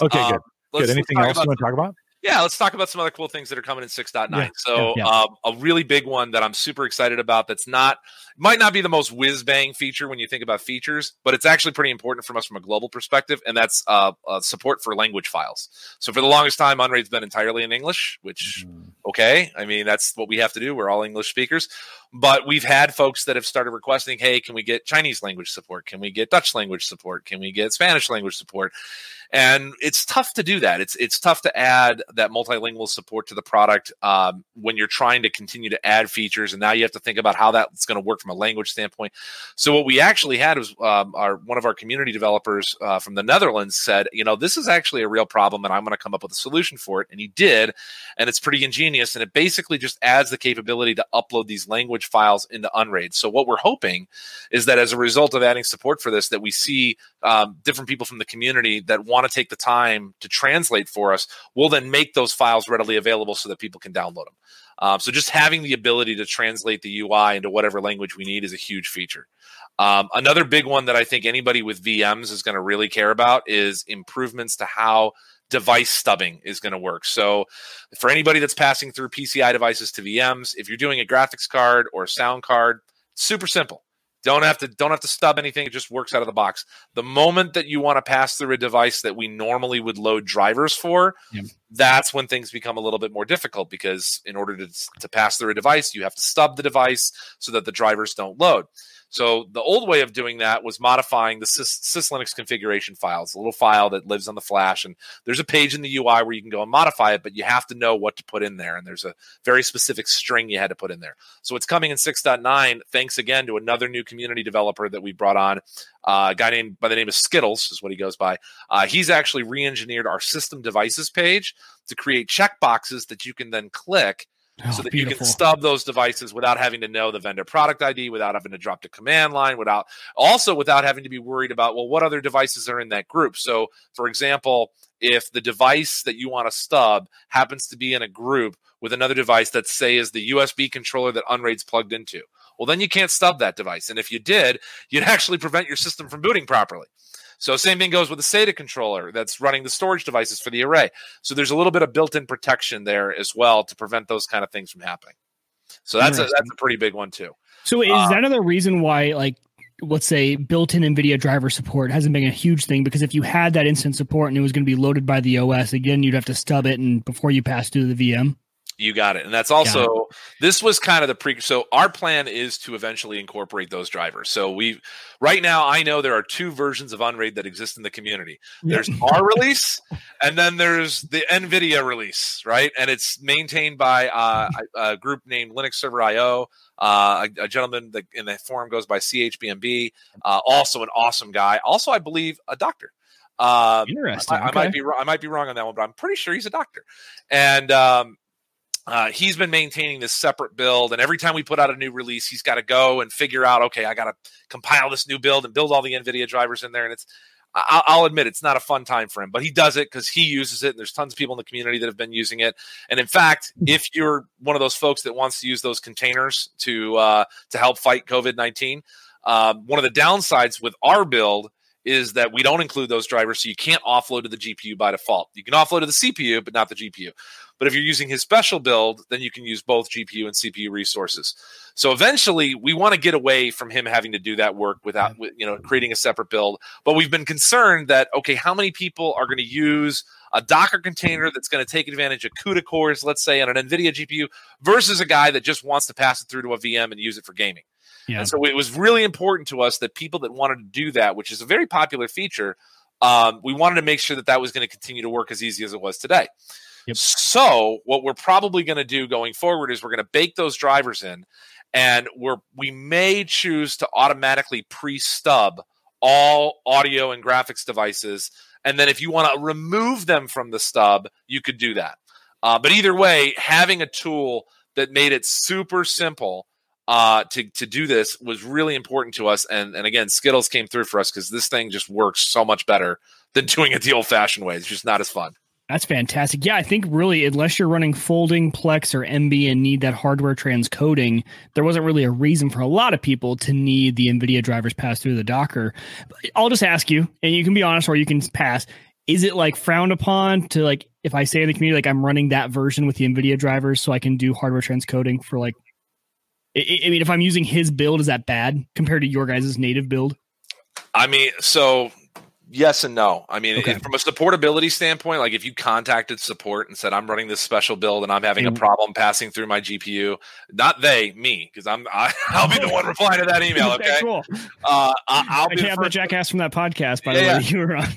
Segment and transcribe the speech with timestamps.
[0.01, 0.41] Okay, um, good.
[0.73, 0.89] Good.
[0.89, 1.95] Anything else you want to talk about?
[2.25, 4.31] Yeah, let's talk about some other cool things that are coming in 6.9.
[4.31, 5.07] Yeah, so, yeah, yeah.
[5.07, 7.99] Um, a really big one that I'm super excited about that's not
[8.35, 11.45] might not be the most whiz bang feature when you think about features, but it's
[11.45, 14.95] actually pretty important from us from a global perspective, and that's uh, uh, support for
[14.95, 15.69] language files.
[15.99, 18.87] So for the longest time, Unraid's been entirely in English, which mm.
[19.07, 20.73] okay, I mean that's what we have to do.
[20.73, 21.69] We're all English speakers,
[22.11, 25.85] but we've had folks that have started requesting, "Hey, can we get Chinese language support?
[25.85, 27.25] Can we get Dutch language support?
[27.25, 28.73] Can we get Spanish language support?"
[29.31, 30.81] And it's tough to do that.
[30.81, 35.23] It's it's tough to add that multilingual support to the product um, when you're trying
[35.23, 37.95] to continue to add features, and now you have to think about how that's going
[37.95, 39.13] to work from a language standpoint.
[39.55, 43.15] So what we actually had was um, our one of our community developers uh, from
[43.15, 45.97] the Netherlands said, you know, this is actually a real problem, and I'm going to
[45.97, 47.73] come up with a solution for it, and he did,
[48.17, 52.07] and it's pretty ingenious, and it basically just adds the capability to upload these language
[52.07, 53.13] files into Unraid.
[53.13, 54.07] So what we're hoping
[54.51, 57.87] is that as a result of adding support for this, that we see um, different
[57.87, 61.69] people from the community that want to take the time to translate for us, we'll
[61.69, 64.35] then make those files readily available so that people can download them.
[64.79, 68.43] Um, so just having the ability to translate the UI into whatever language we need
[68.43, 69.27] is a huge feature.
[69.79, 73.11] Um, another big one that I think anybody with VMs is going to really care
[73.11, 75.13] about is improvements to how
[75.49, 77.05] device stubbing is going to work.
[77.05, 77.45] So,
[77.99, 81.87] for anybody that's passing through PCI devices to VMs, if you're doing a graphics card
[81.93, 82.79] or a sound card,
[83.15, 83.83] super simple.
[84.25, 85.67] Don't have to don't have to stub anything.
[85.67, 86.65] It just works out of the box.
[86.95, 90.25] The moment that you want to pass through a device that we normally would load
[90.25, 91.43] drivers for, yeah.
[91.69, 94.67] that's when things become a little bit more difficult because in order to,
[94.99, 98.15] to pass through a device, you have to stub the device so that the drivers
[98.15, 98.65] don't load.
[99.15, 103.37] So the old way of doing that was modifying the Sys, SysLinux configuration files, a
[103.37, 104.83] little file that lives on the flash.
[104.83, 107.33] And there's a page in the UI where you can go and modify it, but
[107.33, 108.75] you have to know what to put in there.
[108.75, 109.13] And there's a
[109.45, 111.15] very specific string you had to put in there.
[111.43, 115.37] So it's coming in 6.9, thanks again to another new community developer that we brought
[115.37, 115.61] on,
[116.03, 118.35] uh, a guy named by the name of Skittles is what he goes by.
[118.69, 121.55] Uh, he's actually re-engineered our system devices page
[121.87, 124.27] to create checkboxes that you can then click
[124.63, 125.11] Oh, so that beautiful.
[125.11, 128.53] you can stub those devices without having to know the vendor product ID, without having
[128.53, 129.85] to drop the command line, without
[130.15, 133.35] also without having to be worried about well, what other devices are in that group.
[133.35, 138.01] So, for example, if the device that you want to stub happens to be in
[138.01, 142.21] a group with another device that say is the USB controller that Unraid's plugged into,
[142.57, 143.89] well, then you can't stub that device.
[143.89, 146.87] And if you did, you'd actually prevent your system from booting properly.
[147.37, 150.63] So same thing goes with the SATA controller that's running the storage devices for the
[150.63, 150.89] array.
[151.21, 154.43] So there's a little bit of built-in protection there as well to prevent those kind
[154.43, 155.15] of things from happening.
[155.83, 157.31] So that's a, that's a pretty big one too.
[157.63, 159.35] So is Uh, that another reason why, like,
[159.81, 162.83] let's say built-in NVIDIA driver support hasn't been a huge thing?
[162.83, 165.19] Because if you had that instant support and it was going to be loaded by
[165.19, 168.35] the OS, again, you'd have to stub it and before you pass through the VM.
[168.77, 169.25] You got it.
[169.25, 170.07] And that's also
[170.41, 174.29] this was kind of the pre so our plan is to eventually incorporate those drivers.
[174.29, 174.81] So we
[175.21, 178.39] right now I know there are two versions of Unraid that exist in the community.
[178.63, 179.79] There's our release
[180.21, 182.71] and then there's the Nvidia release, right?
[182.77, 186.47] And it's maintained by uh, a, a group named Linux Server IO.
[186.77, 189.93] Uh, a, a gentleman that in the forum goes by CHBMB,
[190.25, 191.61] uh, also an awesome guy.
[191.63, 192.91] Also, I believe a doctor.
[193.39, 194.37] Um, Interesting.
[194.37, 194.59] I, I okay.
[194.59, 194.97] might be wrong.
[194.99, 196.83] I might be wrong on that one, but I'm pretty sure he's a doctor.
[197.29, 198.17] And um,
[198.87, 201.91] uh, he's been maintaining this separate build, and every time we put out a new
[201.91, 204.13] release, he's got to go and figure out, okay, I got to
[204.49, 206.83] compile this new build and build all the NVIDIA drivers in there.
[206.83, 207.07] And it's,
[207.55, 210.23] I'll admit, it's not a fun time for him, but he does it because he
[210.23, 212.55] uses it, and there's tons of people in the community that have been using it.
[212.89, 216.49] And in fact, if you're one of those folks that wants to use those containers
[216.59, 218.83] to uh, to help fight COVID nineteen,
[219.23, 221.49] um, one of the downsides with our build
[221.85, 224.91] is that we don't include those drivers, so you can't offload to the GPU by
[224.91, 225.29] default.
[225.33, 227.11] You can offload to the CPU, but not the GPU.
[227.57, 230.69] But if you're using his special build, then you can use both GPU and CPU
[230.69, 231.35] resources.
[231.73, 235.15] So eventually, we want to get away from him having to do that work without,
[235.37, 236.59] you know, creating a separate build.
[236.83, 240.03] But we've been concerned that okay, how many people are going to use
[240.33, 243.55] a Docker container that's going to take advantage of CUDA cores, let's say, on an
[243.55, 244.27] NVIDIA GPU,
[244.61, 247.17] versus a guy that just wants to pass it through to a VM and use
[247.17, 247.63] it for gaming.
[248.07, 248.19] Yeah.
[248.19, 251.15] And so it was really important to us that people that wanted to do that,
[251.15, 252.57] which is a very popular feature,
[253.01, 255.41] um, we wanted to make sure that that was going to continue to work as
[255.41, 256.27] easy as it was today.
[256.87, 256.97] Yep.
[256.97, 260.55] So what we're probably going to do going forward is we're going to bake those
[260.55, 261.25] drivers in,
[261.73, 265.61] and we're we may choose to automatically pre-stub
[266.01, 268.29] all audio and graphics devices,
[268.63, 271.97] and then if you want to remove them from the stub, you could do that.
[272.43, 274.43] Uh, but either way, having a tool
[274.75, 276.45] that made it super simple
[276.87, 279.45] uh, to to do this was really important to us.
[279.45, 282.65] And and again, Skittles came through for us because this thing just works so much
[282.65, 282.99] better
[283.33, 284.55] than doing it the old fashioned way.
[284.55, 285.33] It's just not as fun.
[285.67, 286.45] That's fantastic.
[286.45, 290.35] Yeah, I think really, unless you're running folding, Plex, or Emby and need that hardware
[290.35, 291.23] transcoding,
[291.55, 294.73] there wasn't really a reason for a lot of people to need the NVIDIA drivers
[294.73, 295.73] pass through the Docker.
[296.35, 298.67] I'll just ask you, and you can be honest or you can pass.
[299.07, 302.05] Is it like frowned upon to like if I say in the community like I'm
[302.05, 305.53] running that version with the NVIDIA drivers so I can do hardware transcoding for like
[306.55, 309.57] I, I mean if I'm using his build, is that bad compared to your guys'
[309.57, 310.15] native build?
[310.93, 311.91] I mean, so
[312.49, 313.25] yes and no.
[313.29, 313.71] I mean, Okay.
[313.71, 317.39] it- from a supportability standpoint, like if you contacted support and said, I'm running this
[317.39, 320.17] special build and I'm having a problem passing through my GPU,
[320.51, 323.71] not they, me, because I'm I, I'll be the one replying to that email.
[323.75, 324.23] Okay, cool.
[324.63, 325.91] uh, I, I'll I be the first.
[325.91, 327.33] jackass from that podcast, by Yeah, the way.
[327.33, 327.39] yeah.
[327.39, 327.87] You were on.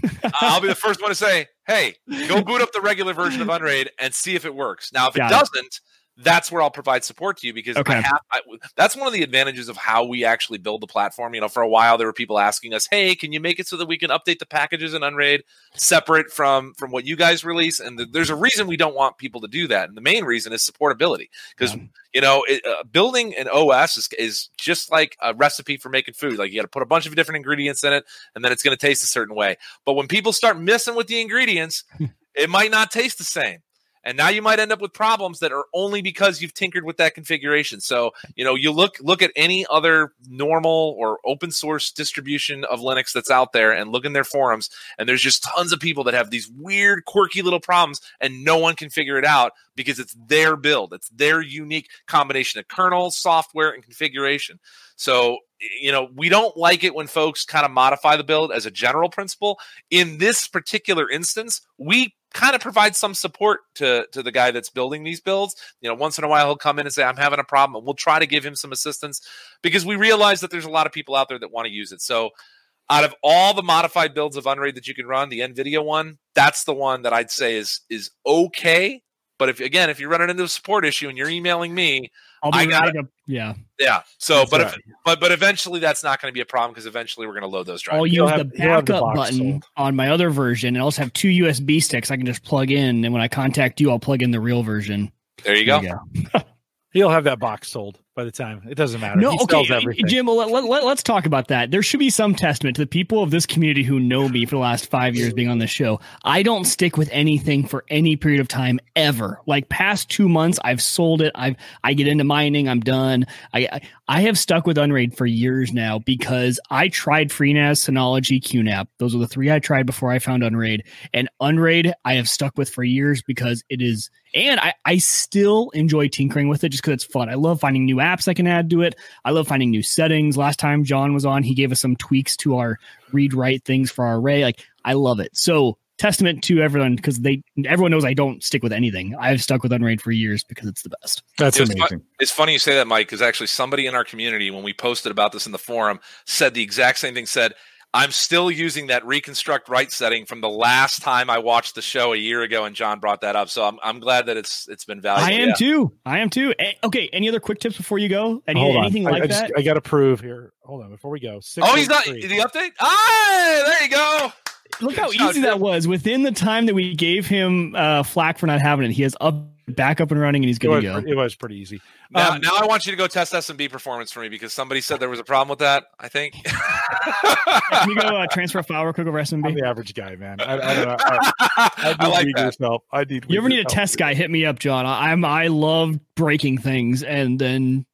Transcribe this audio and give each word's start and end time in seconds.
I'll 0.40 0.60
be 0.60 0.68
the 0.68 0.74
first 0.74 1.00
one 1.00 1.10
to 1.10 1.14
say, 1.14 1.46
"Hey, 1.66 1.94
go 2.28 2.42
boot 2.42 2.60
up 2.62 2.72
the 2.72 2.80
regular 2.80 3.12
version 3.14 3.40
of 3.42 3.48
Unraid 3.48 3.90
and 3.98 4.14
see 4.14 4.34
if 4.34 4.44
it 4.44 4.54
works." 4.54 4.92
Now, 4.92 5.08
if 5.08 5.14
Got 5.14 5.30
it. 5.30 5.34
doesn't, 5.34 5.80
that's 6.20 6.50
where 6.50 6.60
I'll 6.60 6.70
provide 6.70 7.04
support 7.04 7.38
to 7.38 7.46
you 7.46 7.52
because 7.54 7.76
Okay. 7.76 7.94
I 7.94 8.00
have. 8.00 8.20
I, 8.32 8.40
that's 8.76 8.96
one 8.96 9.06
of 9.06 9.12
the 9.12 9.22
advantages 9.22 9.68
of 9.68 9.76
how 9.76 10.04
we 10.04 10.24
actually 10.24 10.58
build 10.58 10.80
the 10.80 10.86
platform. 10.86 11.34
You 11.34 11.40
know, 11.40 11.48
for 11.48 11.62
a 11.62 11.68
while 11.68 11.96
there 11.96 12.06
were 12.08 12.12
people 12.12 12.38
asking 12.38 12.74
us, 12.74 12.88
"Hey, 12.90 13.14
can 13.14 13.32
you 13.32 13.40
make 13.40 13.58
it 13.60 13.68
so 13.68 13.76
that 13.76 13.86
we 13.86 13.96
can 13.96 14.10
update 14.10 14.38
the 14.40 14.46
packages 14.46 14.94
in 14.94 15.02
Unraid 15.02 15.44
separate 15.74 16.30
from 16.32 16.74
from 16.74 16.90
what 16.90 17.06
you 17.06 17.16
guys 17.16 17.44
release?" 17.44 17.78
And 17.80 17.98
th- 17.98 18.08
there's 18.12 18.30
a 18.30 18.34
reason 18.36 18.66
we 18.66 18.76
don't 18.76 18.94
want 18.96 19.18
people 19.18 19.40
to 19.42 19.48
do 19.48 19.68
that, 19.68 19.88
and 19.88 19.96
the 19.96 20.00
main 20.02 20.24
reason 20.24 20.52
is 20.52 20.68
supportability 20.68 21.28
because 21.56 21.74
Yeah. 21.74 21.82
you 22.14 22.20
know 22.20 22.44
it, 22.48 22.66
uh, 22.66 22.82
building 22.84 23.34
an 23.36 23.48
OS 23.48 23.96
is, 23.96 24.08
is 24.18 24.48
just 24.58 24.90
like 24.90 25.16
a 25.22 25.34
recipe 25.34 25.76
for 25.76 25.88
making 25.88 26.14
food. 26.14 26.38
Like 26.38 26.50
you 26.50 26.56
got 26.58 26.62
to 26.62 26.68
put 26.68 26.82
a 26.82 26.86
bunch 26.86 27.06
of 27.06 27.14
different 27.14 27.36
ingredients 27.36 27.84
in 27.84 27.92
it, 27.92 28.04
and 28.34 28.44
then 28.44 28.50
it's 28.52 28.62
going 28.62 28.76
to 28.76 28.86
taste 28.86 29.02
a 29.02 29.06
certain 29.06 29.36
way. 29.36 29.56
But 29.84 29.92
when 29.94 30.08
people 30.08 30.32
start 30.32 30.58
messing 30.58 30.96
with 30.96 31.06
the 31.06 31.20
ingredients, 31.20 31.84
it 32.34 32.50
might 32.50 32.70
not 32.72 32.90
taste 32.90 33.18
the 33.18 33.24
same. 33.24 33.58
And 34.04 34.16
now 34.16 34.28
you 34.28 34.42
might 34.42 34.60
end 34.60 34.72
up 34.72 34.80
with 34.80 34.92
problems 34.92 35.40
that 35.40 35.52
are 35.52 35.64
only 35.74 36.02
because 36.02 36.40
you've 36.40 36.54
tinkered 36.54 36.84
with 36.84 36.96
that 36.98 37.14
configuration. 37.14 37.80
So, 37.80 38.12
you 38.36 38.44
know, 38.44 38.54
you 38.54 38.72
look 38.72 38.96
look 39.00 39.22
at 39.22 39.32
any 39.36 39.66
other 39.70 40.12
normal 40.28 40.94
or 40.98 41.18
open 41.24 41.50
source 41.50 41.90
distribution 41.90 42.64
of 42.64 42.80
Linux 42.80 43.12
that's 43.12 43.30
out 43.30 43.52
there 43.52 43.72
and 43.72 43.90
look 43.90 44.04
in 44.04 44.12
their 44.12 44.24
forums 44.24 44.70
and 44.98 45.08
there's 45.08 45.22
just 45.22 45.44
tons 45.44 45.72
of 45.72 45.80
people 45.80 46.04
that 46.04 46.14
have 46.14 46.30
these 46.30 46.48
weird 46.48 47.04
quirky 47.04 47.42
little 47.42 47.60
problems 47.60 48.00
and 48.20 48.44
no 48.44 48.58
one 48.58 48.76
can 48.76 48.90
figure 48.90 49.18
it 49.18 49.24
out 49.24 49.52
because 49.74 49.98
it's 49.98 50.16
their 50.26 50.56
build. 50.56 50.92
It's 50.92 51.08
their 51.10 51.40
unique 51.40 51.88
combination 52.06 52.58
of 52.58 52.68
kernel, 52.68 53.10
software 53.10 53.70
and 53.70 53.82
configuration. 53.82 54.58
So, 54.96 55.38
you 55.80 55.92
know, 55.92 56.08
we 56.14 56.28
don't 56.28 56.56
like 56.56 56.82
it 56.82 56.94
when 56.94 57.06
folks 57.06 57.44
kind 57.44 57.64
of 57.64 57.70
modify 57.70 58.16
the 58.16 58.24
build 58.24 58.50
as 58.52 58.66
a 58.66 58.70
general 58.70 59.08
principle. 59.08 59.60
In 59.90 60.18
this 60.18 60.48
particular 60.48 61.08
instance, 61.08 61.60
we 61.78 62.14
kind 62.34 62.54
of 62.54 62.60
provide 62.60 62.96
some 62.96 63.14
support 63.14 63.60
to 63.76 64.06
to 64.12 64.22
the 64.22 64.32
guy 64.32 64.50
that's 64.50 64.70
building 64.70 65.04
these 65.04 65.20
builds. 65.20 65.54
You 65.80 65.88
know, 65.88 65.94
once 65.94 66.18
in 66.18 66.24
a 66.24 66.28
while 66.28 66.46
he'll 66.46 66.56
come 66.56 66.78
in 66.78 66.86
and 66.86 66.94
say, 66.94 67.02
"I'm 67.02 67.16
having 67.16 67.38
a 67.38 67.44
problem," 67.44 67.76
and 67.76 67.84
we'll 67.84 67.94
try 67.94 68.18
to 68.18 68.26
give 68.26 68.44
him 68.44 68.54
some 68.54 68.72
assistance 68.72 69.20
because 69.62 69.86
we 69.86 69.96
realize 69.96 70.40
that 70.40 70.50
there's 70.50 70.64
a 70.64 70.70
lot 70.70 70.86
of 70.86 70.92
people 70.92 71.14
out 71.14 71.28
there 71.28 71.38
that 71.38 71.52
want 71.52 71.66
to 71.66 71.72
use 71.72 71.92
it. 71.92 72.00
So, 72.00 72.30
out 72.90 73.04
of 73.04 73.14
all 73.22 73.54
the 73.54 73.62
modified 73.62 74.14
builds 74.14 74.36
of 74.36 74.46
Unraid 74.46 74.74
that 74.76 74.86
you 74.86 74.94
can 74.94 75.06
run, 75.06 75.28
the 75.28 75.40
Nvidia 75.40 75.84
one, 75.84 76.18
that's 76.34 76.64
the 76.64 76.74
one 76.74 77.02
that 77.02 77.12
I'd 77.12 77.30
say 77.30 77.56
is 77.56 77.80
is 77.90 78.10
okay. 78.26 79.02
But 79.38 79.48
if 79.48 79.60
again, 79.60 79.88
if 79.88 80.00
you're 80.00 80.10
running 80.10 80.30
into 80.30 80.42
a 80.42 80.48
support 80.48 80.84
issue 80.84 81.08
and 81.08 81.16
you're 81.16 81.28
emailing 81.28 81.74
me, 81.74 82.10
I'll 82.42 82.50
be 82.50 82.58
I 82.58 82.66
got 82.66 82.84
ready 82.86 82.98
to- 83.02 83.08
yeah. 83.26 83.54
yeah. 83.78 84.02
So, 84.18 84.38
That's 84.38 84.50
but 84.50 84.60
right. 84.62 84.74
if, 84.74 84.80
but 85.04 85.20
but 85.20 85.32
eventually 85.32 85.80
that's 85.80 86.02
not 86.02 86.20
going 86.20 86.30
to 86.30 86.34
be 86.34 86.40
a 86.40 86.46
problem 86.46 86.72
because 86.72 86.86
eventually 86.86 87.26
we're 87.26 87.34
going 87.34 87.42
to 87.42 87.48
load 87.48 87.66
those 87.66 87.82
drives. 87.82 87.98
I'll 87.98 88.06
use 88.06 88.12
the 88.12 88.16
you'll 88.16 88.26
have 88.28 88.38
the 88.38 88.44
backup 88.58 89.00
box 89.00 89.16
button 89.16 89.38
sold. 89.38 89.64
on 89.76 89.96
my 89.96 90.10
other 90.10 90.30
version 90.30 90.68
and 90.68 90.78
I 90.78 90.80
also 90.80 91.02
have 91.02 91.12
two 91.12 91.28
USB 91.28 91.82
sticks 91.82 92.10
I 92.10 92.16
can 92.16 92.26
just 92.26 92.42
plug 92.44 92.70
in. 92.70 93.04
And 93.04 93.12
when 93.12 93.22
I 93.22 93.28
contact 93.28 93.80
you, 93.80 93.90
I'll 93.90 93.98
plug 93.98 94.22
in 94.22 94.30
the 94.30 94.40
real 94.40 94.62
version. 94.62 95.12
There 95.44 95.54
you 95.56 95.66
go. 95.66 95.80
There 95.80 96.00
you 96.14 96.22
go. 96.32 96.40
He'll 96.92 97.10
have 97.10 97.24
that 97.24 97.38
box 97.38 97.68
sold 97.70 97.98
by 98.18 98.24
the 98.24 98.32
time. 98.32 98.62
It 98.68 98.74
doesn't 98.74 99.00
matter. 99.00 99.20
No, 99.20 99.30
he 99.30 99.38
okay. 99.42 100.02
Jim. 100.08 100.26
Well, 100.26 100.34
let, 100.34 100.64
let, 100.64 100.84
let's 100.84 101.04
talk 101.04 101.24
about 101.24 101.48
that. 101.48 101.70
There 101.70 101.84
should 101.84 102.00
be 102.00 102.10
some 102.10 102.34
testament 102.34 102.74
to 102.74 102.82
the 102.82 102.88
people 102.88 103.22
of 103.22 103.30
this 103.30 103.46
community 103.46 103.84
who 103.84 104.00
know 104.00 104.28
me 104.28 104.44
for 104.44 104.56
the 104.56 104.60
last 104.60 104.90
five 104.90 105.14
years 105.14 105.32
being 105.32 105.48
on 105.48 105.58
this 105.58 105.70
show. 105.70 106.00
I 106.24 106.42
don't 106.42 106.64
stick 106.64 106.96
with 106.96 107.08
anything 107.12 107.64
for 107.64 107.84
any 107.88 108.16
period 108.16 108.40
of 108.40 108.48
time 108.48 108.80
ever. 108.96 109.40
Like 109.46 109.68
past 109.68 110.10
two 110.10 110.28
months, 110.28 110.58
I've 110.64 110.82
sold 110.82 111.22
it. 111.22 111.30
I've 111.36 111.54
I 111.84 111.94
get 111.94 112.08
into 112.08 112.24
mining. 112.24 112.68
I'm 112.68 112.80
done. 112.80 113.24
I 113.54 113.68
I, 113.70 113.80
I 114.08 114.20
have 114.22 114.36
stuck 114.36 114.66
with 114.66 114.78
Unraid 114.78 115.16
for 115.16 115.24
years 115.24 115.72
now 115.72 116.00
because 116.00 116.58
I 116.70 116.88
tried 116.88 117.28
FreeNAS, 117.28 117.88
Synology, 117.88 118.42
QNAP. 118.42 118.88
Those 118.98 119.14
are 119.14 119.18
the 119.18 119.28
three 119.28 119.52
I 119.52 119.60
tried 119.60 119.86
before 119.86 120.10
I 120.10 120.18
found 120.18 120.42
Unraid. 120.42 120.82
And 121.14 121.28
Unraid 121.40 121.94
I 122.04 122.14
have 122.14 122.28
stuck 122.28 122.58
with 122.58 122.68
for 122.68 122.82
years 122.82 123.22
because 123.22 123.62
it 123.68 123.80
is 123.80 124.10
and 124.34 124.60
I, 124.60 124.74
I 124.84 124.98
still 124.98 125.70
enjoy 125.70 126.08
tinkering 126.08 126.48
with 126.48 126.64
it 126.64 126.70
just 126.70 126.82
because 126.82 127.02
it's 127.02 127.12
fun. 127.12 127.28
I 127.28 127.34
love 127.34 127.60
finding 127.60 127.84
new 127.84 127.96
apps 127.96 128.07
I 128.28 128.34
can 128.34 128.46
add 128.46 128.70
to 128.70 128.82
it. 128.82 128.96
I 129.24 129.30
love 129.30 129.48
finding 129.48 129.70
new 129.70 129.82
settings. 129.82 130.36
Last 130.36 130.58
time 130.58 130.84
John 130.84 131.14
was 131.14 131.26
on, 131.26 131.42
he 131.42 131.54
gave 131.54 131.72
us 131.72 131.80
some 131.80 131.96
tweaks 131.96 132.36
to 132.38 132.56
our 132.56 132.78
read 133.12 133.34
write 133.34 133.64
things 133.64 133.90
for 133.90 134.04
our 134.04 134.16
array. 134.16 134.44
Like 134.44 134.64
I 134.84 134.94
love 134.94 135.20
it. 135.20 135.36
So 135.36 135.78
testament 135.98 136.44
to 136.44 136.62
everyone 136.62 136.96
because 136.96 137.18
they 137.18 137.42
everyone 137.64 137.90
knows 137.90 138.04
I 138.04 138.14
don't 138.14 138.42
stick 138.42 138.62
with 138.62 138.72
anything. 138.72 139.14
I've 139.16 139.42
stuck 139.42 139.62
with 139.62 139.72
Unraid 139.72 140.00
for 140.00 140.12
years 140.12 140.44
because 140.44 140.68
it's 140.68 140.82
the 140.82 140.90
best. 140.90 141.22
That's 141.36 141.58
It's 141.60 141.70
amazing. 141.70 142.02
It's 142.20 142.30
funny 142.30 142.52
you 142.52 142.58
say 142.58 142.74
that, 142.76 142.86
Mike, 142.86 143.08
because 143.08 143.20
actually 143.20 143.48
somebody 143.48 143.86
in 143.86 143.94
our 143.94 144.04
community, 144.04 144.50
when 144.50 144.62
we 144.62 144.72
posted 144.72 145.12
about 145.12 145.32
this 145.32 145.46
in 145.46 145.52
the 145.52 145.58
forum, 145.58 146.00
said 146.24 146.54
the 146.54 146.62
exact 146.62 146.98
same 146.98 147.14
thing. 147.14 147.26
Said, 147.26 147.54
"I'm 147.94 148.10
still 148.10 148.50
using 148.50 148.88
that 148.88 149.04
reconstruct 149.06 149.68
write 149.68 149.92
setting 149.92 150.26
from 150.26 150.40
the 150.40 150.48
last 150.48 151.02
time 151.02 151.30
I 151.30 151.38
watched 151.38 151.74
the 151.74 151.82
show 151.82 152.12
a 152.12 152.16
year 152.16 152.42
ago," 152.42 152.64
and 152.64 152.74
John 152.76 152.98
brought 153.00 153.20
that 153.22 153.34
up. 153.36 153.48
So 153.48 153.64
I'm 153.64 153.78
I'm 153.82 153.98
glad 154.00 154.26
that 154.26 154.36
it's 154.36 154.68
it's 154.68 154.84
been 154.84 155.00
valuable. 155.00 155.32
I 155.34 155.38
am 155.38 155.48
Yeah. 155.48 155.54
too. 155.54 155.92
I 156.06 156.18
am 156.18 156.30
too. 156.30 156.54
Eh, 156.58 156.72
Okay. 156.84 157.08
Any 157.12 157.28
other 157.28 157.40
quick 157.40 157.60
tips 157.60 157.76
before 157.76 157.98
you 157.98 158.08
go? 158.08 158.42
Any, 158.46 158.60
Hold 158.60 158.76
on. 158.76 158.84
anything 158.84 159.06
I, 159.06 159.10
like 159.10 159.22
I, 159.22 159.26
just, 159.26 159.40
that? 159.40 159.52
I 159.56 159.62
got 159.62 159.74
to 159.74 159.80
prove 159.80 160.20
here. 160.20 160.52
Hold 160.64 160.82
on 160.84 160.90
before 160.90 161.10
we 161.10 161.20
go. 161.20 161.40
Oh, 161.62 161.74
he's 161.76 161.88
not 161.88 162.04
603. 162.04 162.26
the 162.28 162.42
update. 162.44 162.70
Ah, 162.80 163.62
there 163.66 163.82
you 163.84 163.90
go. 163.90 164.32
Look 164.80 164.96
how 164.96 165.08
Good 165.10 165.18
job, 165.18 165.30
easy 165.30 165.40
that 165.40 165.58
was. 165.60 165.88
Within 165.88 166.22
the 166.22 166.30
time 166.30 166.66
that 166.66 166.74
we 166.74 166.94
gave 166.94 167.26
him 167.26 167.74
uh, 167.74 168.02
flack 168.02 168.38
for 168.38 168.46
not 168.46 168.60
having 168.60 168.84
it, 168.88 168.92
he 168.92 169.02
has 169.02 169.16
up 169.20 169.34
back 169.76 170.00
up 170.00 170.10
and 170.10 170.20
running, 170.20 170.42
and 170.42 170.48
he's 170.48 170.56
It 170.56 170.60
good 170.60 170.68
was, 170.70 170.84
to 170.84 171.02
go. 171.02 171.10
it 171.12 171.16
was 171.16 171.34
pretty 171.34 171.56
easy. 171.56 171.80
Now, 172.10 172.32
Um, 172.32 172.40
now 172.40 172.56
I 172.56 172.66
want 172.66 172.86
you 172.86 172.92
to 172.92 172.96
go 172.96 173.06
test 173.06 173.32
SMB 173.32 173.70
performance 173.70 174.10
for 174.12 174.20
me 174.20 174.28
because 174.28 174.52
somebody 174.52 174.80
said 174.80 175.00
there 175.00 175.08
was 175.08 175.18
a 175.20 175.24
problem 175.24 175.48
with 175.50 175.58
that. 175.60 175.84
I 175.98 176.08
think. 176.08 176.34
Can 176.44 177.90
you 177.90 177.96
go 177.96 178.08
uh, 178.08 178.26
transfer 178.30 178.58
a 178.58 178.62
file 178.62 178.84
real 178.84 178.92
quick 178.92 179.06
over 179.06 179.18
I'm 179.18 179.24
SMB? 179.24 179.54
the 179.54 179.66
average 179.66 179.94
guy, 179.94 180.16
man. 180.16 180.40
I, 180.40 180.54
I 180.54 180.74
don't 180.74 180.88
know. 180.88 180.96
I, 181.00 181.70
I 181.76 181.94
I 181.98 182.04
need 182.22 182.36
like 182.36 182.36
that. 182.36 182.56
help. 182.60 182.84
I 182.92 183.04
need. 183.04 183.26
You 183.28 183.38
ever 183.38 183.48
need 183.48 183.60
a 183.60 183.64
test 183.64 183.98
guy? 183.98 184.14
Hit 184.14 184.30
me 184.30 184.44
up, 184.44 184.58
John. 184.58 184.86
I, 184.86 185.10
I'm 185.12 185.24
I 185.24 185.48
love 185.48 185.98
breaking 186.14 186.58
things 186.58 187.02
and 187.02 187.38
then 187.38 187.86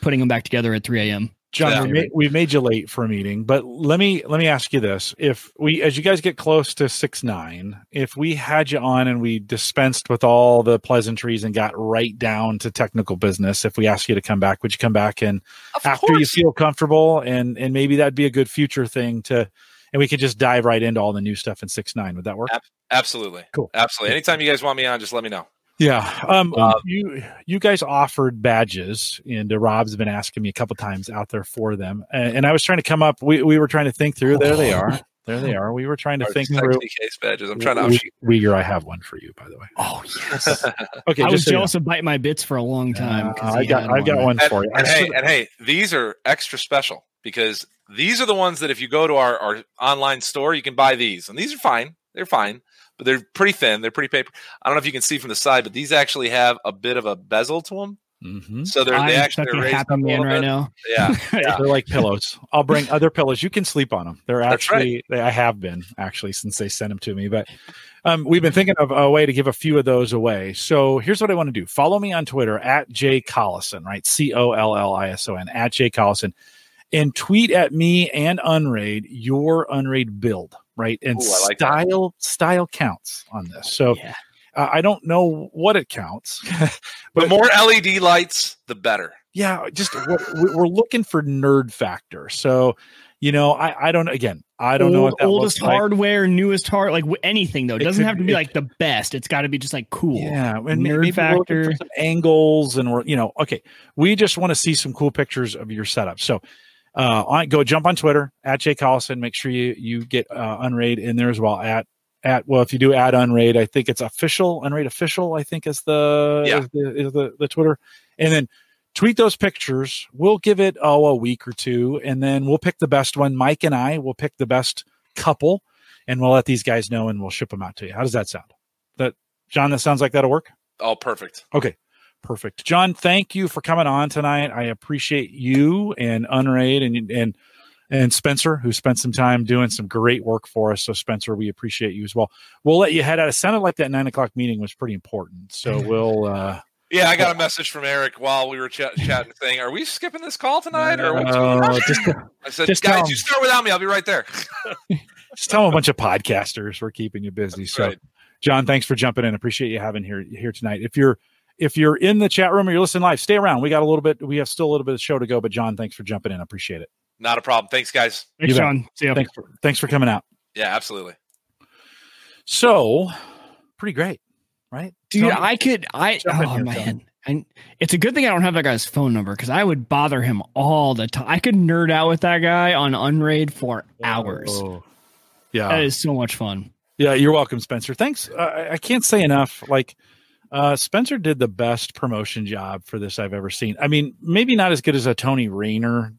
putting 0.00 0.20
them 0.20 0.28
back 0.28 0.44
together 0.44 0.74
at 0.74 0.84
3 0.84 1.10
a.m. 1.10 1.30
John, 1.54 1.70
Yeah. 1.70 1.82
we 1.82 1.92
made, 1.92 2.10
we 2.12 2.28
made 2.28 2.52
you 2.52 2.60
late 2.60 2.90
for 2.90 3.04
a 3.04 3.08
meeting, 3.08 3.44
but 3.44 3.64
let 3.64 4.00
me 4.00 4.24
let 4.26 4.40
me 4.40 4.48
ask 4.48 4.72
you 4.72 4.80
this: 4.80 5.14
If 5.18 5.52
we, 5.56 5.82
as 5.82 5.96
you 5.96 6.02
guys 6.02 6.20
get 6.20 6.36
close 6.36 6.74
to 6.74 6.88
six 6.88 7.22
nine, 7.22 7.80
if 7.92 8.16
we 8.16 8.34
had 8.34 8.72
you 8.72 8.78
on 8.78 9.06
and 9.06 9.20
we 9.20 9.38
dispensed 9.38 10.10
with 10.10 10.24
all 10.24 10.64
the 10.64 10.80
pleasantries 10.80 11.44
and 11.44 11.54
got 11.54 11.72
right 11.76 12.18
down 12.18 12.58
to 12.58 12.72
technical 12.72 13.14
business, 13.14 13.64
if 13.64 13.76
we 13.76 13.86
asked 13.86 14.08
you 14.08 14.16
to 14.16 14.20
come 14.20 14.40
back, 14.40 14.64
would 14.64 14.72
you 14.72 14.78
come 14.78 14.92
back 14.92 15.22
and 15.22 15.40
Of 15.76 15.86
after 15.86 16.18
you 16.18 16.26
feel 16.26 16.50
comfortable 16.52 17.20
and 17.20 17.56
and 17.56 17.72
maybe 17.72 17.94
that'd 17.96 18.16
be 18.16 18.26
a 18.26 18.30
good 18.30 18.50
future 18.50 18.86
thing 18.86 19.22
to, 19.22 19.48
and 19.92 20.00
we 20.00 20.08
could 20.08 20.18
just 20.20 20.38
dive 20.38 20.64
right 20.64 20.82
into 20.82 20.98
all 21.00 21.12
the 21.12 21.20
new 21.20 21.36
stuff 21.36 21.62
in 21.62 21.68
six 21.68 21.94
nine. 21.94 22.16
Would 22.16 22.24
that 22.24 22.36
work? 22.36 22.50
Absolutely. 22.90 23.44
Cool. 23.52 23.70
Absolutely. 23.74 24.16
Anytime 24.16 24.40
you 24.40 24.50
guys 24.50 24.60
want 24.60 24.76
me 24.76 24.86
on, 24.86 24.98
just 24.98 25.12
let 25.12 25.22
me 25.22 25.30
know. 25.30 25.46
Yeah. 25.78 26.08
Um, 26.28 26.54
Uh, 26.56 26.74
you 26.84 27.22
you 27.46 27.58
guys 27.58 27.82
offered 27.82 28.40
badges, 28.40 29.20
and 29.28 29.52
uh, 29.52 29.58
Rob's 29.58 29.96
been 29.96 30.08
asking 30.08 30.42
me 30.42 30.48
a 30.48 30.52
couple 30.52 30.76
times 30.76 31.10
out 31.10 31.30
there 31.30 31.44
for 31.44 31.74
them, 31.76 32.04
and, 32.12 32.36
and 32.38 32.46
I 32.46 32.52
was 32.52 32.62
trying 32.62 32.78
to 32.78 32.82
come 32.84 33.02
up. 33.02 33.20
We 33.22 33.42
we 33.42 33.58
were 33.58 33.66
trying 33.68 33.86
to 33.86 33.92
think 33.92 34.16
through. 34.16 34.38
There 34.38 34.56
they 34.56 34.72
are. 34.72 35.00
There 35.26 35.40
they 35.40 35.56
are. 35.56 35.72
We 35.72 35.86
were 35.86 35.96
trying 35.96 36.18
to 36.18 36.26
Our 36.26 36.32
think 36.32 36.48
sexy 36.48 36.60
through. 36.60 36.78
case 37.00 37.16
badges. 37.20 37.48
I'm 37.50 37.58
trying 37.58 37.76
to. 37.76 37.86
We, 37.86 37.94
outshoot. 37.94 38.12
Wieger, 38.22 38.54
I 38.54 38.62
have 38.62 38.84
one 38.84 39.00
for 39.00 39.16
you, 39.18 39.32
by 39.36 39.48
the 39.48 39.56
way. 39.58 39.66
Oh 39.78 40.02
yes, 40.04 40.64
Okay, 41.08 41.22
I 41.22 41.26
was 41.26 41.32
just 41.32 41.44
so 41.46 41.50
you 41.50 41.54
know. 41.54 41.58
jealous 41.60 41.74
of 41.74 41.84
bite 41.84 42.04
my 42.04 42.18
bits 42.18 42.44
for 42.44 42.56
a 42.58 42.62
long 42.62 42.92
time. 42.92 43.28
Uh, 43.28 43.32
'cause 43.32 43.56
I 43.56 43.62
he 43.62 43.66
got 43.66 43.82
had 43.84 43.90
I 43.90 44.00
got 44.02 44.18
one 44.22 44.38
And, 44.38 44.48
for 44.50 44.64
you. 44.64 44.70
And 44.76 44.86
hey, 44.86 45.08
and 45.16 45.26
hey, 45.26 45.48
these 45.58 45.94
are 45.94 46.16
extra 46.26 46.58
special 46.58 47.06
because 47.22 47.66
these 47.96 48.20
are 48.20 48.26
the 48.26 48.34
ones 48.34 48.60
that 48.60 48.70
if 48.70 48.80
you 48.82 48.86
go 48.88 49.06
to 49.06 49.14
our, 49.16 49.38
our 49.38 49.64
online 49.80 50.20
store, 50.20 50.54
you 50.54 50.62
can 50.62 50.74
buy 50.74 50.94
these, 50.94 51.28
and 51.30 51.38
these 51.38 51.54
are 51.54 51.58
fine. 51.58 51.96
They're 52.14 52.26
fine, 52.26 52.60
but 52.96 53.04
they're 53.06 53.22
pretty 53.34 53.52
thin. 53.52 53.80
They're 53.80 53.90
pretty 53.90 54.08
paper. 54.08 54.30
I 54.62 54.68
don't 54.68 54.76
know 54.76 54.80
if 54.80 54.86
you 54.86 54.92
can 54.92 55.02
see 55.02 55.18
from 55.18 55.28
the 55.28 55.34
side, 55.34 55.64
but 55.64 55.72
these 55.72 55.92
actually 55.92 56.28
have 56.30 56.58
a 56.64 56.72
bit 56.72 56.96
of 56.96 57.06
a 57.06 57.16
bezel 57.16 57.60
to 57.62 57.74
them, 57.74 57.98
Mhm. 58.24 58.66
so 58.66 58.84
they're 58.84 58.94
I'm 58.94 59.06
they 59.08 59.16
actually 59.16 59.46
such 59.46 59.54
are 59.54 59.60
raised 59.60 59.74
happy 59.76 59.94
a 59.94 59.96
man 59.98 60.06
little 60.20 60.24
right 60.26 60.40
bit. 60.40 60.46
now. 60.46 60.68
Yeah, 60.88 61.16
yeah. 61.32 61.56
They're 61.58 61.66
like 61.66 61.86
pillows. 61.86 62.38
I'll 62.52 62.62
bring 62.62 62.88
other 62.88 63.10
pillows. 63.10 63.42
You 63.42 63.50
can 63.50 63.64
sleep 63.64 63.92
on 63.92 64.06
them. 64.06 64.22
They're 64.26 64.40
That's 64.40 64.70
right. 64.70 64.76
actually, 64.78 65.04
they, 65.10 65.20
I 65.20 65.30
have 65.30 65.60
been 65.60 65.84
actually 65.98 66.32
since 66.32 66.56
they 66.56 66.68
sent 66.68 66.88
them 66.90 66.98
to 67.00 67.14
me. 67.14 67.28
But 67.28 67.48
um, 68.06 68.24
we've 68.24 68.40
been 68.42 68.52
thinking 68.52 68.76
of 68.78 68.90
a 68.90 69.10
way 69.10 69.26
to 69.26 69.32
give 69.32 69.46
a 69.46 69.52
few 69.52 69.76
of 69.78 69.84
those 69.84 70.12
away. 70.12 70.52
So 70.54 70.98
here's 70.98 71.20
what 71.20 71.30
I 71.30 71.34
want 71.34 71.48
to 71.48 71.52
do 71.52 71.66
follow 71.66 71.98
me 71.98 72.12
on 72.12 72.24
Twitter 72.24 72.58
at 72.58 72.88
Jay 72.90 73.20
Collison, 73.20 73.84
right? 73.84 74.06
C 74.06 74.32
O 74.32 74.52
L 74.52 74.76
L 74.76 74.94
I 74.94 75.08
S 75.10 75.28
O 75.28 75.34
N, 75.34 75.48
at 75.50 75.72
Jay 75.72 75.90
Collison, 75.90 76.32
and 76.92 77.14
tweet 77.14 77.50
at 77.50 77.72
me 77.72 78.08
and 78.10 78.40
Unraid 78.44 79.06
your 79.10 79.66
Unraid 79.70 80.20
build, 80.20 80.54
right? 80.76 80.98
And 81.02 81.20
Ooh, 81.20 81.24
I 81.26 81.46
like 81.48 81.58
that. 81.58 81.82
style, 81.82 82.14
style 82.18 82.66
counts 82.66 83.24
on 83.32 83.48
this. 83.48 83.72
So 83.72 83.94
Yeah. 83.96 84.14
uh, 84.56 84.68
I 84.72 84.80
don't 84.80 85.04
know 85.06 85.48
what 85.52 85.76
it 85.76 85.88
counts, 85.88 86.40
The 86.48 86.70
but 87.14 87.28
more 87.28 87.46
LED 87.46 87.98
lights, 88.00 88.56
the 88.66 88.74
better. 88.74 89.12
yeah 89.34 89.68
just 89.72 89.94
we're, 89.94 90.56
we're 90.56 90.66
looking 90.68 91.02
for 91.04 91.22
nerd 91.22 91.72
factor 91.72 92.28
so 92.28 92.76
you 93.20 93.32
know 93.32 93.52
i 93.52 93.88
i 93.88 93.92
don't 93.92 94.08
again 94.08 94.42
i 94.60 94.76
don't 94.78 94.92
know 94.92 95.02
what 95.02 95.14
that 95.18 95.24
oldest 95.26 95.56
looks 95.60 95.62
like. 95.62 95.72
hardware, 95.76 96.26
newest 96.28 96.68
hard, 96.68 96.92
like 96.92 97.04
anything 97.24 97.66
though. 97.66 97.74
It 97.76 97.82
It 97.82 97.84
doesn't 97.84 98.02
could 98.02 98.08
have 98.08 98.16
to 98.18 98.22
be- 98.22 98.26
be 98.28 98.32
it 98.32 98.36
like 98.36 98.52
the 98.52 98.68
best. 98.78 99.14
It's 99.14 99.26
got 99.28 99.42
to 99.42 99.48
be 99.48 99.58
just 99.58 99.72
like 99.72 99.90
cool. 99.90 100.18
yeah 100.20 100.56
and 100.58 100.66
Nerd 100.66 100.82
maybe 100.82 100.96
we're 100.98 101.04
for 101.06 101.12
factor. 101.12 101.72
some 101.74 101.88
angles 101.96 102.76
and 102.76 102.92
we're 102.92 103.02
you 103.04 103.16
know 103.16 103.32
okay 103.40 103.62
we 103.96 104.14
just 104.16 104.38
want 104.38 104.50
to 104.52 104.54
see 104.54 104.74
some 104.74 104.92
cool 104.92 105.10
pictures 105.10 105.54
of 105.56 105.70
your 105.72 105.84
setup 105.84 106.20
so 106.20 106.40
uh 106.94 107.24
on, 107.26 107.48
go 107.48 107.64
jump 107.64 107.86
on 107.86 107.96
twitter 107.96 108.32
at 108.44 108.60
jay 108.60 108.74
collison 108.74 109.18
make 109.18 109.34
sure 109.34 109.50
you 109.50 109.74
you 109.76 110.04
get 110.04 110.30
uh 110.30 110.58
unraid 110.60 110.98
in 110.98 111.16
there 111.16 111.30
as 111.30 111.40
well 111.40 111.58
at 111.58 111.86
at 112.22 112.46
well 112.48 112.62
if 112.62 112.72
you 112.72 112.78
do 112.78 112.94
add 112.94 113.14
unraid 113.14 113.56
i 113.56 113.66
think 113.66 113.88
it's 113.88 114.00
official 114.00 114.62
unraid 114.64 114.86
official 114.86 115.34
i 115.34 115.42
think 115.42 115.66
is 115.66 115.82
the 115.82 116.44
Yeah. 116.46 116.58
is 116.60 116.68
the, 116.72 116.96
is 117.06 117.12
the 117.12 117.34
the 117.38 117.48
twitter. 117.48 117.78
And 118.18 118.32
then 118.32 118.48
tweet 118.94 119.16
those 119.16 119.34
pictures. 119.34 120.06
We'll 120.12 120.38
give 120.38 120.60
it 120.60 120.76
oh 120.80 121.06
a 121.06 121.16
week 121.16 121.48
or 121.48 121.52
two 121.52 122.00
and 122.04 122.22
then 122.22 122.46
we'll 122.46 122.58
pick 122.58 122.78
the 122.78 122.86
best 122.86 123.16
one. 123.16 123.34
Mike 123.34 123.64
and 123.64 123.74
i 123.74 123.98
will 123.98 124.14
pick 124.14 124.36
the 124.36 124.46
best 124.46 124.84
couple 125.16 125.62
and 126.06 126.20
we'll 126.20 126.30
let 126.30 126.44
these 126.44 126.62
guys 126.62 126.90
know 126.92 127.08
and 127.08 127.20
we'll 127.20 127.30
ship 127.30 127.48
them 127.50 127.62
out 127.62 127.74
to 127.76 127.86
you. 127.86 127.92
How 127.92 128.02
does 128.02 128.12
that 128.12 128.28
sound? 128.28 128.52
That 128.98 129.14
john 129.48 129.70
that 129.72 129.80
sounds 129.80 130.00
like 130.00 130.12
that'll 130.12 130.30
work? 130.30 130.50
Oh, 130.80 130.94
perfect. 130.94 131.44
Okay, 131.52 131.76
perfect. 132.24 132.64
John, 132.64 132.94
thank 132.94 133.34
you 133.34 133.46
for 133.46 133.60
coming 133.60 133.86
on 133.86 134.08
tonight. 134.08 134.50
I 134.50 134.64
appreciate 134.64 135.30
you 135.30 135.92
and 135.92 136.26
Unraid 136.28 136.82
and 136.82 137.10
and 137.10 137.38
and 137.90 138.12
Spencer, 138.12 138.56
who 138.56 138.72
spent 138.72 138.98
some 138.98 139.12
time 139.12 139.44
doing 139.44 139.68
some 139.68 139.86
great 139.86 140.24
work 140.24 140.48
for 140.48 140.72
us. 140.72 140.82
So, 140.82 140.94
Spencer, 140.94 141.36
we 141.36 141.48
appreciate 141.48 141.94
you 141.94 142.02
as 142.02 142.14
well. 142.14 142.30
We'll 142.64 142.78
let 142.78 142.94
you 142.94 143.02
head 143.02 143.20
out. 143.20 143.28
It 143.28 143.34
sounded 143.34 143.60
like 143.60 143.76
that 143.76 143.90
nine 143.90 144.06
o'clock 144.06 144.32
meeting 144.34 144.58
was 144.58 144.74
pretty 144.74 144.94
important. 144.94 145.52
So 145.52 145.80
we'll. 145.86 146.24
uh 146.24 146.60
Yeah, 146.90 147.10
I 147.10 147.16
got 147.16 147.34
a 147.34 147.38
message 147.38 147.70
from 147.70 147.84
Eric 147.84 148.18
while 148.18 148.48
we 148.48 148.58
were 148.58 148.68
ch- 148.68 148.94
chatting, 148.96 149.32
saying, 149.40 149.60
"Are 149.60 149.70
we 149.70 149.84
skipping 149.84 150.22
this 150.22 150.36
call 150.36 150.62
tonight?" 150.62 150.98
Or 150.98 151.12
what's 151.14 151.30
going 151.30 151.62
on?" 151.62 151.64
uh, 151.64 151.80
just 151.86 152.00
I 152.44 152.50
said, 152.50 152.66
just 152.66 152.82
tell 152.82 153.00
"Guys, 153.00 153.10
you 153.10 153.16
start 153.16 153.42
without 153.42 153.62
me. 153.62 153.70
I'll 153.70 153.78
be 153.78 153.86
right 153.86 154.04
there." 154.04 154.24
just 155.36 155.50
tell 155.50 155.62
them 155.62 155.70
a 155.70 155.72
bunch 155.72 155.88
of 155.88 155.96
podcasters 155.96 156.80
we're 156.80 156.90
keeping 156.90 157.22
you 157.22 157.30
busy. 157.30 157.62
That's 157.62 157.72
so, 157.72 157.86
right. 157.88 157.98
John, 158.40 158.66
thanks 158.66 158.86
for 158.86 158.94
jumping 158.94 159.24
in. 159.24 159.34
Appreciate 159.34 159.70
you 159.70 159.78
having 159.78 160.04
here 160.04 160.22
here 160.22 160.52
tonight. 160.52 160.80
If 160.82 160.96
you're 160.96 161.18
if 161.58 161.76
you're 161.76 161.96
in 161.96 162.18
the 162.18 162.28
chat 162.28 162.52
room 162.52 162.68
or 162.68 162.72
you're 162.72 162.80
listening 162.80 163.02
live, 163.02 163.20
stay 163.20 163.36
around. 163.36 163.60
We 163.62 163.70
got 163.70 163.82
a 163.82 163.86
little 163.86 164.00
bit. 164.02 164.20
We 164.26 164.36
have 164.38 164.48
still 164.48 164.66
a 164.66 164.72
little 164.72 164.84
bit 164.84 164.94
of 164.94 165.00
show 165.00 165.18
to 165.18 165.26
go. 165.26 165.40
But 165.40 165.52
John, 165.52 165.76
thanks 165.76 165.94
for 165.94 166.02
jumping 166.02 166.32
in. 166.32 166.40
I 166.40 166.42
appreciate 166.42 166.80
it. 166.82 166.90
Not 167.20 167.38
a 167.38 167.42
problem. 167.42 167.68
Thanks, 167.70 167.90
guys. 167.92 168.26
Thanks, 168.40 168.54
You. 168.54 168.60
John. 168.60 168.88
See 168.94 169.06
ya. 169.06 169.14
Thanks 169.14 169.30
for 169.34 169.44
thanks 169.62 169.78
for 169.78 169.86
coming 169.88 170.08
out. 170.08 170.24
Yeah, 170.54 170.74
absolutely. 170.74 171.14
So, 172.46 173.08
pretty 173.78 173.92
great, 173.94 174.20
right? 174.70 174.94
Dude, 175.10 175.22
Tony? 175.22 175.34
I 175.38 175.56
could. 175.56 175.86
I 175.94 176.18
Jump 176.18 176.46
oh 176.46 176.54
here, 176.56 176.64
man, 176.64 177.02
and 177.26 177.44
it's 177.80 177.94
a 177.94 177.98
good 177.98 178.14
thing 178.14 178.26
I 178.26 178.28
don't 178.30 178.42
have 178.42 178.54
that 178.54 178.64
guy's 178.64 178.84
phone 178.84 179.12
number 179.14 179.32
because 179.32 179.48
I 179.50 179.64
would 179.64 179.88
bother 179.88 180.20
him 180.22 180.42
all 180.54 180.94
the 180.94 181.06
time. 181.06 181.24
I 181.26 181.38
could 181.38 181.54
nerd 181.54 181.90
out 181.90 182.08
with 182.08 182.20
that 182.20 182.38
guy 182.38 182.74
on 182.74 182.94
Unraid 182.94 183.52
for 183.52 183.84
hours. 184.02 184.50
Oh. 184.52 184.82
Yeah, 185.52 185.68
That 185.68 185.84
is 185.84 185.96
so 185.96 186.12
much 186.12 186.34
fun. 186.34 186.72
yeah. 186.98 187.14
You're 187.14 187.32
welcome, 187.32 187.60
Spencer. 187.60 187.94
Thanks. 187.94 188.28
Uh, 188.28 188.34
I- 188.42 188.72
I 188.72 188.76
can't 188.76 189.04
say 189.04 189.22
enough. 189.22 189.62
Like, 189.68 189.94
uh, 190.54 190.76
Spencer 190.76 191.18
did 191.18 191.40
the 191.40 191.48
best 191.48 191.94
promotion 191.94 192.46
job 192.46 192.84
for 192.84 193.00
this 193.00 193.18
I've 193.18 193.34
ever 193.34 193.50
seen. 193.50 193.74
I 193.80 193.88
mean, 193.88 194.14
maybe 194.20 194.54
not 194.54 194.70
as 194.70 194.80
good 194.80 194.94
as 194.94 195.04
a 195.06 195.14
Tony 195.14 195.48
Rayner 195.48 196.14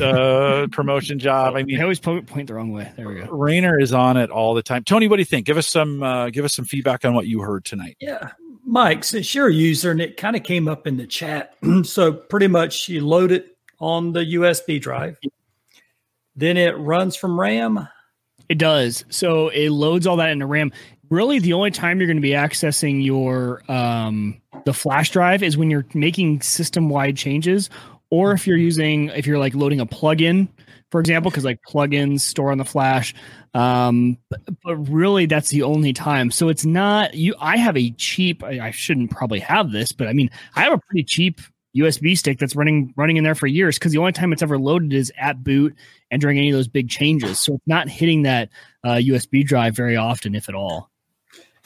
uh, 0.00 0.66
promotion 0.72 1.20
job. 1.20 1.54
I 1.54 1.60
I 1.60 1.62
mean, 1.62 1.80
always 1.80 2.00
point 2.00 2.48
the 2.48 2.54
wrong 2.54 2.72
way. 2.72 2.90
There 2.96 3.08
we 3.08 3.14
go. 3.14 3.26
Rayner 3.30 3.78
is 3.78 3.92
on 3.92 4.16
it 4.16 4.28
all 4.30 4.54
the 4.54 4.62
time. 4.62 4.82
Tony, 4.82 5.06
what 5.06 5.16
do 5.16 5.20
you 5.20 5.26
think? 5.26 5.46
Give 5.46 5.56
us 5.56 5.68
some 5.68 6.02
uh, 6.02 6.30
give 6.30 6.44
us 6.44 6.52
some 6.52 6.64
feedback 6.64 7.04
on 7.04 7.14
what 7.14 7.28
you 7.28 7.40
heard 7.42 7.64
tonight. 7.64 7.96
Yeah, 8.00 8.32
Mike, 8.64 9.04
since 9.04 9.32
you're 9.36 9.46
a 9.46 9.54
user 9.54 9.92
and 9.92 10.00
it 10.00 10.16
kind 10.16 10.34
of 10.34 10.42
came 10.42 10.66
up 10.66 10.88
in 10.88 10.96
the 10.96 11.06
chat, 11.06 11.54
so 11.84 12.12
pretty 12.12 12.48
much 12.48 12.88
you 12.88 13.06
load 13.06 13.30
it 13.30 13.56
on 13.78 14.12
the 14.12 14.34
USB 14.34 14.80
drive, 14.80 15.16
then 16.34 16.56
it 16.56 16.76
runs 16.76 17.14
from 17.14 17.38
RAM. 17.38 17.88
It 18.48 18.58
does. 18.58 19.04
So 19.08 19.48
it 19.48 19.70
loads 19.70 20.06
all 20.06 20.16
that 20.16 20.30
into 20.30 20.46
RAM. 20.46 20.72
Really, 21.10 21.38
the 21.38 21.52
only 21.52 21.70
time 21.70 21.98
you're 21.98 22.06
going 22.06 22.16
to 22.16 22.22
be 22.22 22.30
accessing 22.30 23.04
your 23.04 23.62
um, 23.70 24.40
the 24.64 24.74
flash 24.74 25.10
drive 25.10 25.42
is 25.42 25.56
when 25.56 25.70
you're 25.70 25.86
making 25.94 26.40
system 26.40 26.88
wide 26.88 27.16
changes, 27.16 27.70
or 28.10 28.32
if 28.32 28.46
you're 28.46 28.56
using 28.56 29.08
if 29.10 29.26
you're 29.26 29.38
like 29.38 29.54
loading 29.54 29.80
a 29.80 29.86
plugin, 29.86 30.48
for 30.90 31.00
example, 31.00 31.30
because 31.30 31.44
like 31.44 31.60
plugins 31.68 32.20
store 32.20 32.50
on 32.50 32.58
the 32.58 32.64
flash. 32.64 33.14
Um, 33.54 34.18
but, 34.30 34.40
but 34.62 34.76
really, 34.76 35.26
that's 35.26 35.48
the 35.48 35.62
only 35.62 35.92
time. 35.92 36.30
So 36.30 36.48
it's 36.48 36.64
not 36.64 37.14
you. 37.14 37.34
I 37.40 37.56
have 37.56 37.76
a 37.76 37.90
cheap. 37.92 38.42
I, 38.42 38.66
I 38.66 38.70
shouldn't 38.70 39.10
probably 39.10 39.40
have 39.40 39.72
this, 39.72 39.92
but 39.92 40.08
I 40.08 40.12
mean, 40.12 40.30
I 40.54 40.62
have 40.62 40.72
a 40.72 40.78
pretty 40.78 41.04
cheap 41.04 41.40
USB 41.76 42.16
stick 42.16 42.38
that's 42.38 42.56
running 42.56 42.94
running 42.96 43.16
in 43.16 43.24
there 43.24 43.34
for 43.34 43.46
years 43.46 43.78
because 43.78 43.92
the 43.92 43.98
only 43.98 44.12
time 44.12 44.32
it's 44.32 44.42
ever 44.42 44.58
loaded 44.58 44.92
is 44.92 45.12
at 45.18 45.44
boot 45.44 45.74
and 46.10 46.20
during 46.20 46.38
any 46.38 46.50
of 46.50 46.56
those 46.56 46.68
big 46.68 46.88
changes. 46.88 47.38
So 47.40 47.54
it's 47.54 47.66
not 47.66 47.88
hitting 47.88 48.22
that 48.22 48.48
uh, 48.84 48.94
USB 48.94 49.44
drive 49.44 49.76
very 49.76 49.96
often, 49.96 50.34
if 50.34 50.48
at 50.48 50.54
all. 50.54 50.90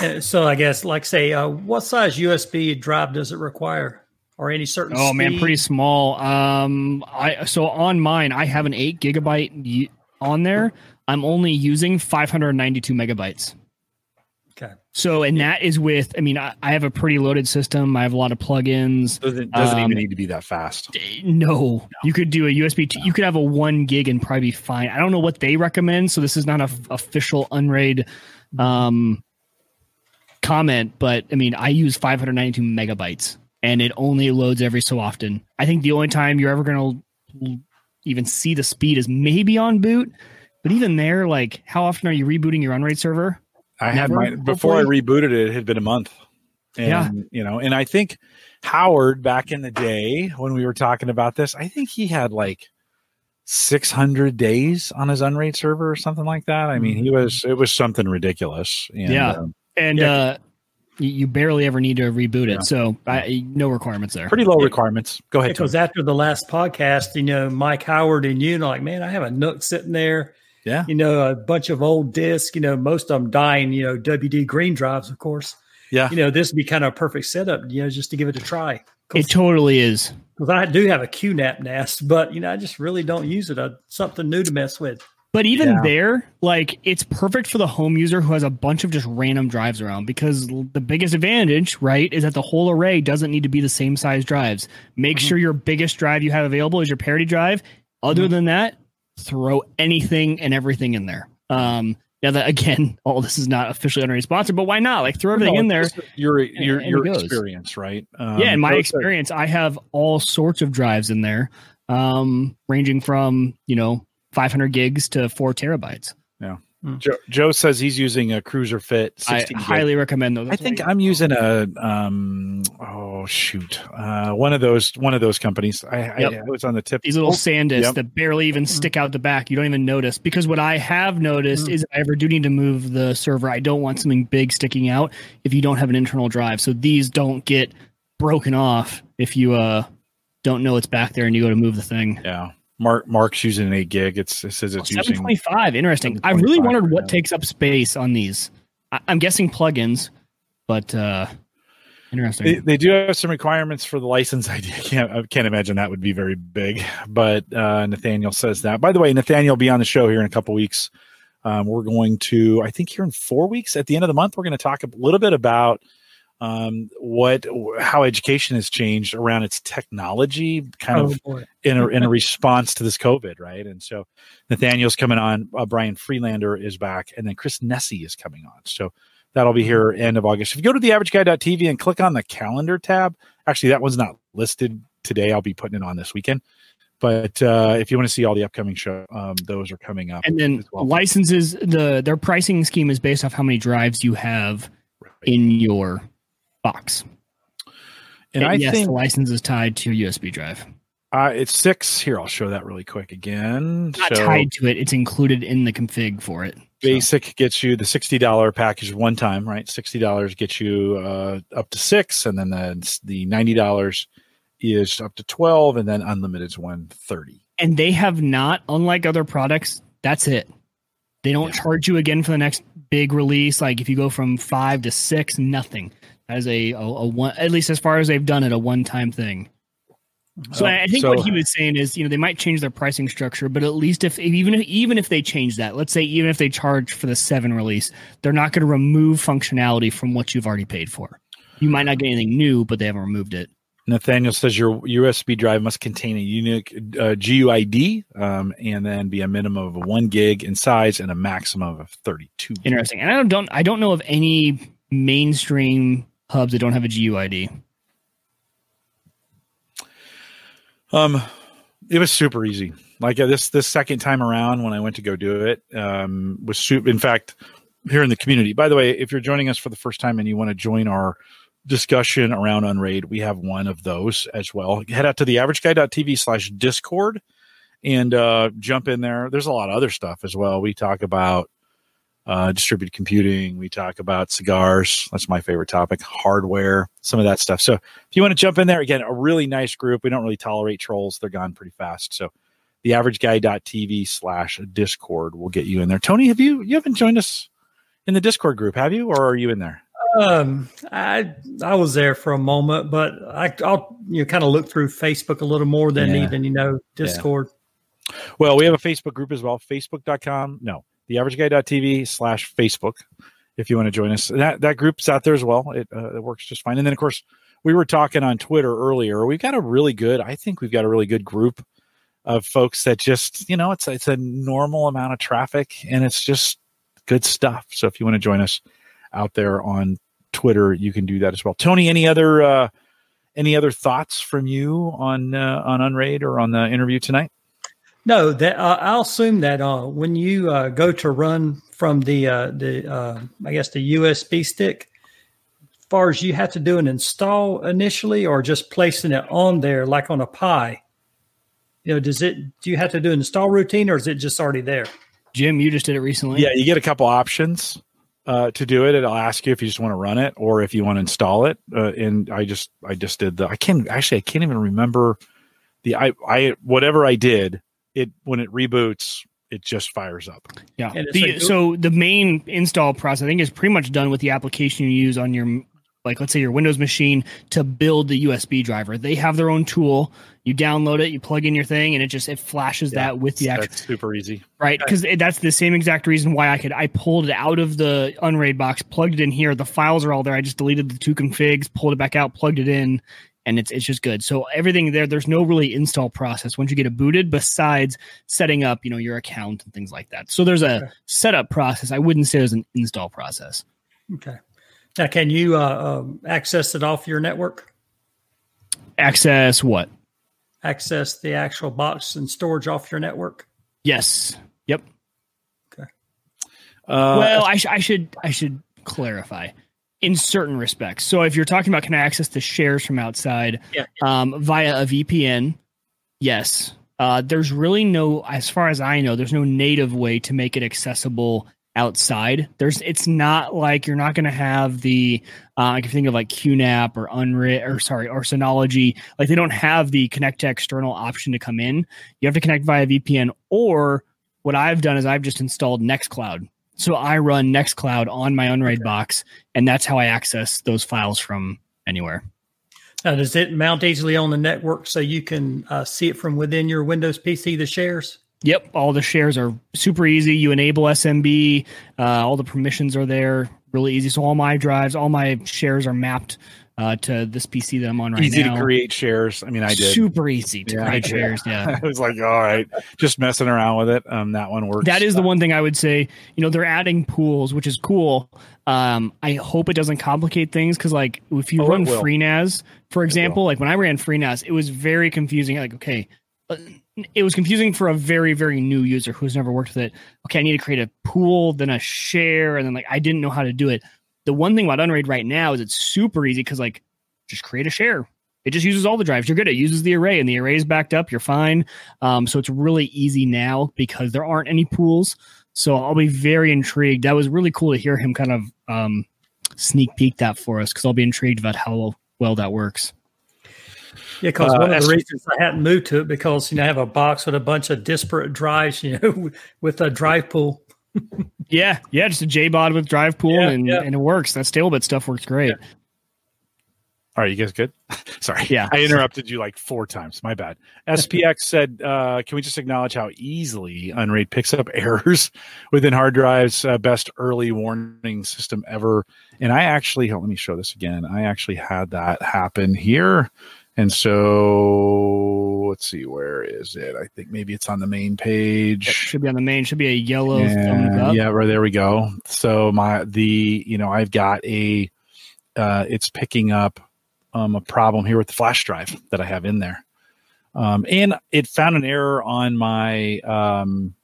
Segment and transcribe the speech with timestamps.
[0.00, 4.02] Uh, so I guess, like, say, uh, what size USB drive does it require,
[4.38, 4.96] or any certain?
[4.96, 5.16] Oh speed?
[5.16, 6.20] man, pretty small.
[6.20, 9.90] Um, I so on mine, I have an eight gigabyte
[10.20, 10.72] on there.
[11.08, 13.54] I'm only using 592 megabytes.
[14.62, 14.72] Okay.
[14.92, 17.96] So, and that is with, I mean, I, I have a pretty loaded system.
[17.96, 19.18] I have a lot of plugins.
[19.18, 20.96] Doesn't, doesn't Um, even need to be that fast.
[21.24, 22.88] No, you could do a USB.
[22.90, 24.88] T- you could have a one gig and probably be fine.
[24.88, 28.04] I don't know what they recommend, so this is not a f- official Unraid
[28.58, 29.24] um,
[30.50, 30.92] comment.
[30.98, 35.44] But I mean, I use 592 megabytes, and it only loads every so often.
[35.60, 37.02] I think the only time you're ever going
[37.40, 37.58] to
[38.04, 40.10] even see the speed is maybe on boot.
[40.64, 43.38] But even there, like, how often are you rebooting your Unraid server?
[43.80, 46.12] I had my before I rebooted it, it had been a month.
[46.76, 47.10] And, Yeah.
[47.30, 48.18] you know, and I think
[48.64, 52.32] Howard back in the day when we were talking about this, I think he had
[52.32, 52.66] like
[53.46, 56.70] 600 days on his unraid server or something like that.
[56.70, 58.90] I mean, he was it was something ridiculous.
[58.92, 59.30] And, Yeah.
[59.32, 60.12] um, And Yeah.
[60.12, 60.36] uh,
[60.98, 62.58] you, you barely ever need to reboot it, Yeah.
[62.60, 64.28] so I, no requirements there.
[64.28, 65.20] pretty low requirements.
[65.30, 65.52] Go ahead.
[65.52, 65.82] Because Tony.
[65.84, 69.22] after the last podcast, you know, Mike Howard and you, know, like, man, I have
[69.22, 70.34] a NUC sitting there.
[70.66, 70.84] Yeah.
[70.86, 72.54] You know, a bunch of old discs.
[72.54, 73.72] You know, most of them dying.
[73.72, 75.56] You know, WD green drives, of course.
[75.90, 76.10] Yeah.
[76.10, 77.62] You know, this would be kind of a perfect setup.
[77.70, 78.84] You know, just to give it a try.
[79.14, 80.12] It totally is.
[80.36, 83.48] Because I do have a QNAP NAS, but you know, I just really don't use
[83.50, 83.58] it.
[83.58, 85.02] Uh, something new to mess with.
[85.32, 85.80] But even Yeah.
[85.84, 89.48] there, like it's perfect for the home user who has a bunch of just random
[89.48, 93.48] drives around because the biggest advantage, right, is that the whole array doesn't need to
[93.48, 94.66] be the same size drives.
[94.96, 95.26] Make Mm-hmm.
[95.28, 97.62] sure your biggest drive you have available is your parity drive.
[98.02, 98.30] Other Mm-hmm.
[98.32, 98.78] than that,
[99.20, 101.28] throw anything and everything in there.
[101.48, 105.02] Um, now that again, all this is not officially Unraid sponsored, but why not?
[105.02, 105.88] Like throw everything No, in there.
[106.16, 108.04] Your your and it your experience, right?
[108.18, 111.50] Um, yeah, in my experience, I have all sorts of drives in there,
[111.88, 116.14] um, ranging from you know 500 gigs to four terabytes.
[116.96, 119.22] Joe, Joe says he's using a Cruzer Fit.
[119.28, 119.54] I gig.
[119.58, 120.48] highly recommend those.
[120.48, 125.38] I think I'm using a um oh shoot uh one of those one of those
[125.38, 125.84] companies.
[125.84, 126.32] I, Yep.
[126.32, 127.02] I, I was on the tip.
[127.02, 127.94] these little SanDisks Yep.
[127.96, 129.50] that barely even stick out the back.
[129.50, 132.44] You don't even notice because what I have noticed is if I ever do need
[132.44, 135.12] to move the server, I don't want something big sticking out
[135.44, 136.62] if you don't have an internal drive.
[136.62, 137.74] So these don't get
[138.18, 139.84] broken off if you uh
[140.44, 142.22] don't know it's back there and you go to move the thing.
[142.24, 144.18] Yeah, Mark Mark's using an eight gig.
[144.18, 146.18] It's it says it's using twenty five, interesting.
[146.24, 147.08] I really 725, wondered what yeah.
[147.08, 148.50] takes up space on these.
[148.90, 150.08] I, I'm guessing plugins,
[150.66, 151.26] but uh
[152.10, 152.46] interesting.
[152.46, 154.48] They, they do have some requirements for the license.
[154.48, 158.80] I can't I can't imagine that would be very big, but uh, Nathaniel says that.
[158.80, 160.90] By the way, Nathaniel will be on the show here in a couple weeks.
[161.42, 164.14] Um, we're going to, I think, here in four weeks at the end of the
[164.14, 165.82] month, we're going to talk a little bit about
[166.40, 167.46] um, what
[167.78, 171.44] how education has changed around its technology, kind Oh, of boy.
[171.62, 173.66] in a, in a response to this COVID, right?
[173.66, 174.06] And so
[174.48, 178.60] Nathaniel's coming on, uh, Brian Freelander is back, and then Chris Nessie is coming on.
[178.64, 178.92] So
[179.34, 180.52] that'll be here end of August.
[180.52, 183.14] If you go to the averageguy.tv and click on the calendar tab,
[183.46, 185.32] actually that one's not listed today.
[185.32, 186.40] I'll be putting it on this weekend.
[187.00, 190.10] But uh, if you want to see all the upcoming show, um, those are coming
[190.10, 190.22] up.
[190.26, 190.86] and then well.
[190.86, 194.68] licenses the their pricing scheme is based off how many drives you have
[195.22, 196.02] in your
[196.62, 197.04] box.
[198.34, 200.64] and I yes, think the license is tied to your USB drive.
[201.12, 201.98] uh, it's six.
[202.00, 203.90] Here, I'll show that really quick again.
[203.98, 206.54] Not So- tied to it; it's included in the config for it.
[206.82, 211.68] So, basic gets you the $60 package one time right $60 gets you uh, up
[211.70, 214.06] to six and then the, the $90
[214.60, 219.24] is up to 12 and then unlimited is 130 and they have not, unlike other
[219.24, 220.48] products, that's it.
[221.22, 221.62] They don't Yeah.
[221.62, 223.60] charge you again for the next big release.
[223.60, 225.92] Like if you go from five to six, nothing.
[226.36, 228.84] Is a, a, a one, at least as far as they've done it, a one
[228.84, 229.48] time thing.
[230.52, 232.60] So Oh, I think so- what he was saying is, you know, they might change
[232.60, 235.92] their pricing structure, but at least if even if even if they change that, let's
[235.92, 237.90] say even if they charge for the seven release,
[238.22, 241.20] they're not going to remove functionality from what you've already paid for.
[241.58, 243.50] You might not get anything new, but they haven't removed it.
[243.86, 249.20] nathaniel says your usb drive must contain a unique uh, guid um, and then be
[249.20, 253.00] a minimum of one gig in size and a maximum of 32 Interesting.
[253.00, 256.88] And I don't, don't I don't know of any mainstream hubs that don't have a
[256.88, 257.50] GUID?
[260.92, 261.22] Um,
[261.90, 262.72] it was super easy.
[263.00, 266.58] Like this this second time around when I went to go do it, um, was
[266.58, 266.88] super.
[266.88, 267.34] In fact,
[267.88, 268.52] here in the community.
[268.52, 270.54] By the way, if you're joining us for the first time and you want to
[270.54, 271.16] join our
[271.66, 274.82] discussion around Unraid, we have one of those as well.
[274.88, 277.20] Head out to the averageguy.tv slash discord
[277.82, 279.30] and uh, jump in there.
[279.30, 280.60] There's a lot of other stuff as well.
[280.60, 281.50] We talk about
[282.30, 283.56] uh, distributed computing.
[283.56, 285.08] We talk about cigars.
[285.10, 286.00] That's my favorite topic.
[286.00, 287.60] Hardware, some of that stuff.
[287.60, 287.82] So if
[288.12, 290.04] you want to jump in there, again, a really nice group.
[290.04, 291.18] We don't really tolerate trolls.
[291.18, 292.14] They're gone pretty fast.
[292.14, 292.30] So
[292.84, 295.98] the averageguy.tv slash discord will get you in there.
[295.98, 297.48] Tony, have you, you haven't joined us
[298.06, 299.08] in the discord group, have you?
[299.08, 299.82] Or are you in there?
[300.20, 304.50] Um, I I was there for a moment, but I, I'll you know kind of
[304.50, 306.24] look through Facebook a little more than Yeah.
[306.24, 307.48] even you know Discord.
[308.40, 310.58] Well, we have a Facebook group as well, facebook.com.
[310.62, 312.94] No, theaverageguy.tv slash Facebook.
[313.56, 315.70] If you want to join us, that that group's out there as well.
[315.72, 316.78] It, uh, it works just fine.
[316.78, 317.22] And then, of course,
[317.62, 319.26] we were talking on Twitter earlier.
[319.26, 321.62] We've got a really good, I think we've got a really good group
[322.24, 326.22] of folks that just, you know, it's it's a normal amount of traffic and it's
[326.22, 326.58] just
[327.06, 327.66] good stuff.
[327.70, 328.60] So if you want to join us
[329.12, 329.98] out there on
[330.32, 331.54] Twitter, you can do that as well.
[331.54, 332.68] Tony, any other uh,
[333.36, 337.30] any other thoughts from you on uh, on Unraid or on the interview tonight?
[338.04, 342.28] No, that uh, I'll assume that uh, when you uh, go to run from the
[342.28, 344.88] uh, the uh, I guess the USB stick,
[345.78, 349.60] as far as you have to do an install initially, or just placing it on
[349.60, 350.82] there like on a Pi.
[351.84, 352.36] You know, does it?
[352.62, 354.86] Do you have to do an install routine, or is it just already there?
[355.34, 356.42] Jim, you just did it recently.
[356.42, 357.80] Yeah, you get a couple options
[358.26, 358.94] uh, to do it.
[358.94, 361.00] It'll ask you if you just want to run it or if you want to
[361.00, 361.58] install it.
[361.74, 365.18] Uh, and I just I just did the I can't actually I can't even remember
[365.82, 367.60] the I I whatever I did
[367.94, 370.46] it when it reboots it just fires up.
[370.76, 370.92] Yeah.
[371.12, 374.30] The, like- so the main install process, I think, is pretty much done with the
[374.30, 375.62] application you use on your,
[376.04, 378.96] like, let's say your Windows machine to build the USB driver.
[378.96, 380.12] They have their own tool.
[380.44, 383.18] You download it, you plug in your thing, and it just it flashes Yeah, that
[383.18, 384.42] with the actual That's super easy.
[384.60, 387.76] right because that's the same exact reason why I could I pulled it out of
[387.76, 389.54] the Unraid box, plugged it in here.
[389.56, 390.32] The files are all there.
[390.34, 393.02] I just deleted the two configs, pulled it back out, plugged it in,
[393.46, 394.22] and it's it's just good.
[394.22, 397.96] So everything there, there's no really install process once you get it booted, besides
[398.26, 400.30] setting up you know your account and things like that.
[400.30, 400.88] So there's a Okay.
[401.06, 401.90] setup process.
[401.92, 403.64] I wouldn't say there's an install process.
[404.14, 404.36] Okay.
[404.98, 407.72] Now, can you uh, um, access it off your network?
[408.98, 409.88] Access what?
[410.62, 413.46] Access the actual box and storage off your network?
[413.84, 414.36] Yes.
[414.66, 414.82] Yep.
[415.72, 415.88] Okay.
[416.86, 419.48] Uh, well, I, sh- I should I should clarify
[420.00, 421.04] in certain respects.
[421.04, 423.84] So if you're talking about can I access the shares from outside Yeah.
[424.02, 425.54] um, via a VPN,
[426.20, 426.72] yes.
[426.98, 430.56] Uh, there's really no, as far as I know, there's no native way to make
[430.56, 431.46] it accessible
[431.76, 432.48] outside.
[432.58, 435.22] There's, it's not like you're not going to have the,
[435.56, 438.98] uh, I can think of like QNAP or Unrit or sorry, or Synology.
[439.18, 441.86] Like they don't have the connect to external option to come in.
[442.20, 443.30] You have to connect via VPN.
[443.48, 444.04] Or
[444.42, 446.48] what I've done is I've just installed Nextcloud.
[446.80, 449.22] So I run Nextcloud on my Unraid box,
[449.54, 452.24] and that's how I access those files from anywhere.
[453.04, 456.36] Now, does it mount easily on the network so you can uh, see it from
[456.36, 458.20] within your Windows PC, the shares?
[458.44, 460.34] Yep, all the shares are super easy.
[460.36, 461.66] You enable SMB,
[461.98, 464.08] uh, all the permissions are there, really easy.
[464.08, 466.38] So all my drives, all my shares are mapped
[466.80, 468.48] uh, to this PC that I'm on right easy now.
[468.52, 469.42] Easy to create shares.
[469.46, 469.92] I mean, I did.
[469.94, 470.86] Super easy to Yeah.
[470.86, 471.42] create shares.
[471.44, 471.78] Yeah.
[471.82, 472.66] I was like, all right,
[472.96, 474.10] just messing around with it.
[474.10, 474.86] Um, that one works.
[474.86, 476.08] That is the one thing I would say.
[476.36, 478.30] You know, they're adding pools, which is cool.
[478.66, 481.84] Um, I hope it doesn't complicate things because, like, if you Oh, run.
[481.84, 485.58] FreeNAS, for example, like when I ran FreeNAS, it was very confusing.
[485.58, 486.08] Like, okay,
[486.48, 486.56] uh,
[487.14, 489.92] it was confusing for a very, very new user who's never worked with it.
[490.26, 493.20] Okay, I need to create a pool, then a share, and then like I didn't
[493.20, 493.82] know how to do it.
[494.30, 496.84] The one thing about Unraid right now is it's super easy because like
[497.26, 498.08] just create a share.
[498.44, 499.28] It just uses all the drives.
[499.28, 499.48] You're good.
[499.48, 501.10] It uses the array, and the array is backed up.
[501.10, 501.66] You're fine.
[502.00, 505.16] Um, so it's really easy now because there aren't any pools.
[505.52, 507.02] So I'll be very intrigued.
[507.02, 509.04] That was really cool to hear him kind of um,
[509.56, 512.92] sneak peek that for us because I'll be intrigued about how well that works.
[514.22, 516.62] Yeah, because Uh, one of the reasons I hadn't moved to it because you know
[516.62, 519.30] I have a box with a bunch of disparate drives, you know,
[519.60, 520.62] with a drive pool.
[521.48, 523.82] Yeah, yeah, just a JBOD with drive pool Yeah, and, yeah.
[523.82, 524.34] and it works.
[524.34, 525.54] That StableBit stuff works great.
[527.16, 527.72] All right, you guys good?
[528.20, 528.46] Sorry.
[528.48, 528.68] Yeah.
[528.72, 530.22] I interrupted you like four times.
[530.22, 530.56] My bad.
[530.88, 535.32] SPX said, uh, can we just acknowledge how easily Unraid picks up errors
[535.72, 536.64] within hard drives?
[536.64, 539.04] Uh, best early warning system ever.
[539.40, 541.04] And I actually, let me show this again.
[541.04, 543.28] I actually had that happen here.
[543.76, 545.39] And so
[545.70, 546.94] let's see, where is it?
[546.94, 548.86] I think maybe it's on the main page.
[548.86, 549.64] Yep, should be on the main.
[549.64, 551.14] Should be a yellow up.
[551.14, 552.10] yeah, right there we go.
[552.26, 554.90] So my the you know I've got a
[555.56, 556.78] uh, it's picking up
[557.32, 559.84] um, a problem here with the flash drive that I have in there.
[560.54, 563.94] Um, and it found an error on my um,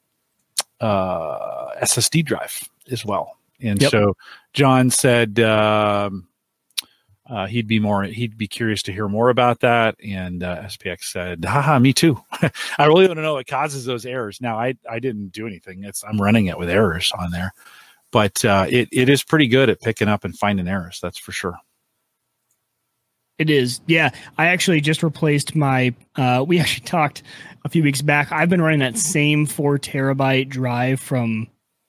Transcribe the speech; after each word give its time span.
uh, 0.79 1.75
SSD 1.81 2.23
drive 2.25 2.67
as 2.91 3.05
well. 3.05 3.37
And 3.61 3.81
Yep. 3.81 3.91
so 3.91 4.17
John 4.53 4.89
said 4.89 5.39
um, 5.39 6.27
uh, 7.29 7.45
he'd 7.47 7.67
be 7.67 7.79
more 7.79 8.03
he'd 8.03 8.37
be 8.37 8.47
curious 8.47 8.81
to 8.83 8.93
hear 8.93 9.07
more 9.07 9.29
about 9.29 9.59
that. 9.61 9.95
And 10.03 10.43
uh, 10.43 10.63
SPX 10.63 11.03
said, 11.05 11.43
"Haha, 11.43 11.79
me 11.79 11.93
too. 11.93 12.19
I 12.77 12.85
really 12.85 13.07
want 13.07 13.17
to 13.17 13.23
know 13.23 13.33
what 13.33 13.47
causes 13.47 13.85
those 13.85 14.05
errors." 14.05 14.39
Now 14.41 14.57
I 14.57 14.75
I 14.89 14.99
didn't 14.99 15.29
do 15.29 15.47
anything. 15.47 15.83
It's 15.83 16.03
I'm 16.03 16.21
running 16.21 16.47
it 16.47 16.57
with 16.57 16.69
errors 16.69 17.11
on 17.17 17.31
there, 17.31 17.53
but 18.11 18.43
uh, 18.45 18.65
it 18.69 18.89
it 18.91 19.09
is 19.09 19.23
pretty 19.23 19.47
good 19.47 19.69
at 19.69 19.81
picking 19.81 20.07
up 20.07 20.23
and 20.23 20.37
finding 20.37 20.67
errors. 20.67 20.99
That's 21.01 21.17
for 21.17 21.31
sure. 21.31 21.57
It 23.37 23.51
is. 23.51 23.81
Yeah. 23.85 24.09
I 24.39 24.47
actually 24.47 24.81
just 24.81 25.03
replaced 25.03 25.55
my 25.55 25.93
uh 26.15 26.43
we 26.47 26.59
actually 26.61 26.85
talked 26.85 27.23
a 27.65 27.69
few 27.69 27.83
weeks 27.83 28.01
back. 28.01 28.31
I've 28.31 28.49
been 28.49 28.61
running 28.61 28.79
that 28.79 28.97
same 28.97 29.45
four 29.45 29.77
terabyte 29.77 30.49
drive 30.49 30.99
from 30.99 31.47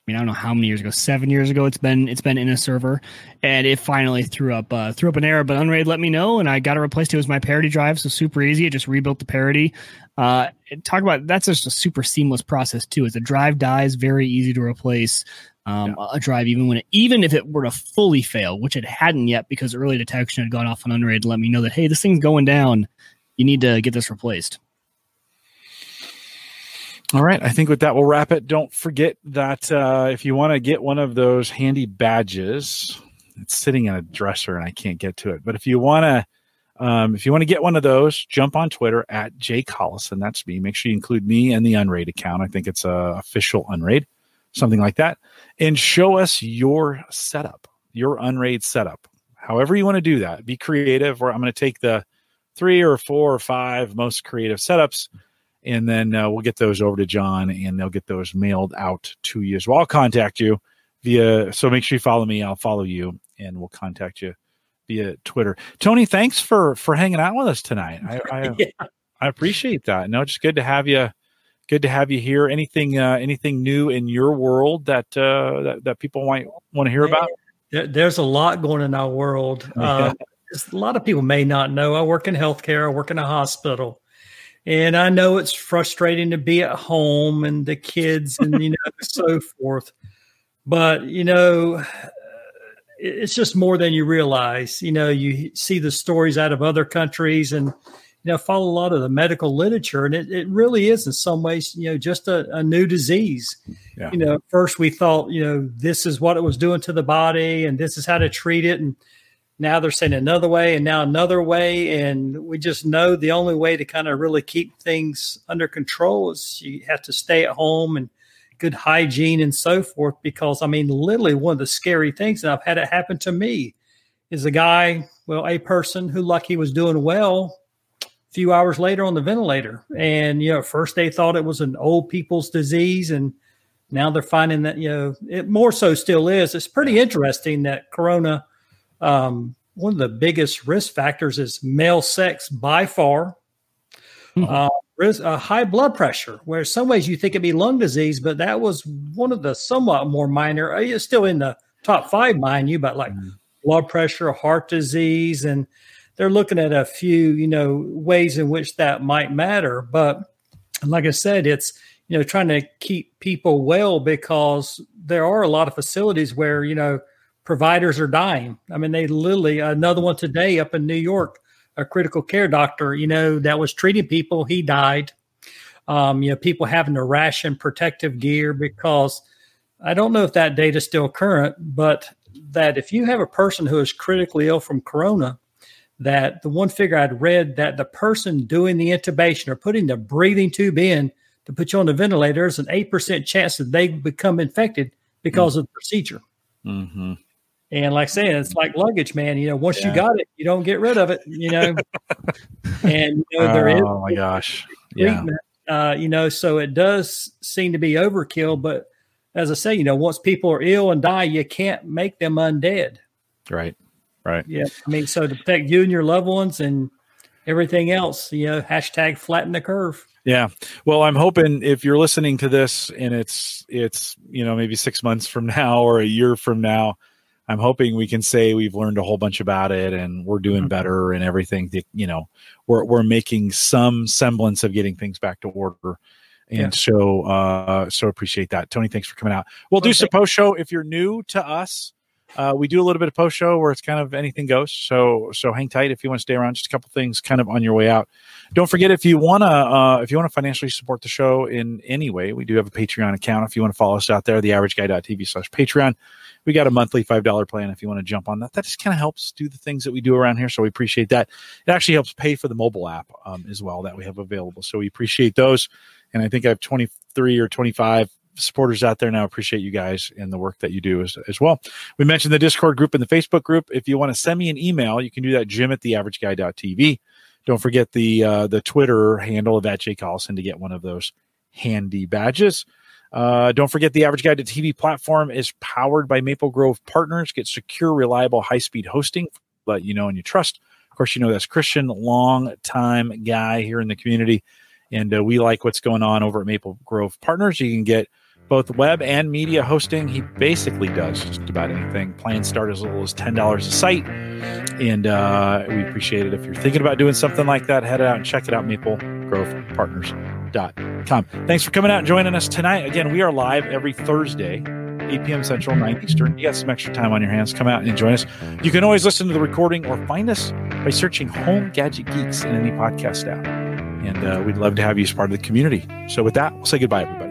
mean, 0.09 0.17
I 0.17 0.21
don't 0.21 0.27
know 0.27 0.33
how 0.33 0.55
many 0.55 0.67
years 0.67 0.81
ago, 0.81 0.89
seven 0.89 1.29
years 1.29 1.51
ago. 1.51 1.67
It's 1.67 1.77
been 1.77 2.09
it's 2.09 2.23
been 2.23 2.39
in 2.39 2.49
a 2.49 2.57
server, 2.57 3.01
and 3.43 3.67
it 3.67 3.79
finally 3.79 4.23
threw 4.23 4.55
up 4.55 4.73
uh, 4.73 4.93
threw 4.93 5.11
up 5.11 5.17
an 5.17 5.25
error. 5.25 5.45
But 5.45 5.59
Unraid 5.59 5.87
let 5.87 6.01
me 6.01 6.09
know, 6.09 6.41
and 6.41 6.49
I 6.49 6.61
got 6.61 6.79
it 6.79 6.81
replaced. 6.81 7.13
It 7.13 7.19
was 7.19 7.29
my 7.29 7.39
parity 7.39 7.69
drive, 7.69 8.01
so 8.01 8.09
super 8.09 8.41
easy. 8.43 8.65
It 8.65 8.71
just 8.71 8.89
rebuilt 8.89 9.19
the 9.19 9.27
parity. 9.27 9.75
Uh, 10.17 10.49
talk 10.83 11.03
about 11.03 11.27
that's 11.27 11.45
just 11.45 11.67
a 11.67 11.71
super 11.71 12.03
seamless 12.03 12.41
process 12.41 12.87
too. 12.87 13.05
As 13.05 13.17
a 13.17 13.21
drive 13.21 13.59
dies, 13.59 13.97
very 13.97 14.27
easy 14.27 14.55
to 14.55 14.63
replace 14.63 15.25
um, 15.67 15.95
a 16.11 16.19
drive, 16.19 16.49
even 16.49 16.69
when 16.69 16.79
it, 16.79 16.87
even 16.91 17.23
if 17.23 17.35
it 17.35 17.47
were 17.47 17.65
to 17.65 17.71
fully 17.71 18.23
fail, 18.23 18.59
which 18.59 18.77
it 18.77 18.87
hadn't 18.87 19.29
yet 19.29 19.51
because 19.51 19.75
early 19.75 19.99
detection 19.99 20.43
had 20.43 20.51
gone 20.51 20.67
off 20.67 20.87
on 20.87 20.93
Unraid 20.93 21.23
to 21.23 21.29
let 21.29 21.39
me 21.39 21.51
know 21.51 21.61
that 21.61 21.73
hey, 21.73 21.87
this 21.87 22.01
thing's 22.01 22.19
going 22.19 22.47
down. 22.47 22.89
You 23.37 23.45
need 23.45 23.61
to 23.61 23.83
get 23.83 23.93
this 23.93 24.11
replaced. 24.11 24.59
All 27.15 27.23
right. 27.23 27.43
I 27.43 27.49
think 27.49 27.71
with 27.71 27.81
that, 27.81 27.95
we'll 27.95 28.05
wrap 28.05 28.33
it. 28.33 28.47
Don't 28.47 28.73
forget 28.73 29.17
that 29.25 29.73
uh, 29.73 30.11
if 30.13 30.27
you 30.27 30.35
want 30.35 30.53
to 30.53 30.61
get 30.61 30.83
one 30.83 30.99
of 30.99 31.15
those 31.15 31.49
handy 31.49 31.87
badges, 31.87 33.01
it's 33.41 33.57
sitting 33.57 33.87
in 33.87 33.95
a 33.95 34.03
dresser 34.03 34.57
and 34.57 34.67
I 34.67 34.73
can't 34.73 34.99
get 34.99 35.17
to 35.19 35.31
it. 35.31 35.43
But 35.43 35.55
if 35.55 35.67
you 35.67 35.79
want 35.79 36.05
to, 36.05 36.85
um, 36.85 37.15
if 37.15 37.25
you 37.25 37.33
want 37.33 37.43
to 37.43 37.47
get 37.47 37.63
one 37.63 37.77
of 37.77 37.83
those, 37.83 38.27
jump 38.27 38.55
on 38.55 38.69
Twitter 38.69 39.07
at 39.09 39.39
Jay 39.39 39.63
Collison. 39.63 40.21
That's 40.21 40.47
me. 40.47 40.61
Make 40.61 40.77
sure 40.77 40.91
you 40.91 40.97
include 40.97 41.27
me 41.27 41.55
and 41.55 41.65
the 41.65 41.75
Unraid 41.75 42.11
account. 42.11 42.43
I 42.43 42.47
think 42.47 42.67
it's 42.67 42.85
a 42.85 42.91
official 42.91 43.65
Unraid, 43.71 44.07
something 44.53 44.81
like 44.81 44.97
that, 44.97 45.17
and 45.59 45.79
show 45.79 46.19
us 46.19 46.43
your 46.43 47.03
setup, 47.11 47.67
your 47.95 48.19
Unraid 48.19 48.63
setup. 48.63 49.09
However 49.35 49.75
you 49.75 49.87
want 49.87 49.97
to 49.97 50.03
do 50.03 50.19
that, 50.19 50.45
be 50.45 50.59
creative. 50.59 51.23
Or 51.23 51.33
I'm 51.33 51.41
going 51.41 51.51
to 51.51 51.59
take 51.59 51.81
the 51.81 52.05
three 52.55 52.83
or 52.83 52.99
four 52.99 53.33
or 53.33 53.39
five 53.39 53.97
most 53.97 54.25
creative 54.25 54.59
setups 54.59 55.09
and 55.65 55.89
then 55.89 56.15
uh, 56.15 56.29
we'll 56.31 56.43
get 56.43 56.57
those 56.57 56.81
over 56.81 56.97
to 56.97 57.07
John, 57.07 57.51
and 57.51 57.79
they'll 57.79 57.89
get 57.91 58.07
those 58.07 58.35
mailed 58.35 58.75
out 58.77 59.15
to 59.25 59.43
you 59.43 59.57
as 59.57 59.67
well. 59.67 59.79
I'll 59.79 59.87
contact 59.87 60.41
you 60.41 60.61
via. 61.03 61.53
So 61.53 61.69
make 61.71 61.85
sure 61.85 61.97
you 61.97 62.01
follow 62.01 62.25
me. 62.25 62.43
I'll 62.43 62.57
follow 62.57 62.85
you, 62.85 63.19
and 63.39 63.59
we'll 63.59 63.69
contact 63.69 64.23
you 64.23 64.35
via 64.89 65.17
Twitter. 65.25 65.57
Tony, 65.79 66.07
thanks 66.07 66.41
for 66.41 66.75
for 66.77 66.95
hanging 66.95 67.21
out 67.21 67.35
with 67.35 67.49
us 67.49 67.63
tonight. 67.63 68.01
I 68.09 68.21
I, 68.33 68.55
Yeah. 68.59 68.87
I 69.21 69.27
appreciate 69.29 69.85
that. 69.87 70.09
No, 70.11 70.25
just 70.25 70.41
good 70.41 70.57
to 70.57 70.63
have 70.63 70.87
you. 70.87 71.09
Good 71.69 71.83
to 71.83 71.89
have 71.89 72.11
you 72.11 72.19
here. 72.21 72.49
Anything 72.49 72.99
uh, 72.99 73.17
anything 73.21 73.63
new 73.63 73.91
in 73.91 74.09
your 74.09 74.33
world 74.35 74.87
that 74.87 75.07
uh, 75.17 75.61
that 75.63 75.85
that 75.85 75.99
people 75.99 76.25
might 76.27 76.47
want 76.73 76.87
to 76.87 76.91
hear 76.91 77.05
about? 77.05 77.29
There- 77.73 77.87
There's 77.87 78.17
a 78.19 78.23
lot 78.23 78.63
going 78.63 78.81
in 78.83 78.95
our 78.95 79.09
world. 79.11 79.71
Uh, 79.77 80.15
a 80.73 80.77
lot 80.77 80.97
of 80.97 81.05
people 81.05 81.21
may 81.21 81.45
not 81.45 81.71
know. 81.71 81.95
I 81.95 82.01
work 82.01 82.27
in 82.27 82.35
healthcare. 82.35 82.87
I 82.87 82.89
work 82.89 83.11
in 83.11 83.19
a 83.19 83.27
hospital, 83.27 84.01
and 84.69 84.99
I 84.99 85.09
know 85.09 85.39
it's 85.39 85.55
frustrating 85.55 86.31
to 86.33 86.37
be 86.37 86.63
at 86.63 86.77
home 86.77 87.43
and 87.43 87.65
the 87.65 87.75
kids 87.75 88.39
and 88.39 88.63
you 88.63 88.71
know 88.71 88.77
so 89.01 89.41
forth. 89.41 89.93
But 90.67 91.05
you 91.05 91.25
know, 91.25 91.83
it's 92.99 93.35
just 93.35 93.57
more 93.57 93.79
than 93.79 93.95
you 93.95 94.05
realize. 94.05 94.83
You 94.83 94.93
know, 94.93 95.09
you 95.09 95.51
see 95.55 95.79
the 95.79 95.91
stories 95.91 96.37
out 96.37 96.53
of 96.53 96.61
other 96.61 96.85
countries 96.85 97.55
and 97.55 97.69
you 97.69 98.33
know 98.33 98.37
follow 98.37 98.67
a 98.67 98.71
lot 98.71 98.93
of 98.93 99.01
the 99.01 99.09
medical 99.09 99.57
literature, 99.57 100.05
and 100.05 100.15
it, 100.15 100.31
it 100.31 100.47
really 100.49 100.91
is 100.91 101.07
in 101.07 101.15
some 101.15 101.43
ways 101.43 101.75
you 101.75 101.91
know 101.91 101.97
just 101.97 102.29
a, 102.29 102.47
a 102.55 102.63
new 102.63 102.87
disease 102.87 103.57
Yeah. 103.97 104.11
you 104.13 104.19
know, 104.19 104.39
first 104.49 104.79
we 104.79 104.91
thought, 104.91 105.31
you 105.31 105.43
know, 105.43 105.67
this 105.77 106.05
is 106.05 106.21
what 106.21 106.37
it 106.37 106.43
was 106.43 106.59
doing 106.59 106.83
to 106.83 106.93
the 106.93 107.03
body 107.03 107.65
and 107.65 107.79
this 107.79 107.97
is 107.97 108.05
how 108.05 108.19
to 108.19 108.29
treat 108.29 108.67
it. 108.67 108.81
And 108.81 108.97
now 109.59 109.81
they're 109.81 109.91
saying 109.91 110.13
another 110.13 110.49
way 110.49 110.77
and 110.77 110.85
now 110.85 111.03
another 111.03 111.43
way. 111.43 112.01
And 112.01 112.47
we 112.47 112.59
just 112.59 112.87
know 112.87 113.17
the 113.17 113.33
only 113.33 113.55
way 113.55 113.77
to 113.77 113.85
kind 113.85 114.07
of 114.07 114.21
really 114.21 114.43
keep 114.43 114.79
things 114.79 115.39
under 115.49 115.67
control 115.67 116.31
is 116.31 116.63
you 116.63 116.85
have 116.87 117.03
to 117.03 117.13
stay 117.13 117.45
at 117.45 117.51
home 117.51 117.97
and 117.97 118.09
good 118.59 118.75
hygiene 118.75 119.41
and 119.41 119.55
so 119.55 119.83
forth. 119.83 120.15
Because 120.23 120.63
I 120.63 120.67
mean, 120.67 120.89
literally 120.89 121.35
one 121.35 121.53
of 121.53 121.59
the 121.59 121.67
scary 121.67 122.13
things, 122.13 122.45
and 122.45 122.53
I've 122.53 122.65
had 122.65 122.79
it 122.79 122.89
happen 122.89 123.19
to 123.19 123.33
me, 123.33 123.75
is 124.31 124.45
a 124.45 124.51
guy, 124.51 125.09
well, 125.27 125.47
a 125.47 125.59
person 125.59 126.09
who 126.09 126.23
lucky 126.23 126.57
was 126.57 126.73
doing 126.73 127.03
well 127.03 127.59
a 128.05 128.09
few 128.33 128.53
hours 128.53 128.79
later 128.79 129.05
on 129.05 129.15
the 129.15 129.21
ventilator. 129.21 129.85
And, 129.97 130.43
you 130.43 130.53
know, 130.53 130.63
first 130.63 130.95
they 130.95 131.11
thought 131.11 131.35
it 131.35 131.45
was 131.45 131.61
an 131.61 131.77
old 131.77 132.09
people's 132.09 132.51
disease 132.51 133.11
and 133.11 133.33
now 133.91 134.11
they're 134.11 134.23
finding 134.23 134.63
that 134.63 134.79
you 134.79 134.89
know 134.89 135.15
it 135.29 135.49
more 135.49 135.73
so 135.73 135.95
still 135.95 136.29
is 136.29 136.55
it's 136.55 136.69
pretty 136.69 136.99
interesting 136.99 137.63
that 137.63 137.91
corona 137.91 138.45
um, 139.01 139.55
one 139.75 139.93
of 139.93 139.99
the 139.99 140.09
biggest 140.09 140.67
risk 140.67 140.93
factors 140.95 141.39
is 141.39 141.63
male 141.63 142.03
sex 142.03 142.49
by 142.49 142.87
far 142.87 143.37
Hmm. 144.35 144.45
uh, 144.45 144.69
risk, 144.97 145.23
uh, 145.23 145.37
high 145.37 145.65
blood 145.65 145.95
pressure 145.95 146.41
where 146.45 146.65
some 146.65 146.87
ways 146.89 147.09
you 147.09 147.17
think 147.17 147.33
it'd 147.35 147.43
be 147.43 147.53
lung 147.53 147.79
disease 147.79 148.21
but 148.21 148.39
that 148.39 148.61
was 148.61 148.85
one 149.15 149.33
of 149.33 149.43
the 149.43 149.55
somewhat 149.55 150.09
more 150.09 150.29
minor 150.29 150.75
uh, 150.77 150.81
it's 150.81 151.05
still 151.05 151.25
in 151.25 151.39
the 151.39 151.57
top 151.83 152.11
five 152.11 152.37
mind 152.37 152.69
you 152.69 152.79
but 152.79 152.97
like 152.97 153.13
Mhm. 153.13 153.31
blood 153.65 153.89
pressure 153.89 154.33
heart 154.33 154.69
disease 154.69 155.45
and 155.45 155.67
they're 156.17 156.31
looking 156.31 156.59
at 156.59 156.73
a 156.73 156.85
few 156.85 157.31
you 157.31 157.49
know 157.49 157.85
ways 157.89 158.39
in 158.39 158.49
which 158.49 158.77
that 158.77 159.03
might 159.03 159.33
matter 159.33 159.83
but 159.83 160.21
like 160.85 161.07
i 161.07 161.11
said 161.11 161.47
it's 161.47 161.73
you 162.09 162.17
know 162.17 162.23
trying 162.23 162.49
to 162.49 162.63
keep 162.81 163.19
people 163.21 163.65
well 163.65 163.99
because 164.01 164.81
there 165.07 165.25
are 165.25 165.43
a 165.43 165.49
lot 165.49 165.69
of 165.69 165.75
facilities 165.75 166.35
where 166.35 166.65
you 166.65 166.75
know 166.75 167.01
providers 167.49 167.99
are 167.99 168.07
dying 168.07 168.59
i 168.71 168.77
mean 168.77 168.93
they 168.93 169.07
literally 169.07 169.61
another 169.61 170.03
one 170.03 170.15
today 170.15 170.61
up 170.61 170.75
in 170.75 170.87
new 170.87 170.95
york 170.95 171.39
a 171.79 171.85
critical 171.85 172.21
care 172.21 172.47
doctor 172.47 172.95
you 172.95 173.07
know 173.07 173.39
that 173.39 173.59
was 173.59 173.73
treating 173.73 174.07
people 174.07 174.45
he 174.45 174.61
died 174.61 175.13
um, 175.89 176.23
you 176.23 176.29
know 176.29 176.37
people 176.37 176.67
having 176.67 176.93
to 176.93 177.03
ration 177.03 177.57
protective 177.57 178.19
gear 178.19 178.53
because 178.53 179.23
i 179.83 179.95
don't 179.95 180.13
know 180.13 180.25
if 180.25 180.35
that 180.35 180.57
data 180.57 180.77
is 180.77 180.85
still 180.85 181.09
current 181.09 181.57
but 181.59 182.11
that 182.51 182.77
if 182.77 182.93
you 182.93 183.07
have 183.07 183.19
a 183.19 183.27
person 183.27 183.65
who 183.65 183.79
is 183.79 183.95
critically 183.95 184.49
ill 184.49 184.61
from 184.61 184.83
corona 184.83 185.39
that 185.99 186.43
the 186.43 186.51
one 186.51 186.69
figure 186.69 186.99
i'd 186.99 187.19
read 187.19 187.57
that 187.57 187.79
the 187.79 187.85
person 187.87 188.45
doing 188.45 188.77
the 188.77 188.91
intubation 188.91 189.49
or 189.49 189.57
putting 189.57 189.87
the 189.87 189.97
breathing 189.97 190.51
tube 190.51 190.77
in 190.77 191.11
to 191.47 191.55
put 191.55 191.73
you 191.73 191.81
on 191.81 191.87
the 191.87 191.95
ventilator, 191.95 192.43
there's 192.43 192.59
an 192.59 192.67
8% 192.67 193.25
chance 193.25 193.57
that 193.57 193.73
they 193.73 193.89
become 193.89 194.39
infected 194.39 194.93
because 195.23 195.57
of 195.57 195.65
the 195.65 195.73
procedure. 195.73 196.21
Mm-hmm. 196.67 197.15
And 197.71 197.93
like 197.93 198.09
I 198.09 198.11
said, 198.11 198.27
it's 198.27 198.55
like 198.55 198.75
luggage, 198.77 199.15
man. 199.15 199.37
You 199.39 199.49
know, 199.49 199.57
once 199.57 199.81
Yeah. 199.81 199.89
you 199.91 199.95
got 199.95 200.19
it, 200.21 200.29
you 200.37 200.45
don't 200.45 200.63
get 200.63 200.81
rid 200.81 200.97
of 200.97 201.11
it, 201.11 201.21
you 201.27 201.51
know. 201.51 201.77
and 202.83 203.25
you 203.31 203.39
know, 203.39 203.53
there 203.53 203.69
is 203.69 203.83
Oh 203.85 204.01
my 204.01 204.15
gosh. 204.15 204.67
Yeah. 204.95 205.25
uh, 205.69 205.95
you 205.99 206.09
know, 206.09 206.29
so 206.29 206.59
it 206.59 206.73
does 206.75 207.33
seem 207.43 207.73
to 207.73 207.79
be 207.79 207.93
overkill. 207.93 208.61
But 208.61 208.87
as 209.35 209.51
I 209.51 209.55
say, 209.55 209.75
you 209.75 209.85
know, 209.85 209.95
once 209.97 210.19
people 210.19 210.51
are 210.51 210.63
ill 210.63 210.91
and 210.93 211.03
die, 211.03 211.25
you 211.25 211.45
can't 211.45 211.85
make 211.85 212.19
them 212.19 212.37
undead. 212.37 212.97
Right. 213.51 213.77
Right. 214.25 214.45
Yeah. 214.49 214.65
I 214.87 214.91
mean, 214.91 215.07
so 215.07 215.27
to 215.27 215.35
protect 215.35 215.69
you 215.69 215.83
and 215.83 215.93
your 215.93 216.03
loved 216.05 216.27
ones 216.27 216.61
and 216.61 216.91
everything 217.47 217.91
else, 217.91 218.33
you 218.33 218.47
know, 218.47 218.61
hashtag 218.63 219.19
flatten 219.19 219.53
the 219.53 219.61
curve. 219.61 220.07
Yeah. 220.25 220.49
Well, 220.85 221.03
I'm 221.03 221.15
hoping 221.15 221.63
if 221.63 221.85
you're 221.85 221.99
listening 221.99 222.37
to 222.39 222.49
this 222.49 222.91
and 222.91 223.15
it's 223.15 223.65
it's 223.69 224.17
you 224.29 224.45
know 224.45 224.55
maybe 224.57 224.75
six 224.75 225.03
months 225.03 225.27
from 225.27 225.47
now 225.57 225.83
or 225.83 226.01
a 226.01 226.07
year 226.07 226.37
from 226.37 226.61
now, 226.61 226.97
I'm 227.49 227.59
hoping 227.59 227.97
we 227.97 228.07
can 228.07 228.21
say 228.23 228.55
we've 228.55 228.75
learned 228.75 228.99
a 228.99 229.03
whole 229.03 229.19
bunch 229.19 229.41
about 229.41 229.73
it 229.73 229.93
and 229.95 230.25
we're 230.27 230.39
doing 230.39 230.65
Mhm. 230.65 230.69
better 230.69 231.13
and 231.13 231.25
everything. 231.25 231.69
That, 231.73 231.85
you 231.95 232.07
know, 232.07 232.29
we're 232.67 232.85
we're 232.85 233.03
making 233.03 233.53
some 233.53 234.07
semblance 234.07 234.65
of 234.65 234.73
getting 234.73 234.97
things 234.97 235.19
back 235.19 235.41
to 235.41 235.49
order. 235.49 235.99
And 236.51 236.61
Yeah. 236.61 236.71
so 236.71 237.23
uh 237.23 237.91
so 237.91 238.09
appreciate 238.09 238.51
that. 238.51 238.71
Tony, 238.71 238.89
thanks 238.89 239.09
for 239.09 239.17
coming 239.17 239.33
out. 239.35 239.47
We'll 239.71 239.81
do 239.81 239.89
Well, 239.89 239.95
some 239.95 240.09
post 240.11 240.33
show 240.33 240.55
if 240.55 240.71
you're 240.73 240.85
new 240.85 241.23
to 241.29 241.47
us. 241.47 241.93
Uh, 242.37 242.53
we 242.57 242.69
do 242.69 242.81
a 242.81 242.85
little 242.85 243.01
bit 243.01 243.09
of 243.09 243.15
post 243.15 243.37
show 243.37 243.59
where 243.59 243.71
it's 243.73 243.81
kind 243.81 244.01
of 244.01 244.13
anything 244.13 244.47
goes. 244.47 244.71
So 244.71 245.31
so 245.33 245.53
hang 245.53 245.69
tight 245.69 245.91
if 245.91 246.05
you 246.05 246.11
want 246.11 246.21
to 246.21 246.23
stay 246.23 246.35
around. 246.35 246.55
Just 246.55 246.67
a 246.67 246.69
couple 246.69 246.91
things 246.93 247.21
kind 247.21 247.41
of 247.41 247.49
on 247.49 247.63
your 247.63 247.73
way 247.75 247.89
out. 247.89 248.09
Don't 248.53 248.69
forget 248.69 248.91
if 248.91 249.05
you 249.05 249.19
wanna 249.19 249.47
uh, 249.47 250.01
if 250.03 250.11
you 250.11 250.17
want 250.19 250.31
to 250.31 250.35
financially 250.35 250.71
support 250.71 251.03
the 251.03 251.09
show 251.09 251.47
in 251.47 251.81
any 251.85 252.11
way, 252.11 252.33
we 252.33 252.45
do 252.45 252.57
have 252.57 252.67
a 252.67 252.71
Patreon 252.71 253.15
account. 253.15 253.49
If 253.49 253.57
you 253.57 253.63
want 253.63 253.73
to 253.73 253.77
follow 253.77 253.97
us 253.97 254.11
out 254.11 254.25
there, 254.25 254.41
the 254.41 254.53
average 254.53 254.77
guy.tv 254.77 255.27
slash 255.27 255.51
Patreon. 255.51 255.95
We 256.45 256.53
got 256.53 256.67
a 256.67 256.71
monthly 256.71 257.03
five 257.03 257.25
dollar 257.25 257.47
plan 257.47 257.71
if 257.71 257.83
you 257.83 257.89
want 257.89 257.99
to 257.99 258.05
jump 258.05 258.29
on 258.29 258.41
that. 258.41 258.53
That 258.53 258.65
just 258.65 258.83
kind 258.83 258.93
of 258.93 258.99
helps 258.99 259.33
do 259.33 259.49
the 259.49 259.59
things 259.59 259.85
that 259.85 259.93
we 259.93 260.01
do 260.01 260.15
around 260.15 260.37
here. 260.37 260.49
So 260.49 260.63
we 260.63 260.69
appreciate 260.69 261.09
that. 261.11 261.29
It 261.67 261.71
actually 261.71 261.95
helps 261.95 262.13
pay 262.13 262.35
for 262.35 262.49
the 262.49 262.55
mobile 262.55 262.89
app 262.89 263.11
um, 263.25 263.45
as 263.51 263.63
well 263.63 263.83
that 263.83 263.97
we 263.97 264.05
have 264.05 264.19
available. 264.19 264.63
So 264.63 264.79
we 264.79 264.87
appreciate 264.87 265.35
those. 265.35 265.69
And 266.15 266.23
I 266.23 266.29
think 266.29 266.47
I 266.47 266.49
have 266.49 266.61
23 266.61 267.39
or 267.39 267.49
25 267.49 268.11
supporters 268.43 268.85
out 268.85 268.99
there 268.99 269.11
now. 269.11 269.25
Appreciate 269.25 269.61
you 269.61 269.71
guys 269.71 270.13
and 270.17 270.33
the 270.33 270.39
work 270.39 270.59
that 270.59 270.73
you 270.73 270.81
do 270.81 271.03
as, 271.03 271.17
as 271.29 271.41
well. 271.41 271.61
We 271.99 272.05
mentioned 272.05 272.33
the 272.33 272.39
Discord 272.39 272.77
group 272.77 272.95
and 272.95 273.03
the 273.03 273.07
Facebook 273.07 273.43
group. 273.43 273.69
If 273.73 273.89
you 273.89 273.99
want 273.99 274.15
to 274.15 274.21
send 274.21 274.39
me 274.39 274.49
an 274.49 274.59
email, 274.59 275.01
you 275.01 275.11
can 275.11 275.23
do 275.23 275.33
that, 275.33 275.49
jim 275.49 275.73
at 275.73 275.81
the 275.81 275.95
average 275.95 276.21
guy.tv. 276.21 277.01
Don't 277.47 277.59
forget 277.59 277.93
the 277.93 278.25
uh, 278.25 278.47
the 278.47 278.61
Twitter 278.61 279.17
handle 279.19 279.57
of 279.57 279.65
at 279.65 279.81
Jay 279.81 279.95
Collison 279.95 280.37
to 280.37 280.43
get 280.43 280.61
one 280.61 280.73
of 280.73 280.83
those 280.83 281.13
handy 281.53 282.05
badges. 282.05 282.67
Uh, 283.13 283.53
don't 283.53 283.71
forget 283.71 283.93
the 283.93 284.05
average 284.05 284.23
Guy 284.23 284.35
to 284.35 284.45
TV 284.45 284.77
platform 284.77 285.31
is 285.31 285.53
powered 285.61 286.09
by 286.09 286.21
Maple 286.21 286.51
Grove 286.51 286.85
Partners. 286.85 287.33
Get 287.33 287.47
secure, 287.47 287.95
reliable, 287.95 288.43
high 288.43 288.59
speed 288.59 288.87
hosting. 288.87 289.29
Let 289.67 289.83
you 289.83 289.95
know 289.95 290.09
and 290.09 290.17
you 290.17 290.23
trust. 290.23 290.61
Of 290.91 290.97
course, 290.97 291.15
you 291.17 291.23
know 291.23 291.31
that's 291.31 291.47
Christian, 291.47 291.87
long 291.87 292.55
time 292.63 293.25
guy 293.25 293.63
here 293.63 293.81
in 293.81 293.89
the 293.89 293.97
community, 293.97 294.43
and 294.93 295.15
uh, 295.15 295.25
we 295.25 295.39
like 295.39 295.65
what's 295.65 295.81
going 295.81 296.03
on 296.03 296.23
over 296.23 296.41
at 296.41 296.47
Maple 296.47 296.79
Grove 296.85 297.19
Partners. 297.21 297.61
You 297.61 297.71
can 297.73 297.85
get 297.85 298.09
both 298.49 298.75
web 298.77 299.03
and 299.03 299.31
media 299.31 299.63
hosting. 299.63 300.09
He 300.09 300.23
basically 300.23 300.89
does 300.89 301.25
just 301.25 301.49
about 301.49 301.71
anything. 301.71 302.13
Plans 302.15 302.49
start 302.49 302.71
as 302.71 302.83
little 302.83 303.03
as 303.03 303.13
ten 303.13 303.35
dollars 303.35 303.67
a 303.67 303.73
site, 303.73 304.07
and 304.09 305.07
uh, 305.07 305.65
we 305.69 305.83
appreciate 305.83 306.25
it 306.27 306.35
if 306.35 306.45
you're 306.45 306.55
thinking 306.55 306.81
about 306.81 306.99
doing 306.99 307.15
something 307.15 307.47
like 307.47 307.67
that. 307.67 307.85
Head 307.85 308.01
out 308.01 308.17
and 308.17 308.25
check 308.25 308.49
it 308.49 308.55
out. 308.55 308.67
MapleGrovePartners.com. 308.67 311.25
Thanks 311.47 311.65
for 311.65 311.71
coming 311.71 311.91
out 311.91 311.99
and 311.99 312.07
joining 312.07 312.35
us 312.35 312.49
tonight. 312.49 312.87
Again, 312.87 313.13
we 313.13 313.21
are 313.23 313.31
live 313.33 313.67
every 313.67 313.93
Thursday. 313.93 314.63
8 315.11 315.25
p.m. 315.25 315.43
Central, 315.43 315.75
9 315.75 316.03
Eastern. 316.05 316.37
You 316.37 316.45
got 316.49 316.55
some 316.55 316.69
extra 316.71 316.93
time 316.93 317.13
on 317.13 317.23
your 317.23 317.31
hands. 317.31 317.55
Come 317.55 317.67
out 317.67 317.83
and 317.83 317.97
join 317.97 318.13
us. 318.13 318.27
You 318.63 318.71
can 318.71 318.85
always 318.85 319.07
listen 319.07 319.27
to 319.29 319.33
the 319.33 319.41
recording 319.41 319.87
or 319.87 319.97
find 320.07 320.29
us 320.29 320.53
by 320.85 320.91
searching 320.91 321.29
Home 321.29 321.71
Gadget 321.73 322.05
Geeks 322.07 322.45
in 322.45 322.55
any 322.55 322.71
podcast 322.73 323.27
app. 323.27 323.47
And 324.05 324.23
uh, 324.25 324.43
we'd 324.45 324.59
love 324.59 324.75
to 324.77 324.83
have 324.83 324.99
you 324.99 325.05
as 325.05 325.13
part 325.13 325.33
of 325.33 325.39
the 325.39 325.43
community. 325.43 325.87
So, 326.09 326.23
with 326.23 326.35
that, 326.35 326.55
we'll 326.55 326.67
say 326.67 326.79
goodbye, 326.79 327.05
everybody. 327.05 327.28